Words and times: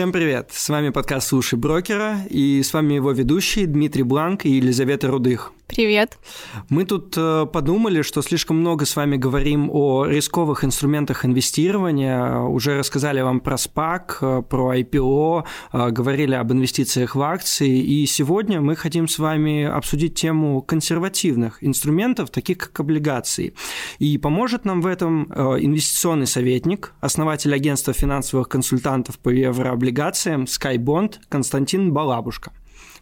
Всем 0.00 0.12
привет! 0.12 0.48
С 0.50 0.70
вами 0.70 0.88
подкаст 0.88 1.28
«Слушай 1.28 1.58
брокера» 1.58 2.20
и 2.30 2.62
с 2.62 2.72
вами 2.72 2.94
его 2.94 3.12
ведущие 3.12 3.66
Дмитрий 3.66 4.02
Бланк 4.02 4.46
и 4.46 4.52
Елизавета 4.52 5.08
Рудых. 5.08 5.52
Привет. 5.70 6.18
Мы 6.68 6.84
тут 6.84 7.14
э, 7.16 7.46
подумали, 7.46 8.02
что 8.02 8.22
слишком 8.22 8.58
много 8.58 8.84
с 8.84 8.96
вами 8.96 9.16
говорим 9.16 9.70
о 9.70 10.04
рисковых 10.04 10.64
инструментах 10.64 11.24
инвестирования. 11.24 12.38
Уже 12.38 12.76
рассказали 12.76 13.20
вам 13.20 13.38
про 13.38 13.54
SPAC, 13.54 14.16
э, 14.20 14.42
про 14.42 14.76
IPO, 14.76 15.44
э, 15.72 15.90
говорили 15.90 16.34
об 16.34 16.50
инвестициях 16.50 17.14
в 17.14 17.22
акции. 17.22 17.78
И 17.78 18.04
сегодня 18.06 18.60
мы 18.60 18.74
хотим 18.74 19.06
с 19.06 19.20
вами 19.20 19.62
обсудить 19.62 20.16
тему 20.16 20.60
консервативных 20.60 21.62
инструментов, 21.62 22.30
таких 22.30 22.58
как 22.58 22.80
облигации. 22.80 23.54
И 24.00 24.18
поможет 24.18 24.64
нам 24.64 24.80
в 24.80 24.86
этом 24.86 25.32
инвестиционный 25.32 26.26
советник, 26.26 26.94
основатель 27.00 27.54
агентства 27.54 27.92
финансовых 27.92 28.48
консультантов 28.48 29.18
по 29.20 29.28
еврооблигациям 29.28 30.44
SkyBond 30.44 31.14
Константин 31.28 31.92
Балабушка. 31.92 32.52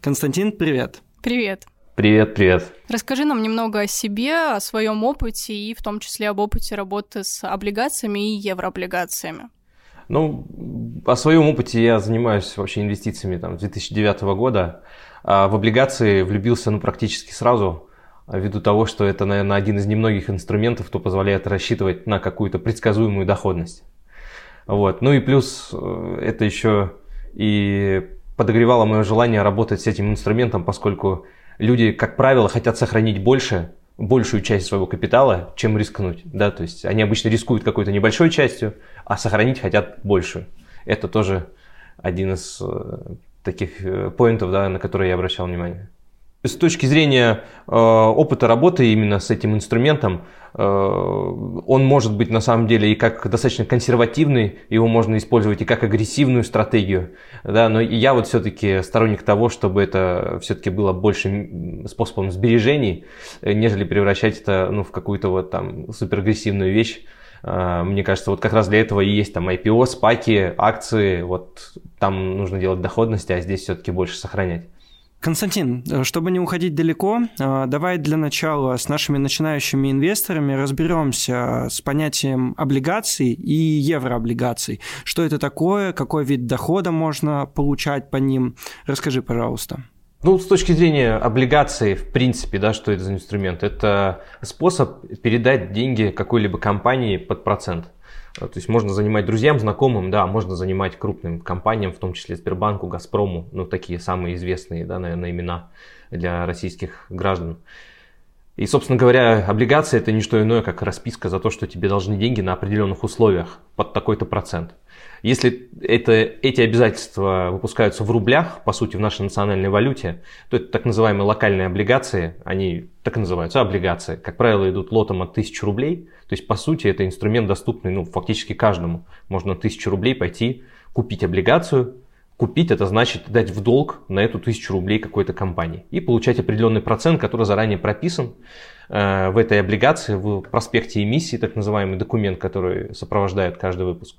Константин, 0.01 0.51
привет. 0.51 1.01
Привет. 1.23 1.65
Привет, 1.99 2.33
привет. 2.33 2.71
Расскажи 2.87 3.25
нам 3.25 3.41
немного 3.41 3.81
о 3.81 3.87
себе, 3.87 4.53
о 4.55 4.61
своем 4.61 5.03
опыте 5.03 5.53
и 5.53 5.73
в 5.73 5.83
том 5.83 5.99
числе 5.99 6.29
об 6.29 6.39
опыте 6.39 6.75
работы 6.75 7.25
с 7.25 7.43
облигациями 7.43 8.37
и 8.37 8.37
еврооблигациями. 8.37 9.49
Ну, 10.07 10.47
о 11.05 11.17
своем 11.17 11.49
опыте 11.49 11.83
я 11.83 11.99
занимаюсь 11.99 12.55
вообще 12.55 12.83
инвестициями 12.83 13.35
там, 13.35 13.57
с 13.57 13.59
2009 13.59 14.21
года. 14.21 14.83
А 15.25 15.49
в 15.49 15.55
облигации 15.55 16.21
влюбился 16.21 16.71
ну, 16.71 16.79
практически 16.79 17.33
сразу, 17.33 17.89
ввиду 18.31 18.61
того, 18.61 18.85
что 18.85 19.03
это, 19.03 19.25
наверное, 19.25 19.57
один 19.57 19.77
из 19.77 19.85
немногих 19.85 20.29
инструментов, 20.29 20.87
кто 20.87 20.99
позволяет 20.99 21.47
рассчитывать 21.47 22.07
на 22.07 22.19
какую-то 22.19 22.59
предсказуемую 22.59 23.25
доходность. 23.25 23.83
Вот. 24.67 25.01
Ну 25.01 25.11
и 25.11 25.19
плюс 25.19 25.71
э, 25.73 26.19
это 26.21 26.45
еще 26.45 26.93
и 27.33 28.07
подогревало 28.37 28.85
мое 28.85 29.03
желание 29.03 29.41
работать 29.41 29.81
с 29.81 29.87
этим 29.87 30.09
инструментом, 30.09 30.63
поскольку 30.63 31.25
люди, 31.59 31.91
как 31.91 32.15
правило, 32.15 32.49
хотят 32.49 32.77
сохранить 32.77 33.21
больше, 33.21 33.71
большую 33.97 34.41
часть 34.41 34.65
своего 34.65 34.87
капитала, 34.87 35.53
чем 35.55 35.77
рискнуть. 35.77 36.21
Да? 36.25 36.49
То 36.49 36.63
есть 36.63 36.85
они 36.85 37.03
обычно 37.03 37.29
рискуют 37.29 37.63
какой-то 37.63 37.91
небольшой 37.91 38.31
частью, 38.31 38.73
а 39.05 39.17
сохранить 39.17 39.59
хотят 39.59 39.99
большую. 40.03 40.45
Это 40.85 41.07
тоже 41.07 41.47
один 41.97 42.33
из 42.33 42.59
э, 42.61 42.97
таких 43.43 43.85
э, 43.85 44.09
поинтов, 44.09 44.51
да, 44.51 44.69
на 44.69 44.79
которые 44.79 45.09
я 45.09 45.15
обращал 45.15 45.45
внимание. 45.45 45.89
С 46.41 46.55
точки 46.55 46.85
зрения 46.85 47.43
э, 47.67 47.75
опыта 47.75 48.47
работы 48.47 48.93
именно 48.93 49.19
с 49.19 49.29
этим 49.29 49.55
инструментом, 49.55 50.21
э, 50.53 50.63
он 50.63 51.83
может 51.83 52.15
быть 52.15 52.29
на 52.29 52.39
самом 52.39 52.65
деле 52.65 52.93
и 52.93 52.95
как 52.95 53.29
достаточно 53.29 53.65
консервативный, 53.65 54.59
его 54.69 54.87
можно 54.87 55.17
использовать 55.17 55.61
и 55.61 55.65
как 55.65 55.83
агрессивную 55.83 56.45
стратегию. 56.45 57.11
Да, 57.43 57.67
но 57.67 57.81
я 57.81 58.13
вот 58.13 58.27
все-таки 58.27 58.81
сторонник 58.83 59.23
того, 59.23 59.49
чтобы 59.49 59.83
это 59.83 60.39
все-таки 60.41 60.69
было 60.69 60.93
больше 60.93 61.83
способом 61.87 62.31
сбережений, 62.31 63.03
э, 63.41 63.51
нежели 63.51 63.83
превращать 63.83 64.39
это 64.39 64.69
ну, 64.71 64.85
в 64.85 64.91
какую-то 64.91 65.27
вот 65.27 65.51
там 65.51 65.91
суперагрессивную 65.91 66.71
вещь. 66.71 67.01
Э, 67.43 67.83
мне 67.83 68.01
кажется, 68.01 68.31
вот 68.31 68.39
как 68.39 68.53
раз 68.53 68.69
для 68.69 68.79
этого 68.79 69.01
и 69.01 69.09
есть 69.09 69.33
там 69.33 69.49
IPO, 69.49 69.85
спаки, 69.87 70.53
акции, 70.57 71.21
вот 71.21 71.73
там 71.99 72.37
нужно 72.37 72.59
делать 72.59 72.79
доходности, 72.79 73.33
а 73.33 73.41
здесь 73.41 73.63
все-таки 73.63 73.91
больше 73.91 74.15
сохранять. 74.15 74.67
Константин, 75.19 75.83
э, 75.89 76.03
чтобы 76.03 76.31
не 76.31 76.39
уходить 76.39 76.75
далеко, 76.75 77.19
э, 77.39 77.65
давай 77.67 77.97
для 77.97 78.15
начала 78.15 78.77
с 78.77 78.87
нашими 78.87 79.17
начинающими 79.17 79.91
инвесторами 79.91 80.53
разберемся 80.53 81.67
с 81.69 81.81
понятием 81.81 82.55
облигаций 82.57 83.33
и 83.33 83.53
еврооблигаций. 83.53 84.79
Что 85.03 85.23
это 85.23 85.37
такое, 85.37 85.91
какой 85.91 86.23
вид 86.23 86.45
дохода 86.45 86.91
можно 86.91 87.45
получать 87.45 88.09
по 88.09 88.17
ним? 88.17 88.55
Расскажи, 88.85 89.21
пожалуйста. 89.21 89.83
Ну, 90.23 90.37
с 90.37 90.45
точки 90.45 90.73
зрения 90.73 91.15
облигаций, 91.15 91.95
в 91.95 92.11
принципе, 92.11 92.57
да, 92.57 92.73
что 92.73 92.91
это 92.91 93.03
за 93.03 93.13
инструмент? 93.13 93.63
Это 93.63 94.21
способ 94.41 95.05
передать 95.21 95.73
деньги 95.73 96.13
какой-либо 96.15 96.57
компании 96.57 97.17
под 97.17 97.43
процент. 97.43 97.89
А, 98.37 98.47
то 98.47 98.57
есть 98.57 98.69
можно 98.69 98.93
занимать 98.93 99.25
друзьям, 99.25 99.59
знакомым, 99.59 100.11
да, 100.11 100.27
можно 100.27 100.55
занимать 100.55 100.97
крупным 100.97 101.39
компаниям, 101.39 101.91
в 101.91 101.97
том 101.97 102.13
числе 102.13 102.35
Сбербанку, 102.35 102.87
Газпрому, 102.87 103.47
ну, 103.51 103.65
такие 103.65 103.99
самые 103.99 104.35
известные, 104.35 104.85
да, 104.85 104.99
наверное, 104.99 105.31
имена 105.31 105.69
для 106.11 106.45
российских 106.45 107.05
граждан. 107.09 107.57
И, 108.59 108.65
собственно 108.65 108.99
говоря, 108.99 109.45
облигация 109.47 110.01
это 110.01 110.11
не 110.11 110.19
что 110.19 110.41
иное, 110.41 110.61
как 110.61 110.81
расписка 110.81 111.29
за 111.29 111.39
то, 111.39 111.49
что 111.49 111.65
тебе 111.65 111.87
должны 111.87 112.17
деньги 112.17 112.41
на 112.41 112.51
определенных 112.51 113.05
условиях 113.05 113.59
под 113.77 113.93
такой-то 113.93 114.25
процент. 114.25 114.75
Если 115.21 115.69
это, 115.81 116.11
эти 116.11 116.59
обязательства 116.59 117.51
выпускаются 117.53 118.03
в 118.03 118.11
рублях, 118.11 118.61
по 118.65 118.73
сути, 118.73 118.97
в 118.97 118.99
нашей 118.99 119.21
национальной 119.21 119.69
валюте, 119.69 120.23
то 120.49 120.57
это 120.57 120.67
так 120.67 120.83
называемые 120.83 121.23
локальные 121.23 121.67
облигации, 121.67 122.35
они 122.43 122.89
так 123.03 123.15
и 123.15 123.21
называются, 123.21 123.61
облигации. 123.61 124.17
Как 124.17 124.35
правило, 124.35 124.69
идут 124.69 124.91
лотом 124.91 125.21
от 125.21 125.31
1000 125.31 125.65
рублей. 125.65 126.09
То 126.29 126.33
есть, 126.33 126.47
по 126.47 126.55
сути, 126.55 126.87
это 126.87 127.05
инструмент 127.05 127.47
доступный 127.47 127.91
ну, 127.91 128.05
фактически 128.05 128.53
каждому. 128.53 129.05
Можно 129.27 129.53
1000 129.53 129.89
рублей 129.89 130.15
пойти, 130.15 130.63
купить 130.93 131.23
облигацию, 131.23 131.95
Купить 132.39 132.71
это 132.71 132.85
значит 132.85 133.23
дать 133.27 133.49
в 133.49 133.61
долг 133.61 133.99
на 134.07 134.21
эту 134.21 134.39
тысячу 134.39 134.71
рублей 134.71 134.99
какой-то 134.99 135.33
компании 135.33 135.83
и 135.91 135.99
получать 135.99 136.39
определенный 136.39 136.79
процент, 136.79 137.19
который 137.19 137.45
заранее 137.45 137.77
прописан 137.77 138.33
э, 138.87 139.29
в 139.29 139.37
этой 139.37 139.59
облигации, 139.59 140.13
в 140.13 140.43
проспекте 140.43 141.03
эмиссии, 141.03 141.35
так 141.35 141.57
называемый 141.57 141.97
документ, 141.97 142.39
который 142.39 142.95
сопровождает 142.95 143.57
каждый 143.57 143.87
выпуск. 143.87 144.15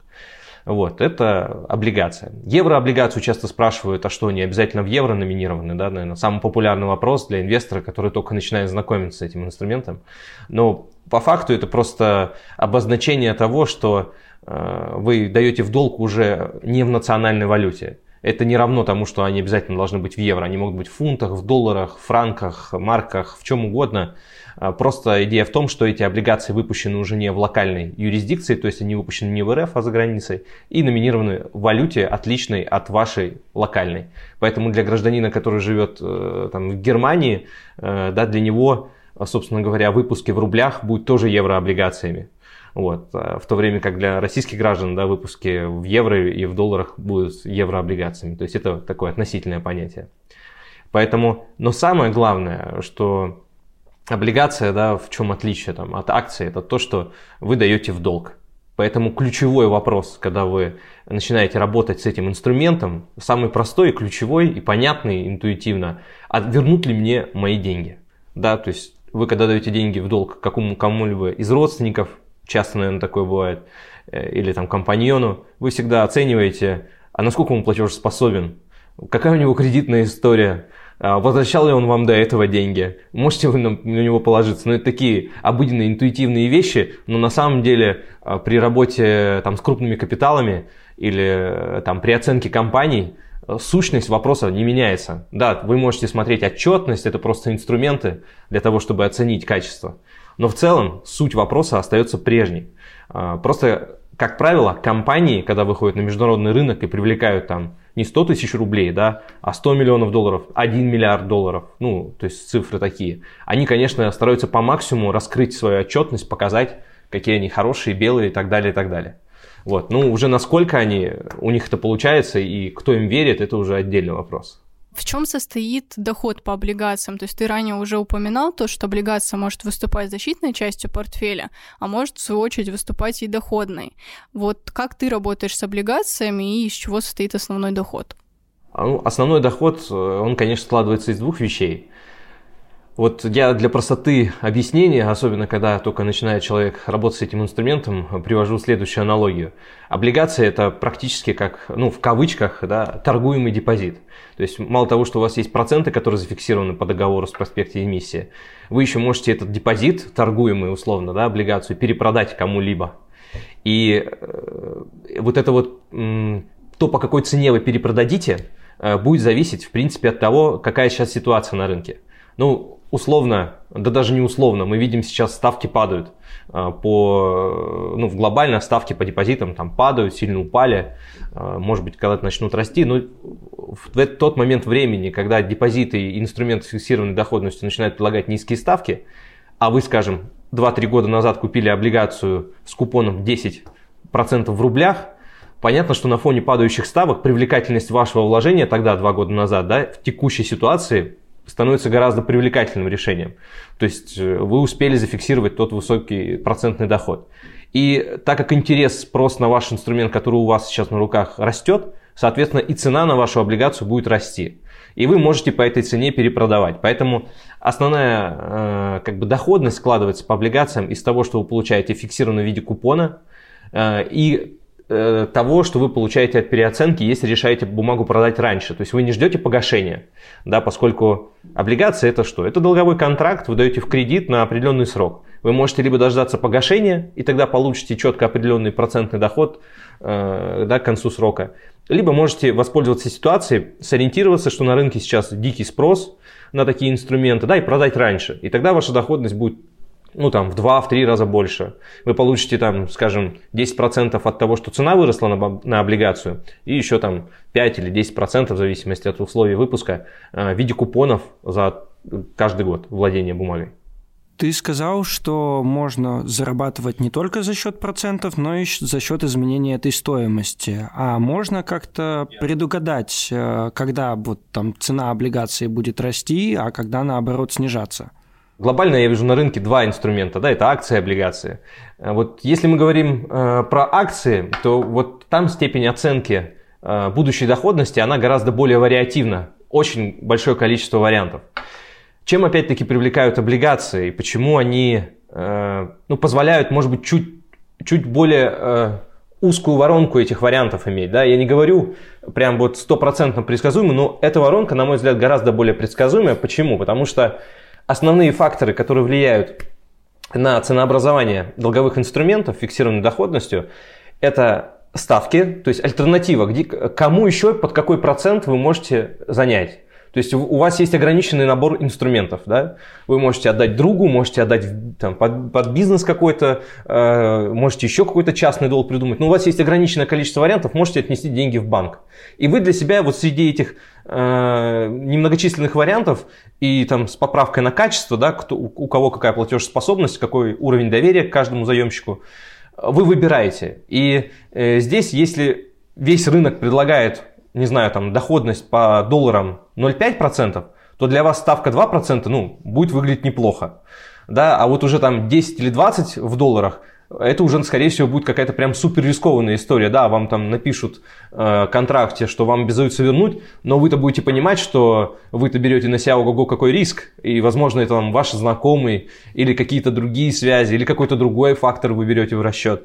Вот, 0.65 1.01
это 1.01 1.65
облигация. 1.69 2.33
Еврооблигацию 2.45 3.23
часто 3.23 3.47
спрашивают, 3.47 4.05
а 4.05 4.11
что, 4.11 4.29
они 4.29 4.43
обязательно 4.43 4.83
в 4.83 4.87
евро 4.87 5.15
номинированы, 5.15 5.75
да, 5.75 5.91
наверное, 5.91 6.17
самый 6.17 6.41
популярный 6.41 6.87
вопрос 6.87 7.29
для 7.29 7.41
инвестора, 7.41 7.81
который 7.81 8.11
только 8.11 8.35
начинает 8.35 8.69
знакомиться 8.69 9.19
с 9.19 9.23
этим 9.23 9.45
инструментом. 9.45 10.01
Но 10.49 10.89
по 11.09 11.21
факту 11.21 11.53
это 11.53 11.67
просто 11.67 12.35
обозначение 12.57 13.35
того, 13.35 13.67
что 13.67 14.13
э, 14.47 14.93
вы 14.97 15.29
даете 15.29 15.63
в 15.63 15.71
долг 15.71 15.99
уже 15.99 16.61
не 16.63 16.85
в 16.85 16.91
национальной 16.91 17.47
валюте. 17.47 17.99
Это 18.23 18.45
не 18.45 18.57
равно 18.57 18.85
тому, 18.85 19.07
что 19.07 19.25
они 19.25 19.41
обязательно 19.41 19.79
должны 19.79 19.99
быть 19.99 20.17
в 20.17 20.19
евро. 20.19 20.45
Они 20.45 20.59
могут 20.59 20.77
быть 20.77 20.89
в 20.89 20.93
фунтах, 20.93 21.31
в 21.31 21.47
долларах, 21.47 21.99
франках, 21.99 22.73
марках, 22.73 23.39
в 23.39 23.45
чем 23.45 23.65
угодно. 23.65 24.15
А, 24.57 24.73
просто 24.73 25.25
идея 25.25 25.45
в 25.45 25.51
том, 25.51 25.69
что 25.69 25.87
эти 25.87 26.03
облигации 26.03 26.53
выпущены 26.53 26.97
уже 26.97 27.17
не 27.17 27.31
в 27.33 27.39
локальной 27.39 27.95
юрисдикции, 27.97 28.55
то 28.55 28.67
есть 28.67 28.81
они 28.83 28.95
выпущены 28.95 29.31
не 29.31 29.43
в 29.43 29.55
РФ, 29.55 29.77
а 29.77 29.83
за 29.83 29.91
границей, 29.91 30.45
и 30.69 30.83
номинированы 30.83 31.45
в 31.53 31.61
валюте, 31.61 32.07
отличной 32.07 32.63
от 32.63 32.91
вашей 32.91 33.39
локальной. 33.55 34.07
Поэтому 34.39 34.71
для 34.71 34.83
гражданина, 34.83 35.31
который 35.31 35.61
живет 35.61 35.99
э, 36.01 36.49
там, 36.53 36.71
в 36.71 36.81
Германии, 36.81 37.47
э, 37.79 38.13
да, 38.15 38.27
для 38.27 38.41
него, 38.41 38.91
собственно 39.25 39.61
говоря, 39.61 39.93
выпуски 39.93 40.31
в 40.31 40.39
рублях 40.39 40.85
будут 40.85 41.07
тоже 41.07 41.29
еврооблигациями. 41.29 42.29
Вот. 42.75 43.09
А 43.13 43.39
в 43.39 43.47
то 43.47 43.57
время 43.57 43.81
как 43.81 43.99
для 43.99 44.21
российских 44.21 44.59
граждан 44.59 44.95
да, 44.95 45.07
выпуски 45.07 45.65
в 45.65 45.83
евро 45.85 46.31
и 46.31 46.45
в 46.47 46.55
долларах 46.55 46.95
будут 46.99 47.45
еврооблигациями. 47.45 48.37
То 48.37 48.45
есть 48.45 48.55
это 48.55 48.79
такое 48.79 49.11
относительное 49.11 49.61
понятие. 49.61 50.09
Поэтому, 50.93 51.47
но 51.59 51.73
самое 51.73 52.13
главное, 52.13 52.81
что 52.81 53.45
облигация, 54.13 54.73
да, 54.73 54.97
в 54.97 55.11
чем 55.11 55.33
отличие 55.33 55.75
там, 55.75 55.95
от 55.95 56.11
акции, 56.11 56.47
это 56.47 56.63
то, 56.63 56.79
что 56.79 57.13
вы 57.41 57.57
даете 57.57 57.93
в 57.93 58.01
долг. 58.01 58.35
Поэтому 58.77 59.13
ключевой 59.13 59.67
вопрос, 59.67 60.17
когда 60.19 60.47
вы 60.47 60.77
начинаете 61.07 61.59
работать 61.59 62.01
с 62.01 62.07
этим 62.07 62.29
инструментом, 62.29 63.07
самый 63.19 63.51
простой, 63.51 63.93
ключевой 63.93 64.49
и 64.49 64.61
понятный 64.61 65.29
интуитивно, 65.29 66.01
а 66.31 66.41
вернут 66.41 66.87
ли 66.87 66.95
мне 66.95 67.27
мои 67.35 67.59
деньги? 67.59 67.99
Да, 68.35 68.57
то 68.57 68.69
есть 68.69 68.95
вы 69.13 69.27
когда 69.27 69.47
даете 69.47 69.71
деньги 69.71 69.99
в 69.99 70.09
долг 70.09 70.41
какому, 70.41 70.77
кому-либо 70.77 71.31
из 71.31 71.51
родственников, 71.51 72.09
часто, 72.47 72.79
наверное, 72.79 73.01
такое 73.01 73.25
бывает, 73.25 73.65
э, 74.11 74.31
или 74.31 74.53
там 74.53 74.67
компаньону, 74.67 75.45
вы 75.59 75.71
всегда 75.71 76.05
оцениваете, 76.05 76.89
а 77.13 77.23
насколько 77.23 77.53
он 77.53 77.65
платежеспособен, 77.65 78.61
какая 79.11 79.35
у 79.35 79.37
него 79.37 79.53
кредитная 79.55 80.05
история, 80.05 80.69
возвращал 81.01 81.67
ли 81.67 81.73
он 81.73 81.87
вам 81.87 82.05
до 82.05 82.13
этого 82.13 82.47
деньги, 82.47 82.99
можете 83.13 83.49
вы 83.49 83.59
на, 83.59 83.71
на 83.71 84.03
него 84.03 84.21
положиться. 84.21 84.69
Ну, 84.69 84.75
это 84.75 84.85
такие 84.85 85.31
обыденные 85.43 85.89
интуитивные 85.89 86.49
вещи, 86.49 86.97
но 87.07 87.17
на 87.19 87.31
самом 87.31 87.63
деле 87.63 88.05
а, 88.21 88.39
при 88.39 88.61
работе 88.61 89.41
там, 89.43 89.57
с 89.57 89.61
крупными 89.63 89.97
капиталами 89.97 90.67
или 90.99 91.79
э, 91.79 91.83
там, 91.83 92.03
при 92.03 92.13
оценке 92.13 92.51
компаний 92.51 93.15
э, 93.49 93.57
сущность 93.59 94.11
вопроса 94.11 94.51
не 94.51 94.63
меняется. 94.63 95.27
Да, 95.33 95.63
вы 95.65 95.79
можете 95.79 96.07
смотреть 96.07 96.43
отчетность, 96.43 97.07
это 97.07 97.19
просто 97.19 97.51
инструменты 97.51 98.23
для 98.51 98.61
того, 98.61 98.79
чтобы 98.79 99.07
оценить 99.07 99.47
качество. 99.47 99.97
Но 100.37 100.49
в 100.49 100.55
целом 100.55 101.01
суть 101.07 101.35
вопроса 101.35 101.79
остается 101.79 102.19
прежней. 102.19 102.69
А, 103.09 103.39
просто, 103.39 104.01
как 104.17 104.37
правило, 104.37 104.75
компании, 104.75 105.41
когда 105.41 105.65
выходят 105.65 105.97
на 105.97 106.03
международный 106.03 106.53
рынок 106.53 106.83
и 106.83 106.87
привлекают 106.87 107.47
там 107.47 107.77
не 107.97 108.05
100 108.05 108.25
тысяч 108.27 108.55
рублей, 108.55 108.93
да, 108.93 109.23
а 109.41 109.53
100 109.53 109.75
миллионов 109.75 110.11
долларов, 110.11 110.45
1 110.55 110.87
миллиард 110.87 111.29
долларов, 111.29 111.65
ну, 111.79 112.15
то 112.19 112.25
есть 112.25 112.49
цифры 112.49 112.79
такие, 112.79 113.23
они, 113.47 113.67
конечно, 113.67 114.11
стараются 114.11 114.47
по 114.47 114.63
максимуму 114.63 115.13
раскрыть 115.13 115.55
свою 115.55 115.81
отчетность, 115.81 116.29
показать, 116.29 116.79
какие 117.09 117.37
они 117.37 117.49
хорошие, 117.49 117.95
белые 117.95 118.31
и 118.31 118.33
так 118.33 118.49
далее, 118.49 118.73
и 118.73 118.75
так 118.75 118.91
далее. 118.91 119.19
Вот. 119.65 119.91
Ну, 119.91 120.11
уже 120.11 120.29
насколько 120.29 120.79
они, 120.79 121.13
у 121.39 121.51
них 121.51 121.67
это 121.69 121.77
получается 121.77 122.39
и 122.39 122.71
кто 122.71 122.95
им 122.95 123.09
верит, 123.09 123.41
это 123.41 123.57
уже 123.57 123.75
отдельный 123.75 124.13
вопрос. 124.13 124.63
В 124.93 125.05
чем 125.05 125.25
состоит 125.25 125.93
доход 125.97 126.43
по 126.43 126.53
облигациям? 126.53 127.17
То 127.19 127.25
есть 127.25 127.39
ты 127.39 127.47
ранее 127.47 127.77
уже 127.77 127.99
упоминал 127.99 128.53
то, 128.53 128.67
что 128.67 128.87
облигация 128.87 129.39
может 129.39 129.65
выступать 129.65 130.11
защитной 130.11 130.53
частью 130.53 130.91
портфеля, 130.91 131.51
а 131.79 131.87
может, 131.87 132.19
в 132.19 132.21
свою 132.21 132.41
очередь, 132.41 132.71
выступать 132.71 133.23
и 133.23 133.29
доходной. 133.29 133.93
Вот 134.33 134.71
как 134.73 134.97
ты 134.97 135.09
работаешь 135.09 135.57
с 135.57 135.63
облигациями 135.63 136.63
и 136.63 136.67
из 136.67 136.73
чего 136.73 137.01
состоит 137.01 137.35
основной 137.35 137.71
доход? 137.73 138.17
А, 138.73 138.85
ну, 138.85 139.03
основной 139.05 139.41
доход, 139.41 139.85
э, 139.91 139.95
он, 139.95 140.37
конечно, 140.37 140.65
складывается 140.65 141.13
из 141.13 141.19
двух 141.19 141.41
вещей. 141.41 141.91
Вот 142.97 143.25
я 143.25 143.55
для 143.55 143.69
простоты 143.69 144.33
объяснения, 144.41 145.09
особенно 145.09 145.47
когда 145.47 145.79
только 145.79 146.03
начинает 146.03 146.43
человек 146.43 146.83
работать 146.87 147.19
с 147.19 147.23
этим 147.23 147.41
инструментом, 147.43 148.23
привожу 148.23 148.59
следующую 148.59 149.03
аналогию. 149.03 149.53
Облигация 149.89 150.49
это 150.49 150.71
практически 150.71 151.33
как, 151.33 151.67
ну, 151.69 151.91
в 151.91 152.01
кавычках, 152.01 152.59
да, 152.63 152.85
торгуемый 152.87 153.53
депозит. 153.53 153.99
То 154.37 154.43
есть 154.43 154.59
мало 154.59 154.89
того, 154.89 155.05
что 155.05 155.19
у 155.19 155.23
вас 155.23 155.37
есть 155.37 155.53
проценты, 155.53 155.93
которые 155.93 156.19
зафиксированы 156.19 156.75
по 156.75 156.85
договору 156.85 157.27
с 157.27 157.31
проспекте 157.31 157.85
эмиссии, 157.85 158.31
вы 158.71 158.83
еще 158.83 158.99
можете 158.99 159.33
этот 159.33 159.53
депозит, 159.53 160.13
торгуемый 160.13 160.73
условно, 160.73 161.15
да, 161.15 161.27
облигацию, 161.27 161.77
перепродать 161.77 162.37
кому-либо. 162.37 162.97
И 163.63 164.05
э, 164.05 164.83
вот 165.21 165.37
это 165.37 165.53
вот, 165.53 165.81
то, 165.91 166.89
по 166.89 166.99
какой 166.99 167.23
цене 167.23 167.53
вы 167.53 167.61
перепродадите, 167.61 168.49
э, 168.81 168.99
будет 168.99 169.23
зависеть, 169.23 169.65
в 169.65 169.71
принципе, 169.71 170.09
от 170.09 170.19
того, 170.19 170.59
какая 170.59 170.91
сейчас 170.91 171.13
ситуация 171.13 171.57
на 171.57 171.69
рынке. 171.69 172.01
Ну, 172.37 172.80
условно, 172.91 173.55
да 173.71 173.91
даже 173.91 174.13
не 174.13 174.21
условно, 174.21 174.65
мы 174.65 174.79
видим 174.79 175.03
сейчас 175.03 175.35
ставки 175.35 175.67
падают 175.67 176.13
а, 176.49 176.71
по, 176.71 177.95
ну, 177.97 178.09
в 178.09 178.17
глобально 178.17 178.61
ставки 178.61 178.93
по 178.93 179.05
депозитам 179.05 179.55
там 179.55 179.71
падают, 179.75 180.15
сильно 180.15 180.41
упали, 180.41 180.97
а, 181.33 181.59
может 181.59 181.85
быть, 181.85 181.97
когда-то 181.97 182.25
начнут 182.25 182.55
расти, 182.55 182.85
но 182.85 183.03
в 183.23 184.07
тот 184.07 184.37
момент 184.37 184.67
времени, 184.67 185.11
когда 185.11 185.43
депозиты 185.43 186.01
и 186.01 186.21
инструменты 186.21 186.67
с 186.67 186.71
фиксированной 186.71 187.15
доходностью 187.15 187.67
начинают 187.67 187.95
предлагать 187.95 188.29
низкие 188.29 188.57
ставки, 188.57 189.05
а 189.59 189.71
вы, 189.71 189.83
скажем, 189.83 190.31
2-3 190.53 190.87
года 190.87 191.09
назад 191.09 191.39
купили 191.39 191.69
облигацию 191.69 192.55
с 192.65 192.75
купоном 192.75 193.23
10% 193.23 194.51
в 194.51 194.61
рублях, 194.61 195.11
понятно, 195.61 195.95
что 195.95 196.09
на 196.09 196.19
фоне 196.19 196.43
падающих 196.43 196.87
ставок 196.87 197.23
привлекательность 197.23 197.93
вашего 197.93 198.23
вложения 198.23 198.67
тогда, 198.67 198.97
2 198.97 199.13
года 199.13 199.33
назад, 199.33 199.69
да, 199.69 199.85
в 199.85 200.03
текущей 200.03 200.43
ситуации 200.43 201.19
становится 201.51 201.91
гораздо 201.91 202.23
привлекательным 202.23 202.89
решением. 202.89 203.35
То 203.79 203.85
есть 203.85 204.17
э, 204.19 204.39
вы 204.39 204.61
успели 204.61 204.95
зафиксировать 204.95 205.57
тот 205.57 205.73
высокий 205.73 206.37
процентный 206.37 206.87
доход. 206.87 207.29
И 207.73 208.19
так 208.25 208.39
как 208.39 208.53
интерес, 208.53 209.01
спрос 209.01 209.39
на 209.39 209.49
ваш 209.49 209.73
инструмент, 209.73 210.13
который 210.13 210.37
у 210.37 210.47
вас 210.47 210.69
сейчас 210.69 210.91
на 210.91 210.99
руках, 210.99 211.35
растет, 211.39 211.95
соответственно, 212.15 212.61
и 212.61 212.75
цена 212.75 213.05
на 213.05 213.17
вашу 213.17 213.41
облигацию 213.41 213.89
будет 213.89 214.07
расти. 214.07 214.59
И 214.95 215.07
вы 215.07 215.19
можете 215.19 215.51
по 215.53 215.63
этой 215.63 215.83
цене 215.83 216.13
перепродавать. 216.13 216.81
Поэтому 216.81 217.29
основная 217.59 218.37
э, 218.39 219.01
как 219.05 219.19
бы 219.19 219.27
доходность 219.27 219.79
складывается 219.79 220.25
по 220.25 220.35
облигациям 220.35 220.87
из 220.87 221.03
того, 221.03 221.25
что 221.25 221.41
вы 221.41 221.47
получаете 221.47 221.95
фиксированно 221.95 222.43
в 222.43 222.45
виде 222.45 222.61
купона 222.61 223.19
э, 223.73 224.07
и 224.09 224.60
того, 224.91 225.63
что 225.63 225.79
вы 225.79 225.89
получаете 225.89 226.41
от 226.41 226.51
переоценки, 226.51 227.05
если 227.05 227.29
решаете 227.29 227.65
бумагу 227.65 228.05
продать 228.05 228.41
раньше. 228.41 228.75
То 228.75 228.81
есть 228.81 228.93
вы 228.93 229.03
не 229.03 229.13
ждете 229.13 229.39
погашения, 229.39 230.07
да, 230.45 230.61
поскольку 230.61 231.33
облигация 231.55 232.11
это 232.11 232.25
что? 232.25 232.45
Это 232.45 232.59
долговой 232.59 232.99
контракт, 232.99 233.47
вы 233.47 233.55
даете 233.55 233.81
в 233.81 233.87
кредит 233.87 234.29
на 234.29 234.43
определенный 234.43 234.87
срок. 234.87 235.25
Вы 235.43 235.53
можете 235.53 235.83
либо 235.83 235.97
дождаться 235.97 236.39
погашения, 236.39 237.13
и 237.15 237.23
тогда 237.23 237.47
получите 237.47 237.97
четко 237.97 238.27
определенный 238.27 238.73
процентный 238.73 239.19
доход 239.19 239.63
э, 240.01 240.65
да, 240.67 240.79
к 240.79 240.85
концу 240.85 241.09
срока. 241.09 241.55
Либо 241.89 242.13
можете 242.13 242.53
воспользоваться 242.53 243.09
ситуацией, 243.09 243.69
сориентироваться, 243.81 244.51
что 244.51 244.65
на 244.65 244.75
рынке 244.75 245.01
сейчас 245.01 245.33
дикий 245.33 245.65
спрос 245.65 246.17
на 246.53 246.65
такие 246.65 246.91
инструменты, 246.91 247.47
да, 247.47 247.57
и 247.57 247.61
продать 247.61 247.97
раньше. 247.97 248.39
И 248.43 248.49
тогда 248.49 248.73
ваша 248.73 248.93
доходность 248.93 249.35
будет 249.35 249.57
ну 250.15 250.31
там 250.31 250.51
в 250.51 250.55
2-3 250.55 251.05
раза 251.05 251.27
больше. 251.27 251.75
Вы 252.05 252.15
получите 252.15 252.59
там, 252.59 252.89
скажем, 252.89 253.39
10% 253.55 254.21
от 254.23 254.39
того, 254.39 254.57
что 254.57 254.71
цена 254.71 254.97
выросла 254.97 255.29
на, 255.29 255.61
на 255.65 255.81
облигацию, 255.81 256.45
и 256.65 256.75
еще 256.77 256.99
там 256.99 257.29
5 257.53 257.79
или 257.79 257.93
10% 257.93 258.53
в 258.53 258.57
зависимости 258.57 259.09
от 259.09 259.21
условий 259.21 259.55
выпуска 259.55 260.07
э, 260.33 260.55
в 260.55 260.59
виде 260.59 260.75
купонов 260.75 261.23
за 261.43 261.85
каждый 262.37 262.65
год 262.65 262.87
владения 262.91 263.35
бумагой. 263.35 263.71
Ты 264.41 264.55
сказал, 264.55 265.05
что 265.05 265.63
можно 265.63 266.27
зарабатывать 266.27 266.99
не 266.99 267.11
только 267.11 267.43
за 267.43 267.53
счет 267.53 267.79
процентов, 267.79 268.39
но 268.39 268.57
и 268.57 268.65
за 268.65 268.99
счет 268.99 269.23
изменения 269.23 269.75
этой 269.75 269.93
стоимости. 269.93 270.89
А 270.95 271.19
можно 271.19 271.63
как-то 271.63 272.27
предугадать, 272.41 273.29
э, 273.31 273.71
когда 273.75 274.17
вот 274.17 274.41
там 274.51 274.75
цена 274.79 275.11
облигации 275.11 275.67
будет 275.67 276.01
расти, 276.01 276.55
а 276.55 276.71
когда 276.71 277.05
наоборот 277.05 277.53
снижаться? 277.53 278.13
Глобально 278.61 278.97
я 278.97 279.09
вижу 279.09 279.25
на 279.25 279.37
рынке 279.37 279.59
два 279.59 279.87
инструмента, 279.87 280.39
да, 280.39 280.51
это 280.51 280.69
акции 280.69 280.95
и 280.95 280.99
облигации. 280.99 281.61
Э, 281.99 282.13
вот 282.13 282.41
если 282.43 282.67
мы 282.67 282.77
говорим 282.77 283.25
э, 283.25 283.65
про 283.71 283.89
акции, 283.91 284.51
то 284.63 284.83
вот 284.83 285.25
там 285.31 285.49
степень 285.49 285.87
оценки 285.87 286.51
э, 286.83 287.09
будущей 287.09 287.47
доходности, 287.47 288.01
она 288.01 288.19
гораздо 288.19 288.53
более 288.53 288.79
вариативна, 288.79 289.49
очень 289.71 290.19
большое 290.21 290.57
количество 290.57 290.99
вариантов. 290.99 291.41
Чем 292.27 292.45
опять-таки 292.45 292.85
привлекают 292.85 293.39
облигации 293.39 294.09
и 294.09 294.11
почему 294.11 294.59
они 294.59 295.05
э, 295.31 295.89
ну, 296.09 296.17
позволяют, 296.19 296.71
может 296.71 296.91
быть, 296.91 297.03
чуть, 297.03 297.29
чуть 297.83 298.05
более 298.05 298.53
э, 298.55 298.99
узкую 299.41 299.79
воронку 299.79 300.19
этих 300.19 300.43
вариантов 300.43 300.87
иметь. 300.87 301.11
Да? 301.11 301.25
Я 301.25 301.39
не 301.39 301.47
говорю 301.47 301.95
прям 302.35 302.59
вот 302.59 302.77
стопроцентно 302.77 303.41
предсказуемо, 303.41 303.95
но 303.95 304.19
эта 304.21 304.39
воронка, 304.39 304.75
на 304.75 304.85
мой 304.85 304.97
взгляд, 304.97 305.19
гораздо 305.19 305.51
более 305.51 305.73
предсказуемая. 305.73 306.35
Почему? 306.35 306.77
Потому 306.77 307.07
что 307.07 307.41
основные 307.87 308.33
факторы, 308.33 308.73
которые 308.73 309.05
влияют 309.05 309.67
на 310.35 310.61
ценообразование 310.61 311.53
долговых 311.57 311.99
инструментов 311.99 312.57
фиксированной 312.61 313.03
доходностью, 313.03 313.69
это 314.21 314.77
ставки, 314.95 315.45
то 315.45 315.69
есть 315.69 315.83
альтернатива, 315.85 316.47
где, 316.47 316.65
кому 316.65 317.27
еще 317.27 317.55
под 317.55 317.73
какой 317.73 317.99
процент 317.99 318.47
вы 318.47 318.57
можете 318.57 319.19
занять. 319.27 319.81
То 320.13 320.19
есть 320.19 320.35
у 320.35 320.57
вас 320.57 320.81
есть 320.81 320.93
ограниченный 320.93 321.47
набор 321.47 321.77
инструментов, 321.81 322.41
да? 322.45 322.77
Вы 323.07 323.21
можете 323.21 323.49
отдать 323.51 323.77
другу, 323.77 324.09
можете 324.09 324.43
отдать 324.43 324.67
там, 324.99 325.15
под, 325.15 325.53
под 325.53 325.69
бизнес 325.69 326.03
какой-то, 326.03 326.63
э, 326.85 327.49
можете 327.53 327.87
еще 327.87 328.05
какой-то 328.05 328.33
частный 328.33 328.69
долг 328.69 328.89
придумать. 328.89 329.21
Но 329.21 329.27
у 329.27 329.31
вас 329.31 329.47
есть 329.47 329.61
ограниченное 329.61 330.07
количество 330.07 330.41
вариантов, 330.41 330.75
можете 330.75 330.99
отнести 330.99 331.29
деньги 331.29 331.59
в 331.59 331.69
банк. 331.69 332.01
И 332.39 332.49
вы 332.49 332.59
для 332.59 332.73
себя 332.73 333.05
вот 333.05 333.17
среди 333.17 333.51
этих 333.51 333.77
э, 334.11 334.89
немногочисленных 334.89 335.75
вариантов 335.75 336.27
и 336.61 336.85
там 336.85 337.09
с 337.09 337.17
поправкой 337.17 337.63
на 337.63 337.71
качество, 337.71 338.19
да, 338.19 338.33
кто, 338.33 338.57
у 338.57 338.87
кого 338.89 339.11
какая 339.11 339.33
платежеспособность, 339.33 340.19
какой 340.19 340.55
уровень 340.55 340.91
доверия 340.91 341.25
к 341.25 341.33
каждому 341.33 341.65
заемщику, 341.65 342.23
вы 342.77 343.05
выбираете. 343.05 343.83
И 343.89 344.31
э, 344.53 344.81
здесь, 344.81 345.13
если 345.15 345.73
весь 345.97 346.29
рынок 346.29 346.61
предлагает 346.61 347.25
не 347.55 347.67
знаю, 347.67 347.91
там 347.91 348.13
доходность 348.13 348.69
по 348.69 349.07
долларам 349.09 349.61
0,5%, 349.77 350.65
то 350.99 351.07
для 351.07 351.23
вас 351.23 351.39
ставка 351.39 351.71
2%, 351.71 352.29
ну, 352.29 352.59
будет 352.63 352.93
выглядеть 352.93 353.25
неплохо. 353.25 353.81
Да, 354.29 354.59
а 354.59 354.67
вот 354.69 354.85
уже 354.85 354.99
там 354.99 355.29
10 355.29 355.59
или 355.59 355.71
20 355.71 356.19
в 356.19 356.37
долларах, 356.37 356.81
это 357.19 357.43
уже, 357.43 357.63
скорее 357.65 357.89
всего, 357.89 358.07
будет 358.07 358.25
какая-то 358.25 358.53
прям 358.53 358.73
супер 358.73 359.05
рискованная 359.05 359.57
история. 359.57 359.89
Да, 359.89 360.09
вам 360.09 360.29
там 360.29 360.51
напишут 360.51 361.01
э, 361.33 361.67
контракте, 361.71 362.27
что 362.27 362.45
вам 362.45 362.63
обязуются 362.63 363.03
вернуть, 363.03 363.43
но 363.65 363.79
вы-то 363.79 363.97
будете 363.97 364.23
понимать, 364.23 364.59
что 364.59 365.19
вы-то 365.33 365.59
берете 365.59 365.89
на 365.89 365.99
себя 365.99 366.17
ого-го 366.17 366.47
какой 366.47 366.71
риск, 366.71 367.13
и, 367.23 367.41
возможно, 367.41 367.81
это 367.81 367.95
вам 367.95 368.13
ваши 368.13 368.37
знакомые, 368.37 369.09
или 369.35 369.55
какие-то 369.55 369.91
другие 369.91 370.33
связи, 370.33 370.75
или 370.75 370.85
какой-то 370.85 371.17
другой 371.17 371.55
фактор 371.55 371.93
вы 371.93 372.05
берете 372.05 372.37
в 372.37 372.43
расчет. 372.43 372.85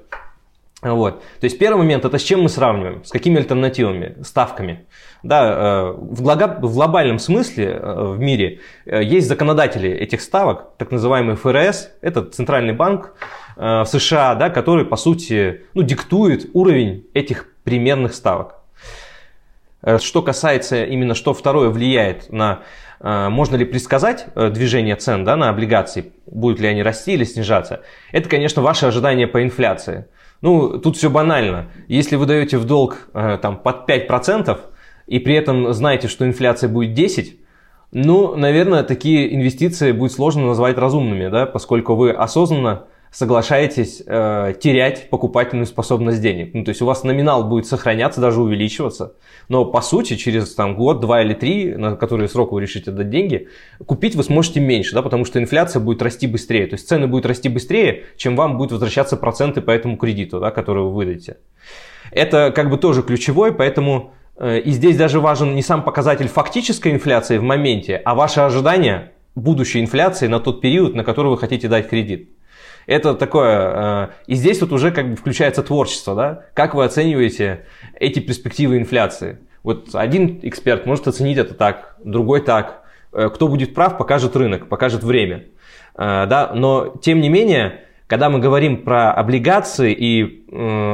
Вот. 0.81 1.21
То 1.39 1.45
есть 1.45 1.57
первый 1.57 1.79
момент 1.79 2.05
это 2.05 2.17
с 2.17 2.21
чем 2.21 2.43
мы 2.43 2.49
сравниваем, 2.49 3.03
с 3.03 3.09
какими 3.09 3.37
альтернативами, 3.37 4.15
ставками. 4.23 4.85
Да, 5.23 5.89
э, 5.89 5.95
в, 5.97 6.21
глобальном 6.21 7.17
смысле 7.17 7.79
э, 7.81 8.03
в 8.13 8.19
мире 8.19 8.59
э, 8.85 9.03
есть 9.03 9.27
законодатели 9.27 9.89
этих 9.89 10.21
ставок, 10.21 10.77
так 10.77 10.91
называемый 10.91 11.35
ФРС, 11.35 11.89
это 12.01 12.23
центральный 12.23 12.73
банк 12.73 13.13
в 13.55 13.85
США, 13.85 14.35
да, 14.35 14.49
который 14.49 14.85
по 14.85 14.95
сути 14.95 15.61
ну, 15.73 15.83
диктует 15.83 16.49
уровень 16.53 17.05
этих 17.13 17.47
примерных 17.63 18.13
ставок. 18.13 18.55
Что 19.99 20.21
касается 20.21 20.83
именно, 20.83 21.13
что 21.15 21.33
второе 21.33 21.69
влияет 21.69 22.31
на 22.31 22.61
можно 22.99 23.55
ли 23.55 23.65
предсказать 23.65 24.27
движение 24.35 24.95
цен 24.95 25.25
да, 25.25 25.35
на 25.35 25.49
облигации, 25.49 26.13
будут 26.25 26.59
ли 26.59 26.67
они 26.67 26.81
расти 26.81 27.13
или 27.13 27.23
снижаться, 27.23 27.81
это, 28.11 28.29
конечно, 28.29 28.61
ваши 28.61 28.85
ожидания 28.87 29.27
по 29.27 29.43
инфляции. 29.43 30.05
Ну, 30.41 30.79
тут 30.79 30.97
все 30.97 31.09
банально. 31.09 31.71
Если 31.87 32.15
вы 32.15 32.25
даете 32.25 32.57
в 32.57 32.65
долг 32.65 33.09
э, 33.13 33.39
там, 33.41 33.57
под 33.57 33.89
5% 33.89 34.59
и 35.07 35.19
при 35.19 35.35
этом 35.35 35.73
знаете, 35.73 36.07
что 36.07 36.25
инфляция 36.25 36.69
будет 36.69 36.97
10%, 36.97 37.37
ну, 37.91 38.35
наверное, 38.35 38.83
такие 38.83 39.33
инвестиции 39.33 39.91
будет 39.91 40.11
сложно 40.11 40.45
назвать 40.45 40.77
разумными, 40.77 41.29
да, 41.29 41.45
поскольку 41.45 41.95
вы 41.95 42.11
осознанно 42.11 42.83
соглашаетесь 43.15 44.03
э, 44.05 44.55
терять 44.59 45.09
покупательную 45.09 45.65
способность 45.67 46.21
денег. 46.21 46.53
Ну, 46.53 46.65
то 46.65 46.69
есть 46.69 46.81
у 46.81 46.85
вас 46.85 47.05
номинал 47.05 47.45
будет 47.47 47.65
сохраняться, 47.65 48.19
даже 48.19 48.41
увеличиваться, 48.41 49.13
но 49.47 49.63
по 49.63 49.79
сути 49.79 50.17
через 50.17 50.53
там, 50.53 50.75
год, 50.75 50.99
два 50.99 51.21
или 51.21 51.33
три, 51.33 51.75
на 51.75 51.95
которые 51.95 52.27
срок 52.27 52.51
вы 52.51 52.61
решите 52.61 52.91
отдать 52.91 53.09
деньги, 53.09 53.47
купить 53.85 54.15
вы 54.15 54.23
сможете 54.23 54.59
меньше, 54.59 54.93
да, 54.93 55.01
потому 55.01 55.23
что 55.23 55.39
инфляция 55.39 55.79
будет 55.79 56.01
расти 56.01 56.27
быстрее. 56.27 56.67
То 56.67 56.73
есть 56.73 56.89
цены 56.89 57.07
будут 57.07 57.25
расти 57.25 57.47
быстрее, 57.47 58.03
чем 58.17 58.35
вам 58.35 58.57
будут 58.57 58.73
возвращаться 58.73 59.15
проценты 59.15 59.61
по 59.61 59.71
этому 59.71 59.95
кредиту, 59.95 60.41
да, 60.41 60.51
который 60.51 60.83
вы 60.83 60.91
выдадите. 60.91 61.37
Это 62.11 62.51
как 62.53 62.69
бы 62.69 62.77
тоже 62.77 63.01
ключевой, 63.01 63.53
поэтому 63.53 64.11
э, 64.35 64.59
и 64.59 64.71
здесь 64.71 64.97
даже 64.97 65.21
важен 65.21 65.55
не 65.55 65.61
сам 65.61 65.85
показатель 65.85 66.27
фактической 66.27 66.91
инфляции 66.91 67.37
в 67.37 67.43
моменте, 67.43 67.95
а 68.03 68.13
ваше 68.13 68.41
ожидание 68.41 69.13
будущей 69.35 69.79
инфляции 69.79 70.27
на 70.27 70.41
тот 70.41 70.59
период, 70.59 70.95
на 70.95 71.05
который 71.05 71.29
вы 71.29 71.37
хотите 71.37 71.69
дать 71.69 71.87
кредит. 71.87 72.34
Это 72.87 73.15
такое, 73.15 73.71
э, 73.73 74.07
и 74.27 74.35
здесь 74.35 74.61
вот 74.61 74.71
уже 74.71 74.91
как 74.91 75.09
бы 75.09 75.15
включается 75.15 75.63
творчество, 75.63 76.15
да? 76.15 76.45
Как 76.53 76.75
вы 76.75 76.85
оцениваете 76.85 77.65
эти 77.99 78.19
перспективы 78.19 78.77
инфляции? 78.77 79.39
Вот 79.63 79.95
один 79.95 80.39
эксперт 80.43 80.85
может 80.85 81.07
оценить 81.07 81.37
это 81.37 81.55
так, 81.55 81.95
другой 82.03 82.41
так. 82.41 82.83
Э, 83.11 83.29
кто 83.33 83.47
будет 83.47 83.73
прав, 83.73 83.97
покажет 83.97 84.35
рынок, 84.35 84.67
покажет 84.67 85.03
время. 85.03 85.45
Э, 85.95 86.25
да? 86.27 86.51
Но 86.53 86.95
тем 87.01 87.21
не 87.21 87.29
менее, 87.29 87.81
когда 88.05 88.29
мы 88.29 88.37
говорим 88.37 88.83
про 88.83 89.11
облигации 89.11 89.91
и 89.91 90.45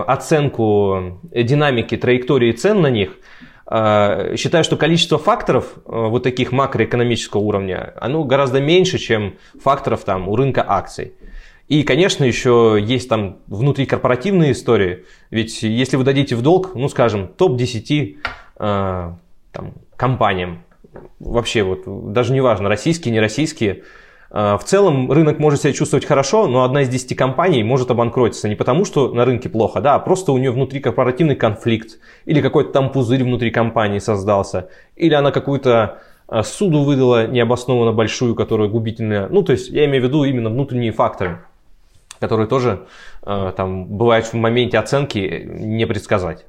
оценку 0.07 1.19
динамики, 1.23 1.97
траектории 1.97 2.53
цен 2.53 2.81
на 2.81 2.89
них, 2.89 3.17
считаю, 3.69 4.63
что 4.63 4.77
количество 4.77 5.17
факторов 5.17 5.73
вот 5.85 6.23
таких 6.23 6.53
макроэкономического 6.53 7.41
уровня, 7.41 7.93
оно 7.99 8.23
гораздо 8.23 8.61
меньше, 8.61 8.97
чем 8.97 9.35
факторов 9.61 10.03
там 10.05 10.29
у 10.29 10.35
рынка 10.37 10.63
акций. 10.65 11.13
И, 11.71 11.83
конечно, 11.83 12.25
еще 12.25 12.77
есть 12.81 13.07
там 13.07 13.37
внутрикорпоративные 13.47 14.51
истории. 14.51 15.05
Ведь 15.29 15.63
если 15.63 15.95
вы 15.95 16.03
дадите 16.03 16.35
в 16.35 16.41
долг, 16.41 16.75
ну, 16.75 16.89
скажем, 16.89 17.29
топ-10 17.29 18.17
э, 18.59 19.11
там, 19.53 19.73
компаниям, 19.95 20.65
вообще 21.21 21.63
вот 21.63 22.11
даже 22.11 22.33
неважно, 22.33 22.67
российские, 22.67 23.13
не 23.13 23.21
российские, 23.21 23.83
э, 24.31 24.57
в 24.57 24.65
целом 24.65 25.09
рынок 25.13 25.39
может 25.39 25.61
себя 25.61 25.71
чувствовать 25.71 26.03
хорошо, 26.03 26.45
но 26.47 26.65
одна 26.65 26.81
из 26.81 26.89
10 26.89 27.15
компаний 27.15 27.63
может 27.63 27.89
обанкротиться 27.89 28.49
не 28.49 28.55
потому, 28.55 28.83
что 28.83 29.13
на 29.13 29.23
рынке 29.23 29.47
плохо, 29.47 29.79
да, 29.79 29.95
а 29.95 29.99
просто 29.99 30.33
у 30.33 30.37
нее 30.37 30.51
внутрикорпоративный 30.51 31.37
конфликт, 31.37 31.99
или 32.25 32.41
какой-то 32.41 32.73
там 32.73 32.91
пузырь 32.91 33.23
внутри 33.23 33.49
компании 33.49 33.99
создался, 33.99 34.67
или 34.97 35.13
она 35.13 35.31
какую-то 35.31 35.99
э, 36.27 36.43
суду 36.43 36.83
выдала 36.83 37.27
необоснованно 37.27 37.93
большую, 37.93 38.35
которая 38.35 38.67
губительная. 38.67 39.29
Ну, 39.29 39.41
то 39.41 39.53
есть 39.53 39.69
я 39.69 39.85
имею 39.85 40.03
в 40.03 40.07
виду 40.07 40.25
именно 40.25 40.49
внутренние 40.49 40.91
факторы 40.91 41.39
которые 42.21 42.47
тоже 42.47 42.85
э, 43.23 43.51
там 43.57 43.85
бывают 43.85 44.27
в 44.27 44.33
моменте 44.35 44.77
оценки 44.77 45.49
не 45.49 45.85
предсказать. 45.87 46.45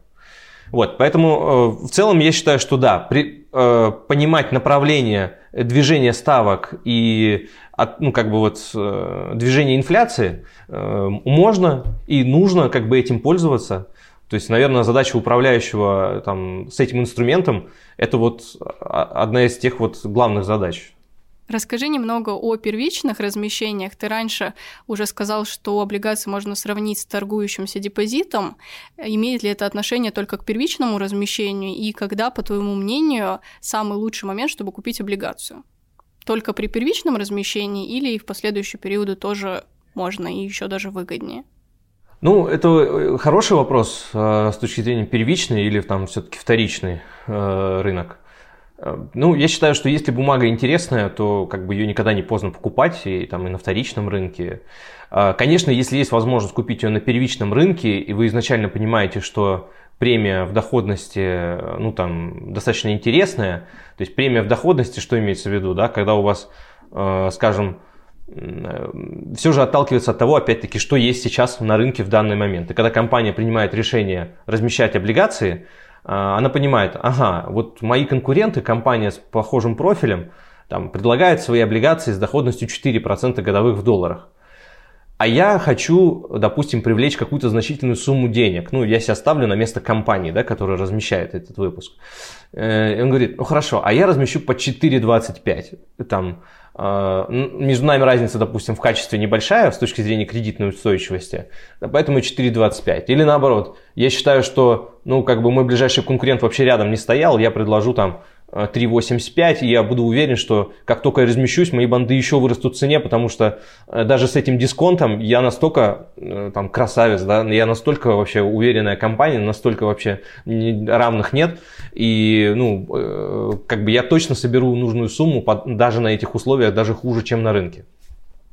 Вот, 0.70 0.98
поэтому 0.98 1.76
э, 1.82 1.86
в 1.86 1.88
целом 1.88 2.18
я 2.18 2.30
считаю, 2.30 2.58
что 2.58 2.76
да, 2.76 2.98
при, 2.98 3.46
э, 3.50 3.92
понимать 4.06 4.52
направление 4.52 5.38
движения 5.52 6.12
ставок 6.12 6.74
и 6.84 7.48
от, 7.72 8.00
ну, 8.00 8.12
как 8.12 8.30
бы 8.30 8.38
вот, 8.38 8.58
движение 8.74 9.76
инфляции 9.76 10.46
можно 10.68 11.84
и 12.06 12.22
нужно 12.22 12.68
как 12.68 12.88
бы 12.88 12.98
этим 12.98 13.20
пользоваться. 13.20 13.88
То 14.28 14.34
есть, 14.34 14.48
наверное, 14.48 14.82
задача 14.82 15.16
управляющего 15.16 16.22
там, 16.24 16.70
с 16.70 16.80
этим 16.80 17.00
инструментом 17.00 17.68
это 17.98 18.16
вот 18.16 18.42
одна 18.80 19.44
из 19.44 19.58
тех 19.58 19.78
вот 19.80 19.98
главных 20.04 20.44
задач. 20.44 20.92
Расскажи 21.49 21.88
немного 21.88 22.30
о 22.30 22.56
первичных 22.56 23.20
размещениях. 23.20 23.96
Ты 23.96 24.08
раньше 24.08 24.54
уже 24.87 25.06
сказал, 25.06 25.44
что 25.44 25.80
облигации 25.80 26.30
можно 26.30 26.54
сравнить 26.54 27.00
с 27.00 27.04
торгующимся 27.04 27.78
депозитом. 27.78 28.56
Имеет 28.96 29.42
ли 29.42 29.50
это 29.50 29.66
отношение 29.66 30.12
только 30.12 30.38
к 30.38 30.44
первичному 30.44 30.99
размещению? 30.99 31.75
И 31.75 31.92
когда, 31.92 32.30
по 32.30 32.42
твоему 32.42 32.75
мнению, 32.75 33.40
самый 33.61 33.99
лучший 33.99 34.26
момент, 34.26 34.50
чтобы 34.50 34.72
купить 34.72 35.00
облигацию? 35.00 35.64
Только 36.25 36.52
при 36.52 36.68
первичном 36.68 37.16
размещении 37.16 37.88
или 37.88 38.11
и 38.11 38.18
в 38.18 38.25
последующие 38.25 38.78
периоды 38.78 39.16
тоже 39.16 39.64
можно 39.94 40.28
и 40.28 40.44
еще 40.44 40.68
даже 40.68 40.90
выгоднее? 40.90 41.44
Ну, 42.22 42.46
это 42.46 42.68
э, 42.68 43.18
хороший 43.18 43.56
вопрос 43.56 44.08
э, 44.14 44.50
с 44.52 44.56
точки 44.56 44.80
зрения 44.80 45.04
первичный 45.04 45.64
или 45.66 45.80
там 45.80 46.06
все-таки 46.06 46.38
вторичный 46.38 47.02
э, 47.26 47.80
рынок. 47.82 48.18
Э, 48.82 48.96
ну, 49.14 49.34
я 49.34 49.48
считаю, 49.48 49.74
что 49.74 49.88
если 49.88 50.10
бумага 50.10 50.48
интересная, 50.48 51.08
то 51.08 51.46
как 51.46 51.66
бы 51.66 51.74
ее 51.74 51.86
никогда 51.86 52.12
не 52.12 52.22
поздно 52.22 52.50
покупать, 52.50 53.02
и 53.04 53.26
там 53.26 53.46
и 53.46 53.50
на 53.50 53.58
вторичном 53.58 54.08
рынке. 54.08 54.62
Э, 55.10 55.34
конечно, 55.38 55.70
если 55.70 55.96
есть 55.96 56.12
возможность 56.12 56.54
купить 56.54 56.82
ее 56.82 56.90
на 56.90 57.00
первичном 57.00 57.54
рынке, 57.54 57.98
и 57.98 58.12
вы 58.12 58.26
изначально 58.26 58.68
понимаете, 58.68 59.20
что 59.20 59.70
премия 59.98 60.44
в 60.44 60.52
доходности, 60.52 61.78
ну, 61.78 61.92
там, 61.92 62.52
достаточно 62.52 62.92
интересная, 62.92 63.68
то 63.96 64.02
есть 64.02 64.16
премия 64.16 64.42
в 64.42 64.48
доходности, 64.48 64.98
что 64.98 65.18
имеется 65.18 65.48
в 65.48 65.52
виду, 65.52 65.74
да, 65.74 65.88
когда 65.88 66.14
у 66.14 66.22
вас, 66.22 66.50
э, 66.90 67.28
скажем, 67.32 67.78
все 69.36 69.52
же 69.52 69.60
отталкивается 69.60 70.12
от 70.12 70.18
того, 70.18 70.36
опять-таки, 70.36 70.78
что 70.78 70.96
есть 70.96 71.22
сейчас 71.22 71.60
на 71.60 71.76
рынке 71.76 72.02
в 72.02 72.08
данный 72.08 72.34
момент. 72.34 72.70
И 72.70 72.74
когда 72.74 72.88
компания 72.88 73.32
принимает 73.32 73.74
решение 73.74 74.36
размещать 74.46 74.96
облигации, 74.96 75.66
она 76.04 76.49
понимает, 76.49 76.97
ага, 77.00 77.47
вот 77.49 77.80
мои 77.82 78.04
конкуренты, 78.04 78.61
компания 78.61 79.11
с 79.11 79.18
похожим 79.18 79.76
профилем, 79.76 80.32
там, 80.68 80.90
предлагает 80.90 81.42
свои 81.42 81.61
облигации 81.61 82.12
с 82.12 82.18
доходностью 82.18 82.68
4% 82.68 83.40
годовых 83.40 83.76
в 83.76 83.82
долларах. 83.82 84.28
А 85.22 85.26
я 85.28 85.60
хочу, 85.60 86.26
допустим, 86.36 86.82
привлечь 86.82 87.16
какую-то 87.16 87.48
значительную 87.48 87.94
сумму 87.94 88.26
денег. 88.26 88.72
Ну, 88.72 88.82
я 88.82 88.98
себя 88.98 89.14
ставлю 89.14 89.46
на 89.46 89.54
место 89.54 89.78
компании, 89.78 90.32
да, 90.32 90.42
которая 90.42 90.76
размещает 90.76 91.36
этот 91.36 91.58
выпуск. 91.58 91.92
Э, 92.52 92.98
и 92.98 93.00
он 93.00 93.08
говорит, 93.10 93.36
ну 93.36 93.44
хорошо, 93.44 93.82
а 93.84 93.92
я 93.92 94.08
размещу 94.08 94.40
по 94.40 94.50
4,25. 94.50 95.78
Там, 96.08 96.42
а, 96.74 97.28
между 97.30 97.86
нами 97.86 98.02
разница, 98.02 98.38
допустим, 98.38 98.74
в 98.74 98.80
качестве 98.80 99.16
небольшая 99.16 99.70
с 99.70 99.78
точки 99.78 100.00
зрения 100.00 100.24
кредитной 100.24 100.70
устойчивости, 100.70 101.46
поэтому 101.78 102.18
4,25. 102.18 103.04
Или 103.06 103.22
наоборот, 103.22 103.78
я 103.94 104.10
считаю, 104.10 104.42
что 104.42 104.98
ну, 105.04 105.22
как 105.22 105.42
бы 105.42 105.52
мой 105.52 105.62
ближайший 105.64 106.02
конкурент 106.02 106.42
вообще 106.42 106.64
рядом 106.64 106.90
не 106.90 106.96
стоял, 106.96 107.38
я 107.38 107.52
предложу 107.52 107.94
там 107.94 108.22
3,85, 108.52 109.61
и 109.62 109.66
я 109.68 109.82
буду 109.82 110.04
уверен, 110.04 110.37
что 110.37 110.73
как 110.85 111.00
только 111.02 111.23
я 111.23 111.26
размещусь, 111.26 111.73
мои 111.73 111.87
банды 111.87 112.14
еще 112.14 112.38
вырастут 112.38 112.76
в 112.76 112.78
цене, 112.78 113.00
потому 113.00 113.28
что 113.28 113.61
э, 113.88 114.04
даже 114.04 114.28
с 114.28 114.37
этим 114.37 114.59
дисконтом 114.59 115.18
я 115.21 115.40
настолько 115.40 116.09
э, 116.16 116.50
там 116.52 116.68
красавец, 116.68 117.23
да, 117.23 117.42
я 117.44 117.64
настолько 117.64 118.09
вообще 118.09 118.42
уверенная 118.42 118.97
компания, 118.97 119.38
настолько 119.38 119.85
вообще 119.85 120.21
равных 120.44 121.32
нет, 121.32 121.61
и 121.94 122.52
ну, 122.54 122.87
э, 122.94 123.50
как 123.66 123.85
бы 123.85 123.90
я 123.90 124.02
точно 124.02 124.35
соберу 124.35 124.75
нужную 124.75 125.09
сумму 125.09 125.42
даже 125.66 126.00
на 126.00 126.09
этих 126.09 126.35
условиях, 126.35 126.75
даже 126.75 126.92
хуже, 126.92 127.23
чем 127.23 127.42
на 127.42 127.54
рынке. 127.54 127.87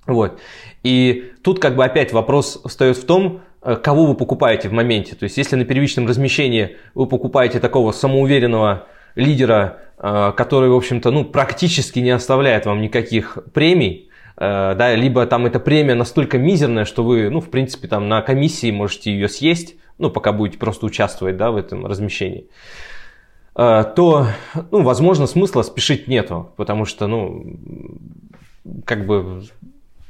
Вот. 0.07 0.39
И 0.83 1.33
тут 1.43 1.59
как 1.59 1.75
бы 1.75 1.83
опять 1.83 2.13
вопрос 2.13 2.61
встает 2.65 2.97
в 2.97 3.05
том, 3.05 3.41
кого 3.83 4.05
вы 4.05 4.15
покупаете 4.15 4.69
в 4.69 4.71
моменте. 4.71 5.15
То 5.15 5.25
есть, 5.25 5.37
если 5.37 5.57
на 5.57 5.65
первичном 5.65 6.07
размещении 6.07 6.77
вы 6.95 7.05
покупаете 7.05 7.59
такого 7.59 7.91
самоуверенного 7.91 8.87
лидера, 9.15 9.79
э, 9.97 10.31
который, 10.35 10.69
в 10.69 10.75
общем-то, 10.75 11.11
ну, 11.11 11.25
практически 11.25 11.99
не 11.99 12.11
оставляет 12.11 12.65
вам 12.65 12.81
никаких 12.81 13.37
премий, 13.53 14.09
э, 14.37 14.75
да, 14.75 14.95
либо 14.95 15.25
там 15.25 15.45
эта 15.45 15.59
премия 15.59 15.95
настолько 15.95 16.37
мизерная, 16.37 16.85
что 16.85 17.03
вы, 17.03 17.29
ну, 17.29 17.41
в 17.41 17.49
принципе, 17.49 17.87
там 17.87 18.07
на 18.07 18.21
комиссии 18.21 18.71
можете 18.71 19.11
ее 19.11 19.29
съесть, 19.29 19.75
ну, 19.97 20.09
пока 20.09 20.31
будете 20.31 20.57
просто 20.57 20.85
участвовать, 20.85 21.37
да, 21.37 21.51
в 21.51 21.57
этом 21.57 21.85
размещении, 21.85 22.47
э, 23.55 23.83
то, 23.95 24.27
ну, 24.71 24.83
возможно, 24.83 25.27
смысла 25.27 25.61
спешить 25.63 26.07
нету, 26.07 26.53
потому 26.55 26.85
что, 26.85 27.07
ну, 27.07 27.57
как 28.85 29.05
бы 29.05 29.43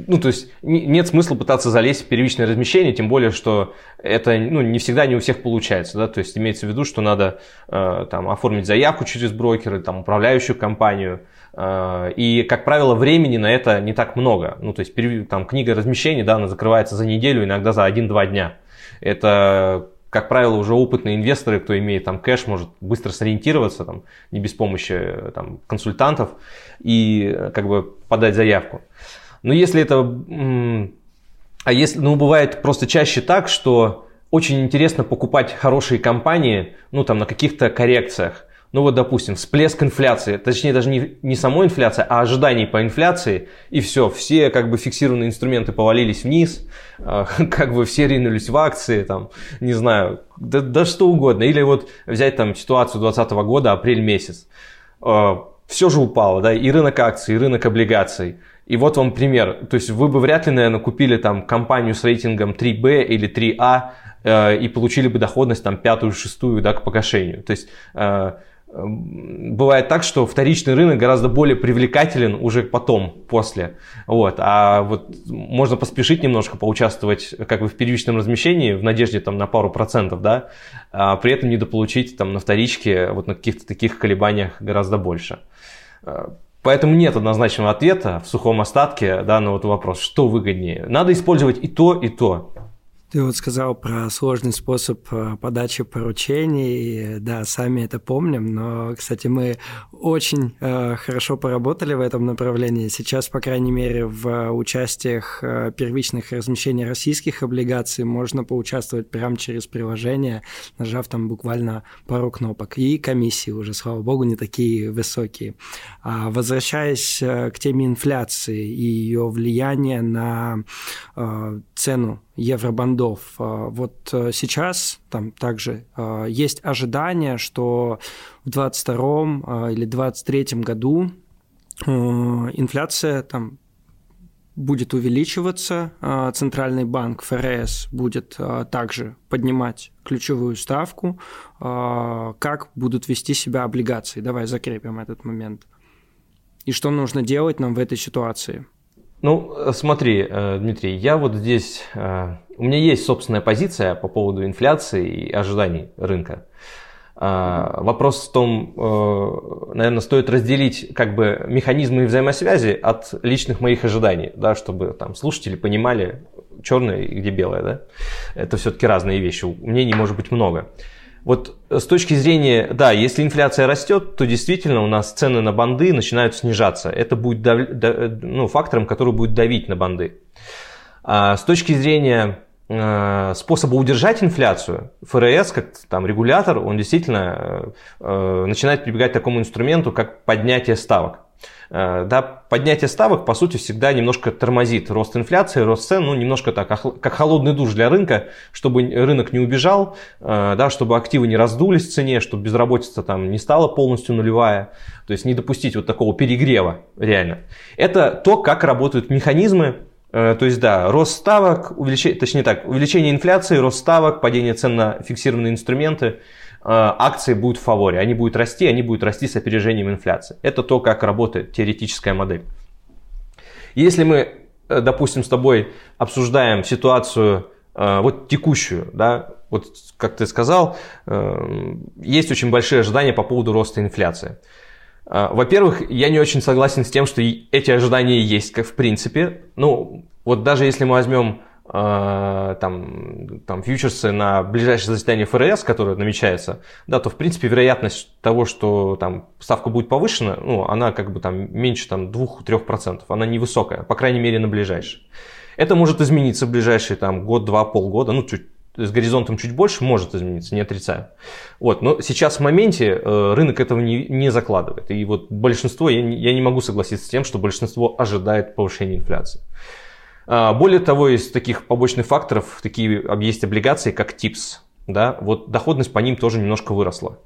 ну, 0.07 0.17
то 0.17 0.27
есть 0.27 0.51
нет 0.61 1.07
смысла 1.07 1.35
пытаться 1.35 1.69
залезть 1.69 2.05
в 2.05 2.07
первичное 2.07 2.47
размещение, 2.47 2.93
тем 2.93 3.09
более, 3.09 3.31
что 3.31 3.73
это 4.01 4.37
ну, 4.37 4.61
не 4.61 4.79
всегда 4.79 5.05
не 5.05 5.15
у 5.15 5.19
всех 5.19 5.41
получается. 5.41 5.97
Да? 5.97 6.07
То 6.07 6.19
есть 6.19 6.37
имеется 6.37 6.65
в 6.65 6.69
виду, 6.69 6.85
что 6.85 7.01
надо 7.01 7.39
э, 7.67 8.05
там, 8.09 8.29
оформить 8.29 8.65
заявку 8.65 9.05
через 9.05 9.31
брокеры, 9.31 9.81
там, 9.81 9.99
управляющую 9.99 10.55
компанию. 10.57 11.21
Э, 11.53 12.11
и, 12.15 12.43
как 12.43 12.65
правило, 12.65 12.95
времени 12.95 13.37
на 13.37 13.51
это 13.51 13.79
не 13.81 13.93
так 13.93 14.15
много. 14.15 14.57
Ну, 14.61 14.73
то 14.73 14.79
есть 14.81 14.93
там, 15.27 15.45
книга 15.45 15.75
размещения 15.75 16.23
да, 16.23 16.35
она 16.35 16.47
закрывается 16.47 16.95
за 16.95 17.05
неделю, 17.05 17.43
иногда 17.43 17.73
за 17.73 17.87
1-2 17.87 18.27
дня. 18.27 18.55
Это 19.01 19.89
как 20.09 20.27
правило, 20.27 20.55
уже 20.55 20.73
опытные 20.73 21.15
инвесторы, 21.17 21.59
кто 21.59 21.77
имеет 21.77 22.03
там 22.03 22.19
кэш, 22.19 22.47
может 22.47 22.69
быстро 22.81 23.11
сориентироваться, 23.11 23.85
там, 23.85 24.03
не 24.31 24.39
без 24.39 24.53
помощи 24.53 24.99
там, 25.35 25.59
консультантов, 25.67 26.31
и 26.81 27.31
э, 27.31 27.51
как 27.51 27.67
бы 27.67 27.83
подать 28.07 28.33
заявку. 28.33 28.81
Но 29.43 29.53
если 29.53 29.81
это... 29.81 29.99
А 31.65 31.73
если, 31.73 31.99
ну, 31.99 32.15
бывает 32.15 32.61
просто 32.61 32.87
чаще 32.87 33.21
так, 33.21 33.49
что 33.49 34.07
очень 34.31 34.61
интересно 34.61 35.03
покупать 35.03 35.53
хорошие 35.53 35.99
компании, 35.99 36.75
ну, 36.91 37.03
там, 37.03 37.17
на 37.17 37.25
каких-то 37.25 37.69
коррекциях. 37.69 38.45
ну 38.71 38.83
вот, 38.83 38.93
допустим, 38.93 39.35
всплеск 39.35 39.81
инфляции, 39.81 40.37
точнее 40.37 40.73
даже 40.73 40.89
не, 40.89 41.17
не 41.23 41.35
самой 41.35 41.65
инфляция, 41.65 42.05
а 42.07 42.21
ожиданий 42.21 42.67
по 42.67 42.83
инфляции, 42.83 43.49
и 43.71 43.81
все, 43.81 44.09
все 44.09 44.51
как 44.51 44.69
бы 44.69 44.77
фиксированные 44.77 45.29
инструменты 45.29 45.71
повалились 45.71 46.23
вниз, 46.23 46.67
э, 46.99 47.25
как 47.51 47.73
бы 47.73 47.85
все 47.85 48.07
ринулись 48.07 48.49
в 48.49 48.55
акции, 48.55 49.03
там, 49.03 49.31
не 49.59 49.73
знаю, 49.73 50.21
да, 50.37 50.61
да 50.61 50.85
что 50.85 51.09
угодно. 51.09 51.43
Или 51.43 51.61
вот 51.61 51.89
взять 52.05 52.35
там 52.35 52.55
ситуацию 52.55 53.01
2020 53.01 53.31
года, 53.45 53.71
апрель 53.71 54.01
месяц. 54.01 54.47
Э, 55.01 55.37
все 55.65 55.89
же 55.89 55.99
упало, 55.99 56.41
да, 56.41 56.53
и 56.53 56.69
рынок 56.71 56.99
акций, 56.99 57.35
и 57.35 57.37
рынок 57.37 57.65
облигаций. 57.65 58.37
И 58.69 58.77
вот 58.77 58.97
вам 58.97 59.11
пример. 59.11 59.65
То 59.69 59.75
есть 59.75 59.89
вы 59.89 60.07
бы 60.07 60.19
вряд 60.19 60.45
ли, 60.45 60.53
наверное, 60.53 60.79
купили 60.79 61.17
там 61.17 61.45
компанию 61.47 61.95
с 61.95 62.03
рейтингом 62.03 62.51
3B 62.51 63.03
или 63.03 63.27
3A 63.27 63.81
э, 64.23 64.57
и 64.57 64.69
получили 64.69 65.07
бы 65.07 65.17
доходность 65.17 65.63
там 65.63 65.75
пятую, 65.75 66.11
шестую, 66.11 66.61
да, 66.61 66.73
к 66.73 66.83
погашению. 66.83 67.41
То 67.41 67.51
есть 67.51 67.67
э, 67.95 68.33
бывает 68.71 69.87
так, 69.87 70.03
что 70.03 70.27
вторичный 70.27 70.75
рынок 70.75 70.99
гораздо 70.99 71.29
более 71.29 71.55
привлекателен 71.55 72.37
уже 72.39 72.61
потом, 72.61 73.25
после. 73.27 73.77
Вот. 74.05 74.35
А 74.37 74.83
вот 74.83 75.15
можно 75.25 75.75
поспешить 75.75 76.21
немножко, 76.21 76.55
поучаствовать 76.55 77.33
как 77.47 77.61
бы 77.61 77.69
в 77.69 77.75
первичном 77.75 78.17
размещении 78.17 78.73
в 78.73 78.83
надежде 78.83 79.19
там, 79.19 79.39
на 79.39 79.47
пару 79.47 79.71
процентов, 79.71 80.21
да, 80.21 80.49
а 80.91 81.15
при 81.15 81.33
этом 81.33 81.49
недополучить 81.49 82.17
там, 82.17 82.33
на 82.33 82.39
вторичке 82.39 83.09
вот 83.09 83.25
на 83.25 83.33
каких-то 83.33 83.65
таких 83.65 83.97
колебаниях 83.97 84.61
гораздо 84.61 84.99
больше. 84.99 85.39
Поэтому 86.69 86.93
нет 86.93 87.15
однозначного 87.15 87.71
ответа 87.71 88.21
в 88.23 88.27
сухом 88.27 88.61
остатке 88.61 89.23
да, 89.23 89.39
на 89.39 89.53
вот 89.53 89.65
вопрос, 89.65 89.99
что 89.99 90.27
выгоднее. 90.27 90.85
Надо 90.87 91.13
использовать 91.13 91.57
и 91.57 91.67
то, 91.67 91.95
и 91.95 92.09
то. 92.09 92.53
Ты 93.11 93.23
вот 93.23 93.35
сказал 93.35 93.73
про 93.73 94.07
сложный 94.11 94.53
способ 94.53 95.07
э, 95.11 95.35
подачи 95.41 95.83
поручений. 95.83 97.17
Да, 97.19 97.43
сами 97.43 97.81
это 97.81 97.97
помним, 97.97 98.53
но, 98.53 98.93
кстати, 98.95 99.25
мы 99.25 99.57
очень 99.91 100.55
э, 100.59 100.95
хорошо 100.95 101.35
поработали 101.35 101.95
в 101.95 102.01
этом 102.01 102.27
направлении. 102.27 102.87
Сейчас, 102.87 103.27
по 103.27 103.41
крайней 103.41 103.71
мере, 103.71 104.05
в 104.05 104.51
участиях 104.51 105.39
э, 105.41 105.71
первичных 105.75 106.31
размещений 106.31 106.85
российских 106.85 107.41
облигаций 107.41 108.03
можно 108.03 108.43
поучаствовать 108.43 109.09
прямо 109.09 109.37
через 109.37 109.65
приложение, 109.65 110.43
нажав 110.77 111.07
там 111.07 111.27
буквально 111.29 111.81
пару 112.05 112.29
кнопок. 112.29 112.77
И 112.77 112.99
комиссии 112.99 113.49
уже, 113.49 113.73
слава 113.73 114.03
богу, 114.03 114.23
не 114.23 114.35
такие 114.35 114.91
высокие. 114.91 115.55
А 116.03 116.29
возвращаясь 116.29 117.23
э, 117.23 117.49
к 117.49 117.57
теме 117.57 117.87
инфляции 117.87 118.69
и 118.69 118.83
ее 118.83 119.27
влияния 119.29 120.03
на 120.03 120.63
э, 121.15 121.59
цену 121.73 122.21
евробандов. 122.39 123.35
А, 123.37 123.69
вот 123.69 124.09
э, 124.13 124.31
сейчас 124.33 124.99
там 125.09 125.31
также 125.31 125.85
а, 125.95 126.25
есть 126.25 126.63
ожидание, 126.63 127.37
что 127.37 127.99
в 128.45 128.49
2022 128.49 128.95
а, 128.95 129.71
или 129.71 129.85
2023 129.85 130.61
году 130.61 131.11
э, 131.85 131.91
инфляция 131.91 133.23
там 133.23 133.59
будет 134.55 134.93
увеличиваться, 134.93 135.93
Центральный 136.33 136.83
банк 136.83 137.21
ФРС 137.21 137.87
будет 137.93 138.37
также 138.69 139.15
поднимать 139.29 139.93
ключевую 140.03 140.57
ставку, 140.57 141.17
как 141.59 142.69
будут 142.75 143.07
вести 143.07 143.33
себя 143.33 143.63
облигации. 143.63 144.19
Давай 144.19 144.47
закрепим 144.47 144.99
этот 144.99 145.23
момент. 145.23 145.65
И 146.65 146.73
что 146.73 146.91
нужно 146.91 147.21
делать 147.21 147.61
нам 147.61 147.73
в 147.73 147.79
этой 147.79 147.97
ситуации? 147.97 148.65
Ну, 149.21 149.53
э, 149.57 149.73
смотри, 149.73 150.25
э, 150.29 150.57
Дмитрий, 150.59 150.95
я 150.95 151.17
вот 151.17 151.35
здесь, 151.35 151.83
э, 151.93 152.35
у 152.57 152.63
меня 152.63 152.77
есть 152.77 153.05
собственная 153.05 153.41
позиция 153.41 153.95
по 153.95 154.07
поводу 154.07 154.45
инфляции 154.45 155.07
и 155.07 155.31
ожиданий 155.31 155.89
рынка. 155.97 156.45
Вопрос 157.21 158.29
в 158.29 158.31
том, 158.31 158.73
наверное, 159.73 159.99
стоит 159.99 160.29
разделить 160.29 160.93
как 160.95 161.15
бы 161.15 161.43
механизмы 161.49 162.05
взаимосвязи 162.05 162.79
от 162.81 163.13
личных 163.23 163.59
моих 163.59 163.83
ожиданий, 163.83 164.31
да, 164.37 164.55
чтобы 164.55 164.93
там 164.93 165.15
слушатели 165.15 165.57
понимали, 165.57 166.25
черное 166.63 167.01
и 167.01 167.19
где 167.19 167.29
белое, 167.29 167.61
да. 167.61 167.81
Это 168.35 168.55
все-таки 168.55 168.87
разные 168.87 169.19
вещи, 169.19 169.43
мнений 169.43 169.95
может 169.95 170.15
быть 170.15 170.31
много. 170.31 170.69
Вот 171.23 171.57
с 171.69 171.85
точки 171.85 172.13
зрения, 172.13 172.69
да, 172.73 172.91
если 172.91 173.23
инфляция 173.23 173.67
растет, 173.67 174.15
то 174.15 174.25
действительно 174.25 174.81
у 174.83 174.87
нас 174.87 175.11
цены 175.11 175.41
на 175.41 175.51
банды 175.51 175.93
начинают 175.93 176.35
снижаться. 176.35 176.89
Это 176.89 177.15
будет 177.15 177.41
дав, 177.41 177.67
ну, 178.21 178.47
фактором, 178.47 178.85
который 178.85 179.13
будет 179.13 179.33
давить 179.33 179.67
на 179.67 179.75
банды. 179.75 180.17
А 181.03 181.37
с 181.37 181.43
точки 181.43 181.73
зрения 181.73 182.39
э, 182.67 183.33
способа 183.35 183.75
удержать 183.75 184.23
инфляцию, 184.23 184.91
ФРС, 185.05 185.51
как 185.51 185.77
там 185.89 186.05
регулятор, 186.05 186.57
он 186.59 186.77
действительно 186.77 187.73
э, 187.99 188.05
э 188.05 188.45
начинает 188.45 188.83
прибегать 188.83 189.11
к 189.11 189.13
такому 189.13 189.39
инструменту, 189.39 189.91
как 189.91 190.23
поднятие 190.23 190.75
ставок. 190.75 191.19
Э, 191.69 192.05
да, 192.05 192.21
поднятие 192.21 192.87
ставок, 192.87 193.25
по 193.25 193.33
сути, 193.33 193.57
всегда 193.57 193.93
немножко 193.93 194.31
тормозит 194.31 194.89
рост 194.89 195.15
инфляции, 195.15 195.61
рост 195.61 195.87
цен, 195.87 196.03
ну, 196.03 196.15
немножко 196.15 196.51
так, 196.51 196.67
как 196.67 197.13
холодный 197.13 197.53
душ 197.53 197.73
для 197.73 197.89
рынка, 197.89 198.29
чтобы 198.51 198.81
рынок 198.81 199.33
не 199.33 199.39
убежал, 199.39 199.95
э, 200.19 200.55
да, 200.57 200.69
чтобы 200.69 200.97
активы 200.97 201.27
не 201.27 201.37
раздулись 201.37 201.87
в 201.87 201.93
цене, 201.93 202.21
чтобы 202.21 202.43
безработица 202.43 203.03
там 203.03 203.29
не 203.31 203.37
стала 203.37 203.67
полностью 203.67 204.15
нулевая, 204.15 204.71
то 205.05 205.13
есть 205.13 205.25
не 205.25 205.35
допустить 205.35 205.75
вот 205.75 205.85
такого 205.85 206.15
перегрева 206.15 206.79
реально. 206.97 207.39
Это 207.77 208.11
то, 208.11 208.37
как 208.37 208.63
работают 208.63 209.11
механизмы, 209.11 209.75
э, 210.11 210.35
то 210.39 210.45
есть, 210.45 210.59
да, 210.59 210.91
рост 210.91 211.15
ставок, 211.15 211.77
увеличение, 211.77 212.19
точнее 212.19 212.43
так, 212.43 212.67
увеличение 212.67 213.11
инфляции, 213.11 213.57
рост 213.57 213.77
ставок, 213.77 214.21
падение 214.21 214.55
цен 214.55 214.75
на 214.75 215.03
фиксированные 215.03 215.53
инструменты– 215.53 216.19
акции 216.61 217.33
будут 217.33 217.57
в 217.57 217.61
фаворе, 217.63 217.99
они 217.99 218.13
будут 218.13 218.35
расти, 218.35 218.67
они 218.67 218.81
будут 218.81 219.03
расти 219.03 219.27
с 219.27 219.35
опережением 219.35 219.89
инфляции. 219.89 220.37
Это 220.41 220.63
то, 220.63 220.79
как 220.79 221.03
работает 221.03 221.53
теоретическая 221.53 222.13
модель. 222.13 222.43
Если 223.75 224.03
мы, 224.03 224.47
э, 224.67 224.81
допустим, 224.81 225.23
с 225.23 225.27
тобой 225.27 225.69
обсуждаем 225.97 226.63
ситуацию 226.63 227.47
э, 227.75 227.99
вот 228.01 228.27
текущую, 228.27 228.89
да, 228.93 229.35
вот 229.49 229.65
как 229.97 230.15
ты 230.15 230.27
сказал, 230.27 230.77
есть 231.97 232.29
очень 232.29 232.51
большие 232.51 232.81
ожидания 232.81 233.13
по 233.13 233.23
поводу 233.23 233.51
роста 233.51 233.81
инфляции. 233.81 234.37
Во-первых, 235.05 235.89
я 235.89 236.09
не 236.09 236.19
очень 236.19 236.39
согласен 236.39 236.85
с 236.85 236.91
тем, 236.91 237.07
что 237.07 237.23
эти 237.23 237.71
ожидания 237.71 238.21
есть, 238.21 238.51
как 238.51 238.67
в 238.67 238.75
принципе. 238.75 239.41
Ну, 239.55 240.05
вот 240.23 240.43
даже 240.43 240.65
если 240.65 240.83
мы 240.83 240.91
возьмем 240.91 241.41
Э, 241.41 241.48
там, 241.71 243.41
там 243.45 243.63
фьючерсы 243.63 244.11
на 244.11 244.43
ближайшее 244.43 244.93
заседание 244.93 245.25
ФРС, 245.25 245.63
которое 245.63 245.95
намечается, 245.95 246.61
да, 246.87 246.99
то 246.99 247.09
в 247.09 247.15
принципе 247.15 247.47
вероятность 247.47 248.09
того, 248.21 248.45
что 248.45 248.95
там 248.95 249.29
ставка 249.39 249.69
будет 249.69 249.87
повышена, 249.87 250.37
ну, 250.41 250.65
она 250.65 250.91
как 250.91 251.13
бы 251.13 251.19
там 251.19 251.53
меньше 251.53 251.87
там 251.87 252.09
2-3%, 252.09 253.01
она 253.07 253.25
невысокая, 253.25 253.83
по 253.83 253.95
крайней 253.95 254.19
мере 254.19 254.39
на 254.39 254.47
ближайшее. 254.47 255.03
Это 255.57 255.75
может 255.75 256.01
измениться 256.01 256.45
в 256.45 256.51
ближайшие 256.51 256.97
там 256.97 257.25
год-два, 257.25 257.65
полгода, 257.65 258.13
ну, 258.13 258.23
чуть 258.23 258.47
с 258.77 258.91
горизонтом 258.91 259.37
чуть 259.37 259.53
больше 259.53 259.83
может 259.83 260.15
измениться, 260.15 260.55
не 260.55 260.61
отрицаю. 260.61 261.07
Вот, 261.59 261.81
но 261.81 262.01
сейчас 262.01 262.37
в 262.37 262.39
моменте 262.39 262.87
э, 262.87 263.33
рынок 263.33 263.59
этого 263.59 263.79
не, 263.79 264.07
не 264.07 264.31
закладывает. 264.31 264.89
И 264.89 265.03
вот 265.05 265.31
большинство, 265.31 265.89
я 265.89 266.01
не, 266.01 266.17
я 266.17 266.33
не 266.33 266.41
могу 266.41 266.61
согласиться 266.61 267.05
с 267.05 267.09
тем, 267.09 267.23
что 267.23 267.37
большинство 267.37 267.95
ожидает 267.99 268.55
повышения 268.55 268.97
инфляции. 268.97 269.41
А, 270.31 270.53
более 270.53 270.79
того, 270.79 271.09
из 271.09 271.31
таких 271.31 271.65
побочных 271.65 272.05
факторов, 272.05 272.59
такие 272.61 273.03
есть 273.19 273.43
облигации, 273.43 273.89
как 273.89 274.15
ТИПС. 274.15 274.63
Да? 274.85 275.17
Вот 275.21 275.49
доходность 275.49 275.91
по 275.91 275.99
ним 275.99 276.15
тоже 276.15 276.37
немножко 276.39 276.73
выросла. 276.73 277.17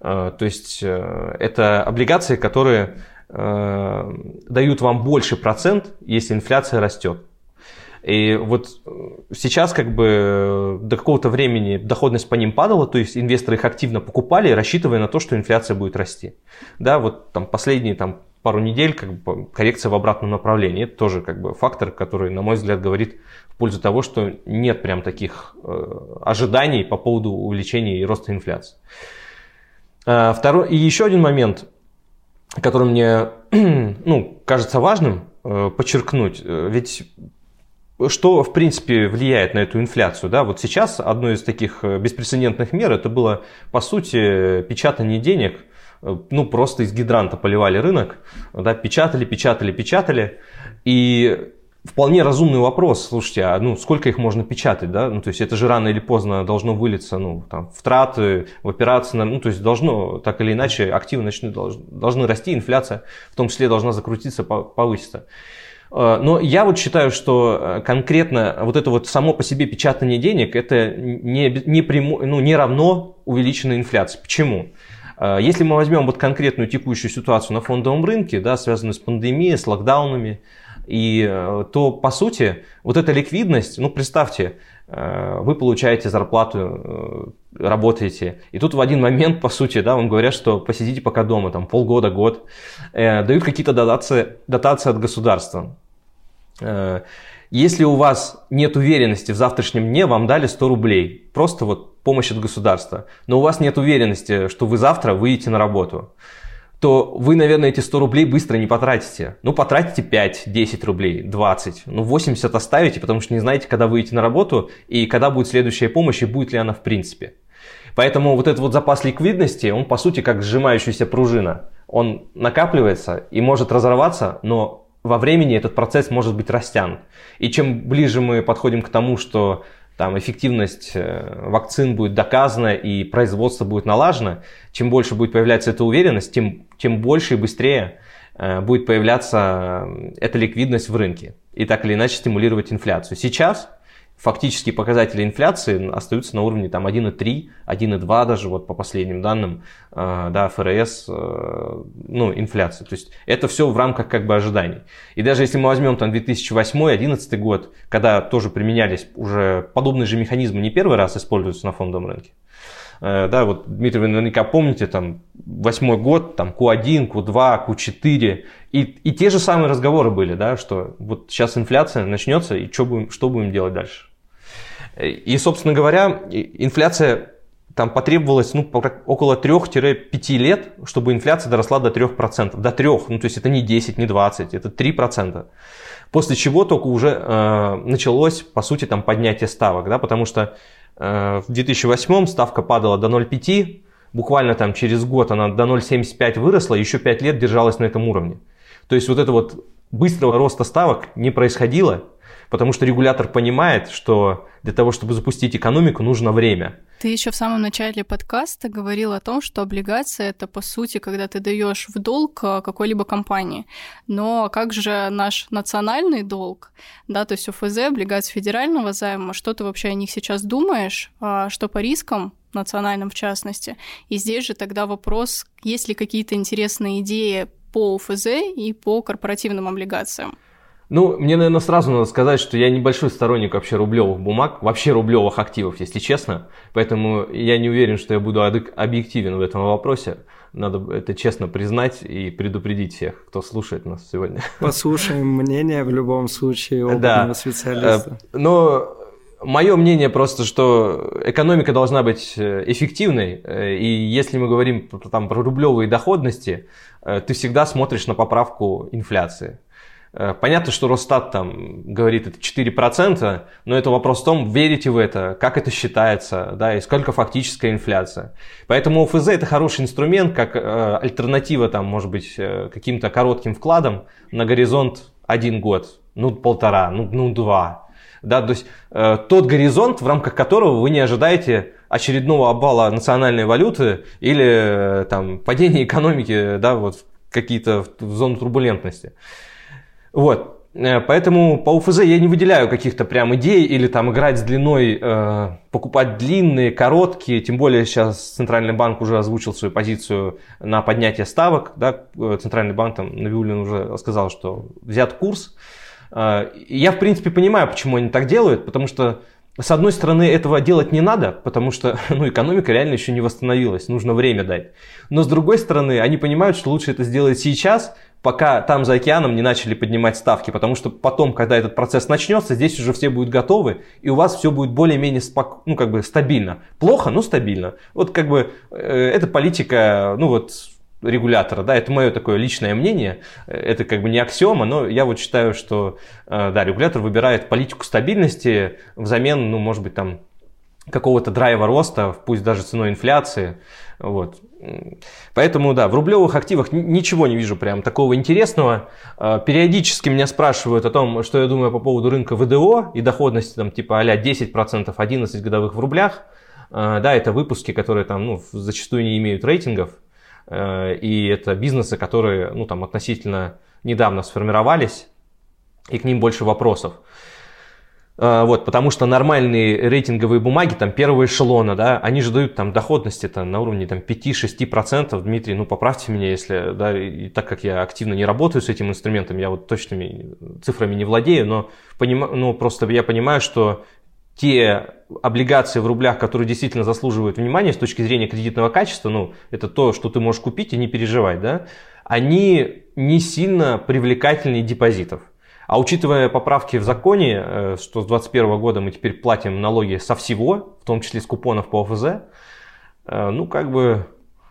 А, 0.00 0.30
то 0.30 0.44
есть 0.44 0.80
э, 0.80 1.36
это 1.40 1.82
облигации, 1.82 2.36
которые 2.36 2.98
э, 3.28 4.12
дают 4.48 4.80
вам 4.80 5.02
больше 5.02 5.36
процент, 5.36 5.94
если 6.06 6.34
инфляция 6.34 6.78
растет. 6.78 7.18
И 8.04 8.36
вот 8.36 8.68
э, 8.86 8.90
сейчас 9.34 9.72
как 9.72 9.92
бы 9.92 10.78
до 10.80 10.96
какого-то 10.96 11.30
времени 11.30 11.76
доходность 11.76 12.28
по 12.28 12.36
ним 12.36 12.52
падала, 12.52 12.86
то 12.86 12.98
есть 12.98 13.16
инвесторы 13.16 13.56
их 13.56 13.64
активно 13.64 14.00
покупали, 14.00 14.50
рассчитывая 14.50 15.00
на 15.00 15.08
то, 15.08 15.18
что 15.18 15.34
инфляция 15.34 15.74
будет 15.74 15.96
расти. 15.96 16.34
Да, 16.78 17.00
вот 17.00 17.32
там 17.32 17.46
последние 17.46 17.96
там, 17.96 18.20
пару 18.44 18.60
недель 18.60 18.92
как 18.92 19.10
бы, 19.10 19.46
коррекция 19.46 19.88
в 19.88 19.94
обратном 19.94 20.30
направлении. 20.30 20.84
Это 20.84 20.96
тоже 20.96 21.22
как 21.22 21.40
бы 21.40 21.54
фактор, 21.54 21.90
который, 21.90 22.30
на 22.30 22.42
мой 22.42 22.56
взгляд, 22.56 22.82
говорит 22.82 23.18
в 23.48 23.56
пользу 23.56 23.80
того, 23.80 24.02
что 24.02 24.34
нет 24.44 24.82
прям 24.82 25.00
таких 25.00 25.56
э, 25.64 26.16
ожиданий 26.20 26.84
по 26.84 26.98
поводу 26.98 27.30
увеличения 27.30 27.98
и 27.98 28.04
роста 28.04 28.32
инфляции. 28.32 28.76
А, 30.04 30.34
второй, 30.34 30.68
и 30.68 30.76
еще 30.76 31.06
один 31.06 31.22
момент, 31.22 31.64
который 32.60 32.86
мне 32.86 33.30
ну, 34.04 34.42
кажется 34.44 34.78
важным 34.78 35.24
э, 35.42 35.70
подчеркнуть. 35.74 36.42
Э, 36.44 36.68
ведь 36.70 37.10
что, 38.08 38.42
в 38.42 38.52
принципе, 38.52 39.08
влияет 39.08 39.54
на 39.54 39.60
эту 39.60 39.80
инфляцию? 39.80 40.28
Да? 40.28 40.44
Вот 40.44 40.60
сейчас 40.60 41.00
одной 41.00 41.34
из 41.34 41.42
таких 41.42 41.78
э, 41.82 41.98
беспрецедентных 41.98 42.74
мер 42.74 42.92
это 42.92 43.08
было, 43.08 43.42
по 43.72 43.80
сути, 43.80 44.60
печатание 44.60 45.18
денег– 45.18 45.64
ну, 46.30 46.46
просто 46.46 46.82
из 46.82 46.92
гидранта 46.92 47.36
поливали 47.36 47.78
рынок, 47.78 48.18
да, 48.52 48.74
печатали, 48.74 49.24
печатали, 49.24 49.72
печатали. 49.72 50.38
И 50.84 51.52
вполне 51.84 52.22
разумный 52.22 52.58
вопрос. 52.58 53.08
Слушайте, 53.08 53.44
а 53.44 53.58
ну 53.58 53.76
сколько 53.76 54.08
их 54.08 54.18
можно 54.18 54.42
печатать, 54.42 54.90
да? 54.90 55.08
Ну, 55.08 55.20
то 55.20 55.28
есть 55.28 55.40
это 55.40 55.56
же 55.56 55.68
рано 55.68 55.88
или 55.88 56.00
поздно 56.00 56.44
должно 56.44 56.74
вылиться, 56.74 57.18
ну, 57.18 57.44
там, 57.50 57.70
в 57.70 57.82
траты, 57.82 58.46
в 58.62 58.68
операции, 58.68 59.18
ну, 59.18 59.40
то 59.40 59.48
есть 59.48 59.62
должно, 59.62 60.18
так 60.18 60.40
или 60.40 60.52
иначе, 60.52 60.90
активы 60.90 61.22
начнут, 61.22 61.54
должны 61.54 62.26
расти, 62.26 62.54
инфляция 62.54 63.04
в 63.30 63.36
том 63.36 63.48
числе 63.48 63.68
должна 63.68 63.92
закрутиться, 63.92 64.44
повыситься. 64.44 65.26
Э, 65.90 66.18
но 66.20 66.40
я 66.40 66.64
вот 66.64 66.78
считаю, 66.78 67.10
что 67.10 67.58
э, 67.60 67.80
конкретно 67.82 68.58
вот 68.62 68.76
это 68.76 68.90
вот 68.90 69.06
само 69.06 69.34
по 69.34 69.42
себе 69.42 69.66
печатание 69.66 70.18
денег, 70.18 70.56
это 70.56 70.88
не, 70.96 71.50
не, 71.66 71.82
прямо, 71.82 72.24
ну, 72.24 72.40
не 72.40 72.56
равно 72.56 73.18
увеличенной 73.24 73.76
инфляции. 73.76 74.18
Почему? 74.20 74.70
Э, 75.18 75.38
если 75.40 75.64
мы 75.64 75.76
возьмем 75.76 76.06
вот 76.06 76.18
конкретную 76.18 76.68
текущую 76.68 77.10
ситуацию 77.10 77.54
на 77.54 77.60
фондовом 77.60 78.04
рынке, 78.04 78.40
да, 78.40 78.56
связанную 78.56 78.94
с 78.94 78.98
пандемией, 78.98 79.56
с 79.56 79.66
локдаунами, 79.66 80.40
и 80.86 81.24
то, 81.72 81.92
по 81.92 82.10
сути, 82.10 82.64
вот 82.82 82.98
эта 82.98 83.10
ликвидность, 83.12 83.78
ну, 83.78 83.88
представьте, 83.88 84.58
вы 84.86 85.54
получаете 85.54 86.10
зарплату, 86.10 87.32
работаете, 87.58 88.42
и 88.52 88.58
тут 88.58 88.74
в 88.74 88.80
один 88.82 89.00
момент, 89.00 89.40
по 89.40 89.48
сути, 89.48 89.80
да, 89.80 89.96
вам 89.96 90.10
говорят, 90.10 90.34
что 90.34 90.60
посидите 90.60 91.00
пока 91.00 91.24
дома, 91.24 91.50
там, 91.50 91.66
полгода, 91.66 92.10
год, 92.10 92.44
дают 92.92 93.44
какие-то 93.44 93.72
дотации, 93.72 94.36
дотации 94.46 94.90
от 94.90 95.00
государства. 95.00 95.74
Если 97.54 97.84
у 97.84 97.94
вас 97.94 98.44
нет 98.50 98.76
уверенности 98.76 99.30
в 99.30 99.36
завтрашнем 99.36 99.86
дне, 99.86 100.06
вам 100.06 100.26
дали 100.26 100.48
100 100.48 100.68
рублей. 100.68 101.30
Просто 101.32 101.64
вот 101.64 102.02
помощь 102.02 102.32
от 102.32 102.40
государства. 102.40 103.06
Но 103.28 103.38
у 103.38 103.42
вас 103.42 103.60
нет 103.60 103.78
уверенности, 103.78 104.48
что 104.48 104.66
вы 104.66 104.76
завтра 104.76 105.14
выйдете 105.14 105.50
на 105.50 105.58
работу 105.58 106.14
то 106.80 107.14
вы, 107.16 107.34
наверное, 107.34 107.70
эти 107.70 107.80
100 107.80 107.98
рублей 107.98 108.26
быстро 108.26 108.58
не 108.58 108.66
потратите. 108.66 109.36
Ну, 109.42 109.54
потратите 109.54 110.02
5, 110.02 110.42
10 110.46 110.84
рублей, 110.84 111.22
20. 111.22 111.84
Ну, 111.86 112.02
80 112.02 112.54
оставите, 112.54 113.00
потому 113.00 113.22
что 113.22 113.32
не 113.32 113.40
знаете, 113.40 113.68
когда 113.68 113.86
выйдете 113.86 114.16
на 114.16 114.20
работу 114.20 114.70
и 114.86 115.06
когда 115.06 115.30
будет 115.30 115.46
следующая 115.46 115.88
помощь 115.88 116.20
и 116.20 116.26
будет 116.26 116.52
ли 116.52 116.58
она 116.58 116.74
в 116.74 116.82
принципе. 116.82 117.36
Поэтому 117.94 118.36
вот 118.36 118.48
этот 118.48 118.60
вот 118.60 118.74
запас 118.74 119.02
ликвидности, 119.02 119.68
он 119.68 119.86
по 119.86 119.96
сути 119.96 120.20
как 120.20 120.42
сжимающаяся 120.42 121.06
пружина. 121.06 121.70
Он 121.86 122.26
накапливается 122.34 123.28
и 123.30 123.40
может 123.40 123.72
разорваться, 123.72 124.40
но 124.42 124.83
во 125.04 125.18
времени 125.18 125.54
этот 125.54 125.74
процесс 125.74 126.10
может 126.10 126.34
быть 126.34 126.50
растянут. 126.50 127.00
И 127.38 127.50
чем 127.50 127.86
ближе 127.86 128.20
мы 128.20 128.42
подходим 128.42 128.80
к 128.82 128.88
тому, 128.88 129.18
что 129.18 129.64
там 129.96 130.18
эффективность 130.18 130.92
э, 130.94 131.40
вакцин 131.46 131.94
будет 131.94 132.14
доказана 132.14 132.74
и 132.74 133.04
производство 133.04 133.64
будет 133.64 133.84
налажено, 133.84 134.42
чем 134.72 134.90
больше 134.90 135.14
будет 135.14 135.30
появляться 135.30 135.70
эта 135.70 135.84
уверенность, 135.84 136.32
тем, 136.32 136.66
тем 136.78 137.00
больше 137.00 137.34
и 137.34 137.36
быстрее 137.36 138.00
э, 138.34 138.60
будет 138.60 138.86
появляться 138.86 139.84
э, 139.86 140.14
эта 140.20 140.38
ликвидность 140.38 140.88
в 140.88 140.96
рынке 140.96 141.34
и 141.52 141.66
так 141.66 141.84
или 141.84 141.94
иначе 141.94 142.16
стимулировать 142.16 142.72
инфляцию. 142.72 143.16
Сейчас 143.16 143.68
фактические 144.24 144.74
показатели 144.74 145.22
инфляции 145.22 145.90
остаются 145.94 146.34
на 146.34 146.42
уровне 146.42 146.70
там 146.70 146.86
1,3, 146.86 147.50
1,2 147.66 148.26
даже 148.26 148.48
вот 148.48 148.66
по 148.66 148.72
последним 148.72 149.20
данным, 149.20 149.64
э, 149.92 150.30
да, 150.32 150.48
ФРС, 150.48 151.04
э, 151.10 151.82
ну, 152.08 152.32
инфляции. 152.32 152.84
То 152.84 152.94
есть 152.94 153.12
это 153.26 153.48
все 153.48 153.68
в 153.68 153.76
рамках 153.76 154.08
как 154.08 154.26
бы 154.26 154.34
ожиданий. 154.34 154.78
И 155.14 155.20
даже 155.20 155.42
если 155.42 155.58
мы 155.58 155.68
возьмем 155.68 155.98
там 155.98 156.10
2008-2011 156.10 157.36
год, 157.36 157.74
когда 157.90 158.22
тоже 158.22 158.48
применялись 158.48 159.06
уже 159.14 159.68
подобные 159.74 160.06
же 160.06 160.16
механизмы, 160.16 160.62
не 160.62 160.70
первый 160.70 160.96
раз 160.96 161.18
используются 161.18 161.66
на 161.66 161.72
фондовом 161.72 162.06
рынке, 162.06 162.30
э, 163.02 163.28
да, 163.28 163.44
вот, 163.44 163.64
Дмитрий, 163.66 164.00
вы 164.00 164.08
наверняка 164.08 164.42
помните, 164.42 164.86
там, 164.86 165.20
восьмой 165.34 165.98
год, 165.98 166.36
там, 166.36 166.54
Q1, 166.58 167.10
Q2, 167.10 167.68
Q4, 167.68 168.44
и, 168.72 168.80
и 168.80 169.12
те 169.12 169.28
же 169.28 169.38
самые 169.38 169.68
разговоры 169.68 170.10
были, 170.10 170.32
да, 170.32 170.56
что 170.56 170.96
вот 170.98 171.26
сейчас 171.28 171.58
инфляция 171.58 172.06
начнется, 172.06 172.56
и 172.56 172.72
что 172.72 172.86
будем, 172.86 173.10
что 173.10 173.28
будем 173.28 173.52
делать 173.52 173.74
дальше. 173.74 174.13
И, 174.96 175.36
собственно 175.38 175.74
говоря, 175.74 176.22
инфляция 176.30 177.34
там 177.74 177.90
потребовалось 177.90 178.54
ну, 178.54 178.70
около 179.06 179.34
3-5 179.34 180.36
лет, 180.36 180.72
чтобы 180.84 181.12
инфляция 181.12 181.50
доросла 181.50 181.80
до 181.80 181.90
3%. 181.90 182.60
До 182.60 182.70
3, 182.70 182.88
ну 183.08 183.18
то 183.18 183.24
есть 183.24 183.36
это 183.36 183.48
не 183.48 183.62
10, 183.62 183.98
не 183.98 184.06
20, 184.06 184.54
это 184.54 184.68
3%. 184.68 185.46
После 186.10 186.36
чего 186.36 186.64
только 186.64 186.86
уже 186.86 187.08
э, 187.08 187.74
началось, 187.84 188.42
по 188.42 188.62
сути, 188.62 188.84
там 188.84 189.02
поднятие 189.02 189.48
ставок, 189.48 189.88
да, 189.88 189.98
потому 189.98 190.24
что 190.26 190.56
э, 190.96 191.42
в 191.46 191.52
2008 191.52 192.26
ставка 192.26 192.62
падала 192.62 192.96
до 192.96 193.08
0,5, 193.08 193.80
буквально 194.12 194.54
там 194.54 194.74
через 194.74 195.04
год 195.04 195.32
она 195.32 195.48
до 195.48 195.64
0,75 195.64 196.38
выросла, 196.38 196.76
еще 196.76 196.98
5 196.98 197.22
лет 197.22 197.38
держалась 197.40 197.80
на 197.80 197.84
этом 197.84 198.06
уровне. 198.08 198.38
То 198.86 198.94
есть 198.94 199.08
вот 199.08 199.18
это 199.18 199.32
вот 199.32 199.66
быстрого 199.90 200.38
роста 200.38 200.62
ставок 200.62 201.08
не 201.16 201.32
происходило, 201.32 202.04
Потому 202.54 202.72
что 202.72 202.86
регулятор 202.86 203.26
понимает, 203.26 203.90
что 203.90 204.46
для 204.62 204.72
того, 204.72 204.92
чтобы 204.92 205.12
запустить 205.12 205.56
экономику, 205.56 206.04
нужно 206.04 206.30
время. 206.30 206.78
Ты 207.00 207.08
еще 207.08 207.32
в 207.32 207.34
самом 207.34 207.60
начале 207.60 208.04
подкаста 208.04 208.68
говорил 208.68 209.12
о 209.12 209.18
том, 209.18 209.42
что 209.42 209.60
облигация 209.60 210.30
это 210.30 210.46
по 210.46 210.60
сути, 210.60 210.98
когда 210.98 211.26
ты 211.26 211.40
даешь 211.40 211.88
в 211.92 211.98
долг 211.98 212.38
а, 212.44 212.60
какой-либо 212.60 213.04
компании. 213.04 213.66
Но 214.06 214.48
как 214.50 214.72
же 214.72 215.08
наш 215.10 215.48
национальный 215.50 216.22
долг, 216.22 216.70
да, 217.08 217.24
то 217.24 217.32
есть 217.32 217.48
ОФЗ, 217.48 217.78
облигации 217.78 218.32
федерального 218.32 218.92
займа, 218.92 219.34
что 219.34 219.52
ты 219.52 219.64
вообще 219.64 219.88
о 219.88 219.94
них 219.94 220.08
сейчас 220.12 220.44
думаешь, 220.44 221.10
а, 221.18 221.50
что 221.50 221.66
по 221.68 221.78
рискам 221.78 222.34
национальным 222.52 223.10
в 223.10 223.14
частности. 223.14 223.76
И 224.08 224.16
здесь 224.18 224.46
же 224.46 224.54
тогда 224.54 224.86
вопрос, 224.86 225.44
есть 225.64 225.88
ли 225.88 225.94
какие-то 225.94 226.36
интересные 226.36 227.00
идеи 227.00 227.48
по 227.72 227.96
ОФЗ 227.96 228.26
и 228.54 228.72
по 228.72 229.02
корпоративным 229.02 229.66
облигациям? 229.66 230.38
Ну, 230.90 231.16
мне, 231.18 231.36
наверное, 231.36 231.60
сразу 231.60 231.90
надо 231.90 232.04
сказать, 232.04 232.40
что 232.40 232.56
я 232.56 232.70
небольшой 232.70 233.10
сторонник 233.10 233.54
вообще 233.54 233.76
рублевых 233.76 234.20
бумаг, 234.20 234.62
вообще 234.62 234.92
рублевых 234.92 235.38
активов, 235.38 235.80
если 235.80 235.98
честно. 235.98 236.48
Поэтому 236.72 237.26
я 237.32 237.58
не 237.58 237.70
уверен, 237.70 237.96
что 237.96 238.14
я 238.14 238.20
буду 238.20 238.42
объективен 238.42 239.36
в 239.36 239.40
этом 239.40 239.62
вопросе. 239.64 240.18
Надо 240.52 240.92
это 240.92 241.14
честно 241.14 241.48
признать 241.48 242.02
и 242.02 242.30
предупредить 242.30 242.94
всех, 242.94 243.24
кто 243.26 243.42
слушает 243.42 243.86
нас 243.86 244.08
сегодня. 244.10 244.40
Послушаем 244.60 245.26
мнение 245.26 245.82
в 245.82 245.90
любом 245.90 246.28
случае 246.28 246.84
опытного 246.84 247.28
да. 247.28 247.34
специалиста. 247.34 248.18
Э, 248.32 248.38
но 248.38 248.98
Мое 249.44 249.76
мнение 249.76 250.08
просто, 250.08 250.44
что 250.44 251.20
экономика 251.22 251.74
должна 251.74 252.02
быть 252.02 252.32
э, 252.38 252.64
эффективной, 252.66 253.42
э, 253.44 253.74
и 253.76 253.86
если 253.86 254.38
мы 254.38 254.48
говорим 254.48 254.88
там, 255.12 255.28
про 255.28 255.42
рублевые 255.42 255.86
доходности, 255.86 256.68
ты 257.02 257.34
всегда 257.34 257.66
смотришь 257.66 258.06
на 258.06 258.14
поправку 258.14 258.88
инфляции. 258.90 259.58
Э, 260.16 260.32
понятно, 260.40 260.70
что 260.70 260.86
Росстат 260.86 261.32
там 261.32 261.82
говорит 261.92 262.26
это 262.28 262.38
4%, 262.38 263.40
но 263.64 263.76
это 263.76 263.90
вопрос 263.90 264.22
в 264.22 264.24
том, 264.24 264.50
верите 264.50 264.90
в 264.90 264.98
это, 264.98 265.36
как 265.40 265.58
это 265.58 265.70
считается, 265.70 266.52
да, 266.56 266.76
и 266.76 266.80
сколько 266.80 267.10
фактическая 267.10 267.72
инфляция. 267.72 268.34
Поэтому 268.68 269.02
ОФЗ 269.04 269.28
это 269.28 269.46
хороший 269.46 269.82
инструмент, 269.82 270.34
как 270.34 270.54
э, 270.54 270.98
альтернатива 271.02 271.68
там, 271.68 271.86
может 271.86 272.10
быть, 272.10 272.34
э, 272.38 272.70
каким-то 272.72 273.10
коротким 273.10 273.54
вкладом 273.54 274.04
на 274.30 274.44
горизонт 274.44 275.10
один 275.26 275.60
год, 275.60 276.00
ну 276.14 276.30
полтора, 276.30 276.90
ну, 276.90 277.08
ну 277.10 277.34
два. 277.34 277.88
Да, 278.22 278.40
то 278.40 278.50
есть 278.50 278.66
э, 278.90 279.18
тот 279.28 279.46
горизонт, 279.46 280.00
в 280.00 280.06
рамках 280.06 280.34
которого 280.34 280.80
вы 280.80 280.90
не 280.90 281.00
ожидаете 281.00 281.72
очередного 281.88 282.50
обвала 282.50 282.90
национальной 282.90 283.44
валюты 283.46 284.04
или 284.20 284.44
э, 285.02 285.04
там 285.10 285.40
падения 285.40 285.82
экономики, 285.82 286.56
да, 286.58 286.76
вот 286.76 287.04
какие-то 287.30 287.84
в 287.98 288.14
зону 288.14 288.36
турбулентности. 288.36 289.12
Вот. 290.14 290.54
Э, 290.74 291.00
поэтому 291.00 291.62
по 291.62 291.70
УФЗ 291.70 292.02
я 292.04 292.18
не 292.18 292.28
выделяю 292.28 292.68
каких-то 292.68 293.04
прям 293.04 293.34
идей 293.34 293.64
или 293.64 293.86
там 293.86 294.10
играть 294.10 294.38
с 294.38 294.42
длиной, 294.42 294.98
э, 295.00 295.56
покупать 295.70 296.18
длинные, 296.18 296.70
короткие. 296.70 297.40
Тем 297.40 297.58
более 297.58 297.84
сейчас 297.84 298.32
Центральный 298.32 298.72
банк 298.72 299.00
уже 299.00 299.18
озвучил 299.18 299.52
свою 299.52 299.72
позицию 299.72 300.38
на 300.60 300.82
поднятие 300.82 301.26
ставок. 301.26 301.72
Да? 301.76 302.04
Э, 302.16 302.38
Центральный 302.40 302.74
банк, 302.74 302.96
там, 302.96 303.14
Навиулин 303.14 303.58
уже 303.58 303.98
сказал, 303.98 304.30
что 304.30 304.66
взят 304.80 305.14
курс. 305.14 305.54
Э, 306.10 306.50
я, 306.68 306.92
в 306.92 306.98
принципе, 306.98 307.30
понимаю, 307.30 307.68
почему 307.68 307.96
они 307.96 308.08
так 308.08 308.26
делают, 308.26 308.64
потому 308.64 308.86
что 308.86 309.20
с 309.60 309.70
одной 309.70 309.92
стороны, 309.92 310.24
этого 310.24 310.60
делать 310.60 310.90
не 310.90 311.00
надо, 311.00 311.30
потому 311.30 311.70
что 311.70 311.98
ну, 312.08 312.28
экономика 312.28 312.72
реально 312.72 312.94
еще 312.94 313.12
не 313.12 313.20
восстановилась, 313.20 313.88
нужно 313.88 314.14
время 314.14 314.42
дать. 314.42 314.72
Но 315.10 315.22
с 315.22 315.28
другой 315.28 315.58
стороны, 315.58 316.00
они 316.00 316.16
понимают, 316.16 316.56
что 316.56 316.70
лучше 316.70 316.90
это 316.90 317.04
сделать 317.04 317.38
сейчас, 317.38 317.94
пока 318.24 318.62
там 318.62 318.86
за 318.86 318.94
океаном 318.94 319.36
не 319.36 319.42
начали 319.42 319.74
поднимать 319.74 320.16
ставки, 320.16 320.50
потому 320.50 320.76
что 320.76 320.88
потом, 320.88 321.34
когда 321.34 321.58
этот 321.58 321.74
процесс 321.74 322.08
начнется, 322.08 322.54
здесь 322.54 322.80
уже 322.80 322.94
все 322.94 323.10
будут 323.10 323.28
готовы, 323.28 323.82
и 324.00 324.08
у 324.08 324.14
вас 324.14 324.34
все 324.36 324.50
будет 324.50 324.70
более-менее 324.70 325.20
спок... 325.20 325.60
ну, 325.66 325.76
как 325.76 325.90
бы 325.90 326.02
стабильно. 326.02 326.60
Плохо, 326.78 327.10
но 327.10 327.20
стабильно. 327.20 327.74
Вот 327.92 328.12
как 328.12 328.26
бы 328.30 328.50
э, 328.70 329.10
это 329.14 329.26
политика, 329.26 330.16
ну 330.18 330.28
вот 330.28 330.52
регулятора, 331.02 331.62
да, 331.64 331.76
это 331.76 331.92
мое 331.92 332.10
такое 332.10 332.38
личное 332.38 332.74
мнение, 332.74 333.20
это 333.46 333.84
как 333.84 334.00
бы 334.00 334.08
не 334.08 334.18
аксиома, 334.18 334.64
но 334.64 334.88
я 334.88 335.04
вот 335.04 335.18
считаю, 335.18 335.52
что, 335.52 335.98
э, 336.26 336.50
да, 336.50 336.64
регулятор 336.64 337.02
выбирает 337.02 337.50
политику 337.50 337.84
стабильности 337.84 338.78
взамен, 338.96 339.50
ну, 339.50 339.58
может 339.58 339.82
быть, 339.82 339.92
там, 339.92 340.20
какого-то 340.90 341.30
драйва 341.30 341.66
роста, 341.66 342.16
пусть 342.24 342.42
даже 342.42 342.62
ценой 342.62 342.88
инфляции, 342.88 343.58
вот. 343.98 344.40
Поэтому, 345.34 345.74
да, 345.74 345.88
в 345.88 345.94
рублевых 345.94 346.34
активах 346.34 346.72
ничего 346.72 347.26
не 347.26 347.36
вижу 347.36 347.56
прям 347.56 347.82
такого 347.82 348.14
интересного. 348.14 348.88
А, 349.16 349.38
периодически 349.38 350.08
меня 350.08 350.26
спрашивают 350.26 350.84
о 350.84 350.90
том, 350.90 351.22
что 351.22 351.40
я 351.40 351.48
думаю 351.48 351.70
по 351.72 351.78
поводу 351.78 352.10
рынка 352.10 352.36
ВДО 352.36 352.90
и 352.94 353.00
доходности 353.00 353.54
там 353.54 353.70
типа 353.70 354.00
а 354.00 354.16
10%, 354.16 354.94
11 354.96 355.42
годовых 355.42 355.74
в 355.74 355.80
рублях. 355.80 356.22
А, 356.70 357.00
да, 357.00 357.14
это 357.14 357.32
выпуски, 357.32 357.72
которые 357.72 358.04
там 358.04 358.26
ну, 358.26 358.42
зачастую 358.52 359.04
не 359.04 359.18
имеют 359.18 359.44
рейтингов. 359.44 359.90
И 360.46 361.30
это 361.32 361.54
бизнесы, 361.54 361.96
которые 361.96 362.50
ну, 362.50 362.66
там, 362.66 362.84
относительно 362.84 363.56
недавно 363.82 364.22
сформировались, 364.22 365.06
и 365.88 365.98
к 365.98 366.04
ним 366.04 366.20
больше 366.20 366.44
вопросов. 366.44 367.00
А, 368.16 368.44
вот, 368.44 368.64
потому 368.64 368.90
что 368.90 369.06
нормальные 369.06 369.88
рейтинговые 369.88 370.38
бумаги, 370.38 370.74
там, 370.74 370.92
первого 370.92 371.24
эшелона, 371.24 371.74
да, 371.74 371.98
они 371.98 372.20
же 372.20 372.30
дают 372.30 372.54
там 372.54 372.72
доходности 372.72 373.28
там, 373.28 373.50
на 373.50 373.60
уровне 373.60 373.86
там, 373.86 373.98
5-6%. 373.98 375.20
Дмитрий, 375.20 375.54
ну, 375.54 375.66
поправьте 375.66 376.12
меня, 376.12 376.30
если, 376.30 376.72
да, 376.74 376.96
и 376.96 377.28
так 377.28 377.48
как 377.48 377.64
я 377.64 377.82
активно 377.82 378.14
не 378.14 378.24
работаю 378.24 378.62
с 378.62 378.68
этим 378.68 378.88
инструментом, 378.88 379.38
я 379.38 379.50
вот 379.50 379.66
точными 379.66 380.36
цифрами 380.62 380.94
не 380.94 381.04
владею, 381.04 381.46
но 381.46 381.70
поним... 381.98 382.20
ну, 382.20 382.54
просто 382.54 382.86
я 382.86 383.02
понимаю, 383.02 383.40
что 383.40 383.84
те 384.36 384.94
облигации 385.22 385.80
в 385.80 385.86
рублях, 385.86 386.18
которые 386.18 386.46
действительно 386.46 386.84
заслуживают 386.84 387.36
внимания 387.36 387.72
с 387.72 387.76
точки 387.76 388.02
зрения 388.02 388.28
кредитного 388.28 388.68
качества, 388.68 389.08
ну, 389.08 389.34
это 389.50 389.68
то, 389.68 389.92
что 389.92 390.08
ты 390.08 390.20
можешь 390.20 390.40
купить 390.40 390.72
и 390.72 390.76
не 390.76 390.86
переживать, 390.86 391.40
да, 391.40 391.66
они 392.04 392.84
не 392.94 393.18
сильно 393.18 393.78
привлекательнее 393.78 394.62
депозитов. 394.62 395.22
А 395.66 395.78
учитывая 395.78 396.28
поправки 396.28 396.76
в 396.76 396.82
законе, 396.82 397.42
э, 397.44 397.76
что 397.80 398.02
с 398.02 398.06
2021 398.06 398.60
года 398.60 398.80
мы 398.80 398.90
теперь 398.90 399.14
платим 399.14 399.60
налоги 399.60 399.96
со 399.96 400.14
всего, 400.14 400.78
в 400.80 400.84
том 400.84 401.00
числе 401.00 401.20
с 401.20 401.26
купонов 401.26 401.68
по 401.68 401.82
ОФЗ, 401.82 402.04
э, 403.06 403.30
ну, 403.30 403.46
как 403.46 403.70
бы 403.70 404.06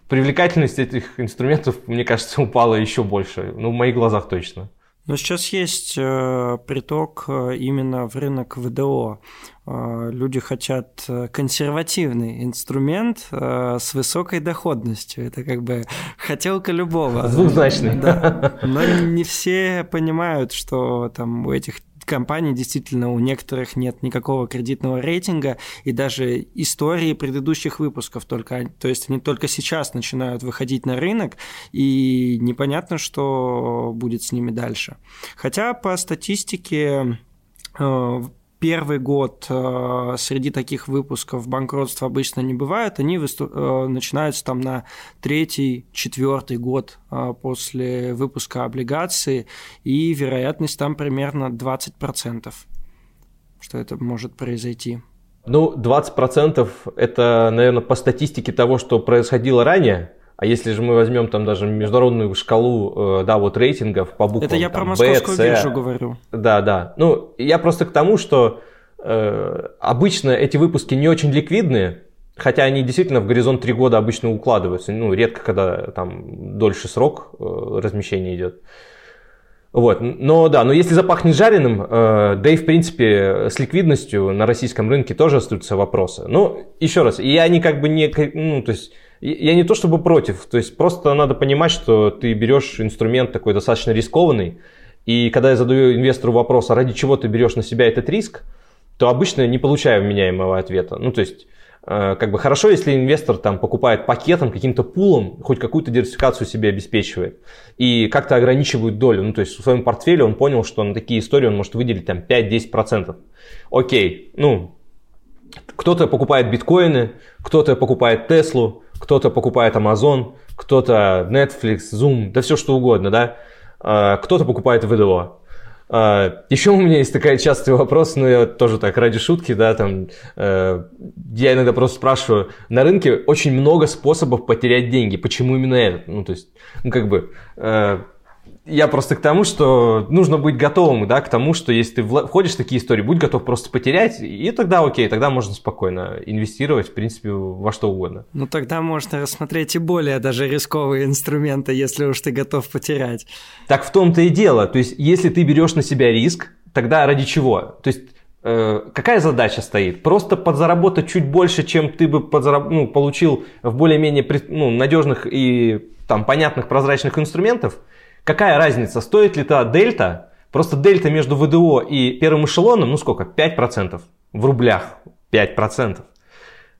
привлекательность 0.09 0.79
этих 0.79 1.19
инструментов, 1.19 1.87
мне 1.87 2.03
кажется, 2.03 2.41
упала 2.41 2.75
еще 2.75 3.03
больше. 3.03 3.53
Ну, 3.55 3.69
в 3.69 3.73
моих 3.73 3.95
глазах 3.95 4.27
точно. 4.27 4.69
Но 5.05 5.17
сейчас 5.17 5.47
есть 5.49 5.95
э, 5.97 6.57
приток 6.65 7.25
именно 7.27 8.07
в 8.07 8.15
рынок 8.15 8.57
ВДО. 8.57 9.19
Э, 9.65 10.09
люди 10.11 10.39
хотят 10.39 11.05
э, 11.07 11.27
консервативный 11.29 12.43
инструмент 12.43 13.27
э, 13.31 13.77
с 13.79 13.93
высокой 13.93 14.39
доходностью. 14.39 15.25
Это 15.25 15.43
как 15.43 15.63
бы 15.63 15.83
хотелка 16.17 16.71
любого. 16.71 17.29
Двузначный. 17.29 17.95
Да. 17.95 18.59
Но 18.63 18.83
не 18.85 19.23
все 19.23 19.87
понимают, 19.89 20.51
что 20.51 21.09
там 21.09 21.47
у 21.47 21.53
этих 21.53 21.75
компаний 22.05 22.53
действительно 22.53 23.13
у 23.13 23.19
некоторых 23.19 23.77
нет 23.77 24.03
никакого 24.03 24.45
кредитного 24.45 24.99
рейтинга 24.99 25.57
и 25.85 25.93
даже 25.93 26.45
истории 26.53 27.13
предыдущих 27.13 27.79
выпусков 27.79 28.25
только, 28.25 28.69
то 28.77 28.89
есть 28.89 29.09
они 29.09 29.21
только 29.21 29.47
сейчас 29.47 29.93
начинают 29.93 30.43
выходить 30.43 30.85
на 30.85 30.97
рынок 30.97 31.37
и 31.71 32.37
непонятно, 32.41 32.97
что 32.97 33.93
будет 33.95 34.21
с 34.21 34.33
ними 34.33 34.51
дальше. 34.51 34.97
Хотя 35.37 35.73
по 35.73 35.95
статистике 35.95 37.19
первый 38.63 38.97
год 38.97 39.45
э, 39.49 40.15
среди 40.17 40.49
таких 40.49 40.87
выпусков 40.87 41.49
банкротства 41.49 42.07
обычно 42.07 42.39
не 42.39 42.53
бывает, 42.53 42.97
они 42.97 43.17
выступ... 43.17 43.51
э, 43.53 43.87
начинаются 43.89 44.45
там 44.45 44.61
на 44.61 44.85
третий, 45.19 45.85
четвертый 45.91 46.55
год 46.55 46.97
э, 47.11 47.33
после 47.41 48.13
выпуска 48.13 48.63
облигации, 48.63 49.47
и 49.83 50.13
вероятность 50.13 50.79
там 50.79 50.95
примерно 50.95 51.49
20%, 51.49 52.53
что 53.59 53.77
это 53.77 54.01
может 54.01 54.37
произойти. 54.37 55.01
Ну, 55.45 55.75
20% 55.75 56.69
это, 56.95 57.49
наверное, 57.51 57.81
по 57.81 57.95
статистике 57.95 58.53
того, 58.53 58.77
что 58.77 58.97
происходило 58.99 59.65
ранее, 59.65 60.13
а 60.43 60.45
если 60.45 60.73
же 60.73 60.81
мы 60.81 60.93
возьмем 60.93 61.29
там 61.29 61.45
даже 61.45 61.65
международную 61.65 62.35
шкалу, 62.35 63.21
э, 63.21 63.23
да, 63.23 63.37
вот 63.37 63.55
рейтингов 63.55 64.09
по 64.09 64.27
буквам 64.27 64.43
Это 64.43 64.57
я 64.57 64.67
там, 64.67 64.73
про 64.73 64.85
московскую 64.89 65.37
B, 65.37 65.41
C, 65.41 65.49
биржу 65.51 65.71
говорю. 65.71 66.17
Да, 66.33 66.59
да. 66.59 66.93
Ну, 66.97 67.33
я 67.37 67.57
просто 67.59 67.85
к 67.85 67.93
тому, 67.93 68.17
что 68.17 68.59
э, 69.01 69.67
обычно 69.79 70.31
эти 70.31 70.57
выпуски 70.57 70.95
не 70.95 71.07
очень 71.07 71.31
ликвидные, 71.31 72.03
хотя 72.35 72.63
они 72.63 72.83
действительно 72.83 73.21
в 73.21 73.25
горизонт 73.25 73.61
3 73.61 73.71
года 73.71 73.97
обычно 73.97 74.33
укладываются. 74.33 74.91
Ну, 74.91 75.13
редко, 75.13 75.39
когда 75.45 75.77
там 75.91 76.57
дольше 76.57 76.89
срок 76.89 77.35
э, 77.39 77.79
размещения 77.81 78.35
идет. 78.35 78.63
Вот. 79.71 80.01
Но 80.01 80.49
да, 80.49 80.65
но 80.65 80.73
если 80.73 80.93
запахнет 80.93 81.37
жареным, 81.37 81.83
э, 81.89 82.35
да 82.35 82.49
и 82.49 82.57
в 82.57 82.65
принципе 82.65 83.47
с 83.49 83.59
ликвидностью 83.59 84.33
на 84.33 84.45
российском 84.45 84.89
рынке 84.89 85.13
тоже 85.13 85.37
остаются 85.37 85.77
вопросы. 85.77 86.25
Ну, 86.27 86.75
еще 86.81 87.01
раз, 87.03 87.19
я 87.19 87.47
не 87.47 87.61
как 87.61 87.79
бы 87.79 87.87
не, 87.87 88.11
ну, 88.33 88.61
то 88.61 88.71
есть 88.71 88.91
я 89.31 89.55
не 89.55 89.63
то 89.63 89.73
чтобы 89.73 90.03
против, 90.03 90.45
то 90.45 90.57
есть 90.57 90.75
просто 90.75 91.13
надо 91.13 91.33
понимать, 91.33 91.71
что 91.71 92.09
ты 92.11 92.33
берешь 92.33 92.79
инструмент 92.79 93.31
такой 93.31 93.53
достаточно 93.53 93.91
рискованный, 93.91 94.59
и 95.05 95.29
когда 95.29 95.51
я 95.51 95.55
задаю 95.55 95.93
инвестору 95.95 96.33
вопрос, 96.33 96.69
а 96.69 96.75
ради 96.75 96.93
чего 96.93 97.17
ты 97.17 97.27
берешь 97.27 97.55
на 97.55 97.63
себя 97.63 97.87
этот 97.87 98.09
риск, 98.09 98.43
то 98.97 99.09
обычно 99.09 99.47
не 99.47 99.57
получаю 99.57 100.03
вменяемого 100.03 100.57
ответа. 100.57 100.97
Ну, 100.97 101.11
то 101.11 101.21
есть, 101.21 101.47
э, 101.85 102.15
как 102.15 102.31
бы 102.31 102.39
хорошо, 102.39 102.69
если 102.69 102.95
инвестор 102.95 103.37
там 103.37 103.59
покупает 103.59 104.05
пакетом, 104.05 104.51
каким-то 104.51 104.83
пулом, 104.83 105.41
хоть 105.41 105.59
какую-то 105.59 105.91
диверсификацию 105.91 106.47
себе 106.47 106.69
обеспечивает 106.69 107.39
и 107.77 108.07
как-то 108.07 108.35
ограничивает 108.35 108.97
долю. 108.97 109.23
Ну, 109.23 109.33
то 109.33 109.41
есть 109.41 109.59
в 109.59 109.63
своем 109.63 109.83
портфеле 109.83 110.23
он 110.23 110.35
понял, 110.35 110.63
что 110.63 110.83
на 110.83 110.93
такие 110.93 111.19
истории 111.19 111.47
он 111.47 111.57
может 111.57 111.75
выделить 111.75 112.05
там 112.05 112.19
5-10%. 112.19 113.15
Окей, 113.71 114.31
ну, 114.37 114.75
кто-то 115.75 116.07
покупает 116.07 116.49
биткоины, 116.49 117.11
кто-то 117.41 117.75
покупает 117.75 118.27
Теслу, 118.27 118.82
кто-то 118.99 119.29
покупает 119.29 119.75
Amazon, 119.75 120.33
кто-то 120.55 121.27
Netflix, 121.29 121.79
Zoom, 121.93 122.31
да 122.31 122.41
все 122.41 122.55
что 122.55 122.75
угодно, 122.75 123.11
да. 123.11 123.37
А, 123.79 124.17
кто-то 124.17 124.45
покупает 124.45 124.83
ВДО. 124.83 125.39
А, 125.89 126.43
Еще 126.49 126.71
у 126.71 126.77
меня 126.77 126.97
есть 126.97 127.13
такая 127.13 127.37
частый 127.37 127.73
вопрос, 127.73 128.15
но 128.15 128.27
я 128.27 128.45
тоже 128.45 128.79
так 128.79 128.97
ради 128.97 129.19
шутки, 129.19 129.53
да, 129.53 129.73
там, 129.75 130.07
э, 130.35 130.83
я 131.35 131.53
иногда 131.53 131.73
просто 131.73 131.97
спрашиваю, 131.97 132.49
на 132.69 132.83
рынке 132.83 133.13
очень 133.27 133.51
много 133.53 133.85
способов 133.87 134.45
потерять 134.45 134.89
деньги, 134.89 135.17
почему 135.17 135.55
именно 135.55 135.75
этот? 135.75 136.07
Ну, 136.07 136.23
то 136.23 136.31
есть, 136.31 136.49
ну, 136.83 136.89
как 136.89 137.09
бы, 137.09 137.31
э, 137.57 137.99
я 138.65 138.87
просто 138.87 139.17
к 139.17 139.21
тому, 139.21 139.43
что 139.43 140.07
нужно 140.09 140.37
быть 140.37 140.55
готовым, 140.55 141.05
да, 141.05 141.19
к 141.19 141.29
тому, 141.29 141.53
что 141.53 141.73
если 141.73 141.95
ты 141.95 142.03
входишь 142.03 142.53
в 142.53 142.57
такие 142.57 142.79
истории, 142.79 143.01
будь 143.01 143.17
готов 143.17 143.43
просто 143.43 143.69
потерять, 143.69 144.21
и 144.21 144.51
тогда 144.51 144.79
окей, 144.79 145.09
тогда 145.09 145.29
можно 145.29 145.53
спокойно 145.53 146.19
инвестировать, 146.25 146.87
в 146.87 146.93
принципе, 146.93 147.31
во 147.31 147.73
что 147.73 147.91
угодно. 147.91 148.25
Ну, 148.31 148.47
тогда 148.47 148.81
можно 148.81 149.21
рассмотреть 149.21 149.75
и 149.75 149.79
более 149.79 150.19
даже 150.19 150.47
рисковые 150.47 151.05
инструменты, 151.05 151.73
если 151.73 152.05
уж 152.05 152.21
ты 152.21 152.31
готов 152.31 152.69
потерять. 152.69 153.27
Так 153.67 153.83
в 153.83 153.91
том-то 153.91 154.21
и 154.21 154.29
дело. 154.29 154.65
То 154.65 154.77
есть, 154.77 154.95
если 154.97 155.27
ты 155.27 155.43
берешь 155.43 155.75
на 155.75 155.81
себя 155.81 156.11
риск, 156.11 156.51
тогда 156.71 157.05
ради 157.05 157.25
чего? 157.25 157.77
То 157.83 157.89
есть, 157.89 158.03
э, 158.43 158.81
какая 158.93 159.19
задача 159.19 159.61
стоит? 159.61 160.03
Просто 160.03 160.37
подзаработать 160.37 161.09
чуть 161.09 161.25
больше, 161.25 161.63
чем 161.63 161.89
ты 161.91 162.07
бы 162.07 162.25
подзараб... 162.25 162.69
ну, 162.69 162.87
получил 162.87 163.43
в 163.61 163.75
более-менее 163.75 164.25
ну, 164.47 164.71
надежных 164.71 165.27
и 165.29 165.89
там 166.07 166.23
понятных 166.23 166.69
прозрачных 166.69 167.19
инструментов– 167.19 167.77
Какая 168.23 168.57
разница, 168.57 169.01
стоит 169.01 169.35
ли 169.37 169.43
та 169.43 169.65
дельта? 169.65 170.29
Просто 170.51 170.77
дельта 170.77 171.09
между 171.09 171.35
ВДО 171.35 171.81
и 171.81 172.11
первым 172.19 172.45
эшелоном, 172.45 172.91
ну 172.91 172.97
сколько, 172.97 173.23
5% 173.23 174.01
в 174.33 174.45
рублях, 174.45 174.97
5%. 175.31 176.01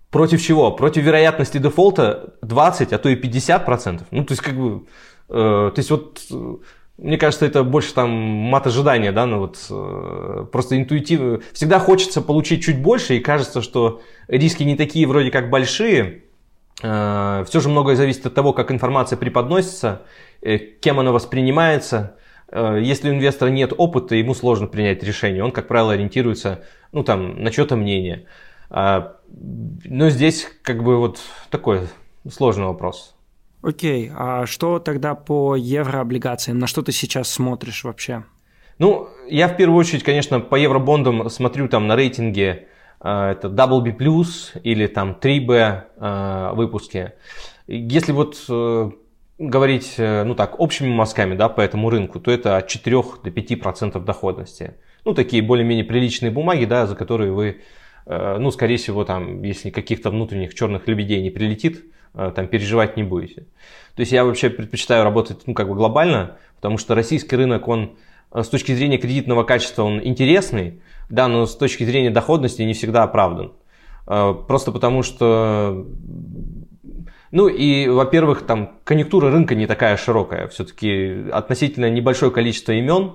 Против 0.09 0.41
чего? 0.41 0.71
Против 0.71 1.03
вероятности 1.03 1.57
дефолта 1.57 2.35
20, 2.43 2.93
а 2.93 2.97
то 2.99 3.09
и 3.09 3.15
50%. 3.19 4.03
Ну, 4.11 4.23
то 4.23 4.31
есть, 4.33 4.43
как 4.43 4.55
бы, 4.55 4.85
э, 5.27 5.71
то 5.73 5.73
есть, 5.75 5.89
вот, 5.89 6.21
э, 6.31 6.55
мне 6.99 7.17
кажется, 7.17 7.47
это 7.47 7.63
больше 7.63 7.95
там 7.95 8.11
мат 8.11 8.67
ожидания, 8.67 9.11
да, 9.11 9.25
ну 9.25 9.39
вот, 9.39 9.57
э, 9.71 10.45
просто 10.51 10.77
интуитивно. 10.77 11.41
Всегда 11.51 11.79
хочется 11.79 12.21
получить 12.21 12.63
чуть 12.63 12.79
больше, 12.79 13.15
и 13.15 13.19
кажется, 13.19 13.63
что 13.63 14.01
риски 14.27 14.61
не 14.61 14.75
такие 14.75 15.07
вроде 15.07 15.31
как 15.31 15.49
большие, 15.49 16.25
Все 16.83 17.59
же 17.61 17.69
многое 17.69 17.95
зависит 17.95 18.25
от 18.25 18.33
того, 18.33 18.51
как 18.51 18.69
информация 18.69 19.15
преподносится, 19.15 20.01
э, 20.41 20.57
кем 20.57 20.99
она 20.99 21.13
воспринимается. 21.13 22.17
Э, 22.49 22.77
если 22.81 23.09
у 23.09 23.13
инвестора 23.13 23.49
нет 23.49 23.71
опыта, 23.77 24.15
ему 24.15 24.33
сложно 24.33 24.67
принять 24.67 25.01
решение. 25.01 25.45
Он, 25.45 25.53
как 25.53 25.69
правило, 25.69 25.93
ориентируется 25.93 26.65
ну, 26.91 27.03
там, 27.03 27.41
на 27.41 27.53
что-то 27.53 27.77
мнение. 27.77 28.25
А, 28.69 29.15
но 29.85 30.09
здесь 30.09 30.45
как 30.61 30.83
бы 30.83 30.97
вот 30.97 31.19
такой 31.49 31.87
сложный 32.29 32.65
вопрос. 32.65 33.15
Окей, 33.61 34.11
а 34.13 34.45
что 34.45 34.79
тогда 34.79 35.15
по 35.15 35.55
еврооблигациям? 35.55 36.59
На 36.59 36.67
что 36.67 36.81
ты 36.81 36.91
сейчас 36.91 37.29
смотришь 37.29 37.85
вообще? 37.85 38.25
Ну, 38.77 39.07
я 39.29 39.47
в 39.47 39.55
первую 39.55 39.79
очередь, 39.79 40.03
конечно, 40.03 40.41
по 40.41 40.55
евробондам 40.55 41.29
смотрю 41.29 41.69
там 41.69 41.87
на 41.87 41.95
рейтинге 41.95 42.67
Э, 42.67 42.72
это 43.03 43.49
WB+, 43.49 44.61
или 44.63 44.87
там 44.87 45.17
3B 45.19 45.81
э, 45.97 46.51
выпуски. 46.53 47.11
Если 47.67 48.11
вот 48.13 48.37
э, 48.49 48.91
говорить, 49.37 49.95
ну 49.97 50.35
так, 50.35 50.59
общими 50.59 50.89
мазками, 50.89 51.35
да, 51.35 51.49
по 51.49 51.61
этому 51.61 51.89
рынку, 51.89 52.19
то 52.19 52.31
это 52.31 52.57
от 52.57 52.67
4 52.67 53.03
до 53.23 53.29
5% 53.29 54.03
доходности. 54.03 54.75
Ну, 55.05 55.13
такие 55.13 55.43
более-менее 55.43 55.83
приличные 55.83 56.31
бумаги, 56.31 56.65
да, 56.65 56.87
за 56.87 56.95
которые 56.95 57.31
вы, 57.33 57.61
ну, 58.05 58.51
скорее 58.51 58.77
всего, 58.77 59.03
там, 59.03 59.43
если 59.43 59.69
каких-то 59.69 60.11
внутренних 60.11 60.53
черных 60.53 60.87
лебедей 60.87 61.21
не 61.21 61.29
прилетит, 61.29 61.83
там 62.13 62.47
переживать 62.47 62.95
не 62.95 63.03
будете. 63.03 63.47
То 63.95 63.99
есть 63.99 64.11
я 64.11 64.23
вообще 64.23 64.49
предпочитаю 64.49 65.03
работать 65.03 65.41
ну, 65.45 65.53
как 65.53 65.67
бы 65.67 65.75
глобально, 65.75 66.37
потому 66.55 66.77
что 66.77 66.95
российский 66.95 67.35
рынок, 67.35 67.67
он 67.67 67.97
с 68.33 68.47
точки 68.47 68.73
зрения 68.73 68.97
кредитного 68.97 69.43
качества, 69.43 69.83
он 69.83 70.01
интересный, 70.03 70.81
да, 71.09 71.27
но 71.27 71.45
с 71.45 71.55
точки 71.55 71.83
зрения 71.83 72.09
доходности 72.09 72.61
не 72.61 72.73
всегда 72.73 73.03
оправдан. 73.03 73.53
Просто 74.05 74.71
потому 74.73 75.01
что 75.01 75.85
ну 77.33 77.47
и, 77.47 77.87
во-первых, 77.87 78.43
там 78.43 78.77
конъюнктура 78.83 79.31
рынка 79.31 79.55
не 79.55 79.65
такая 79.65 79.97
широкая. 79.97 80.47
Все-таки 80.49 81.31
относительно 81.31 81.89
небольшое 81.89 82.31
количество 82.31 82.73
имен, 82.73 83.13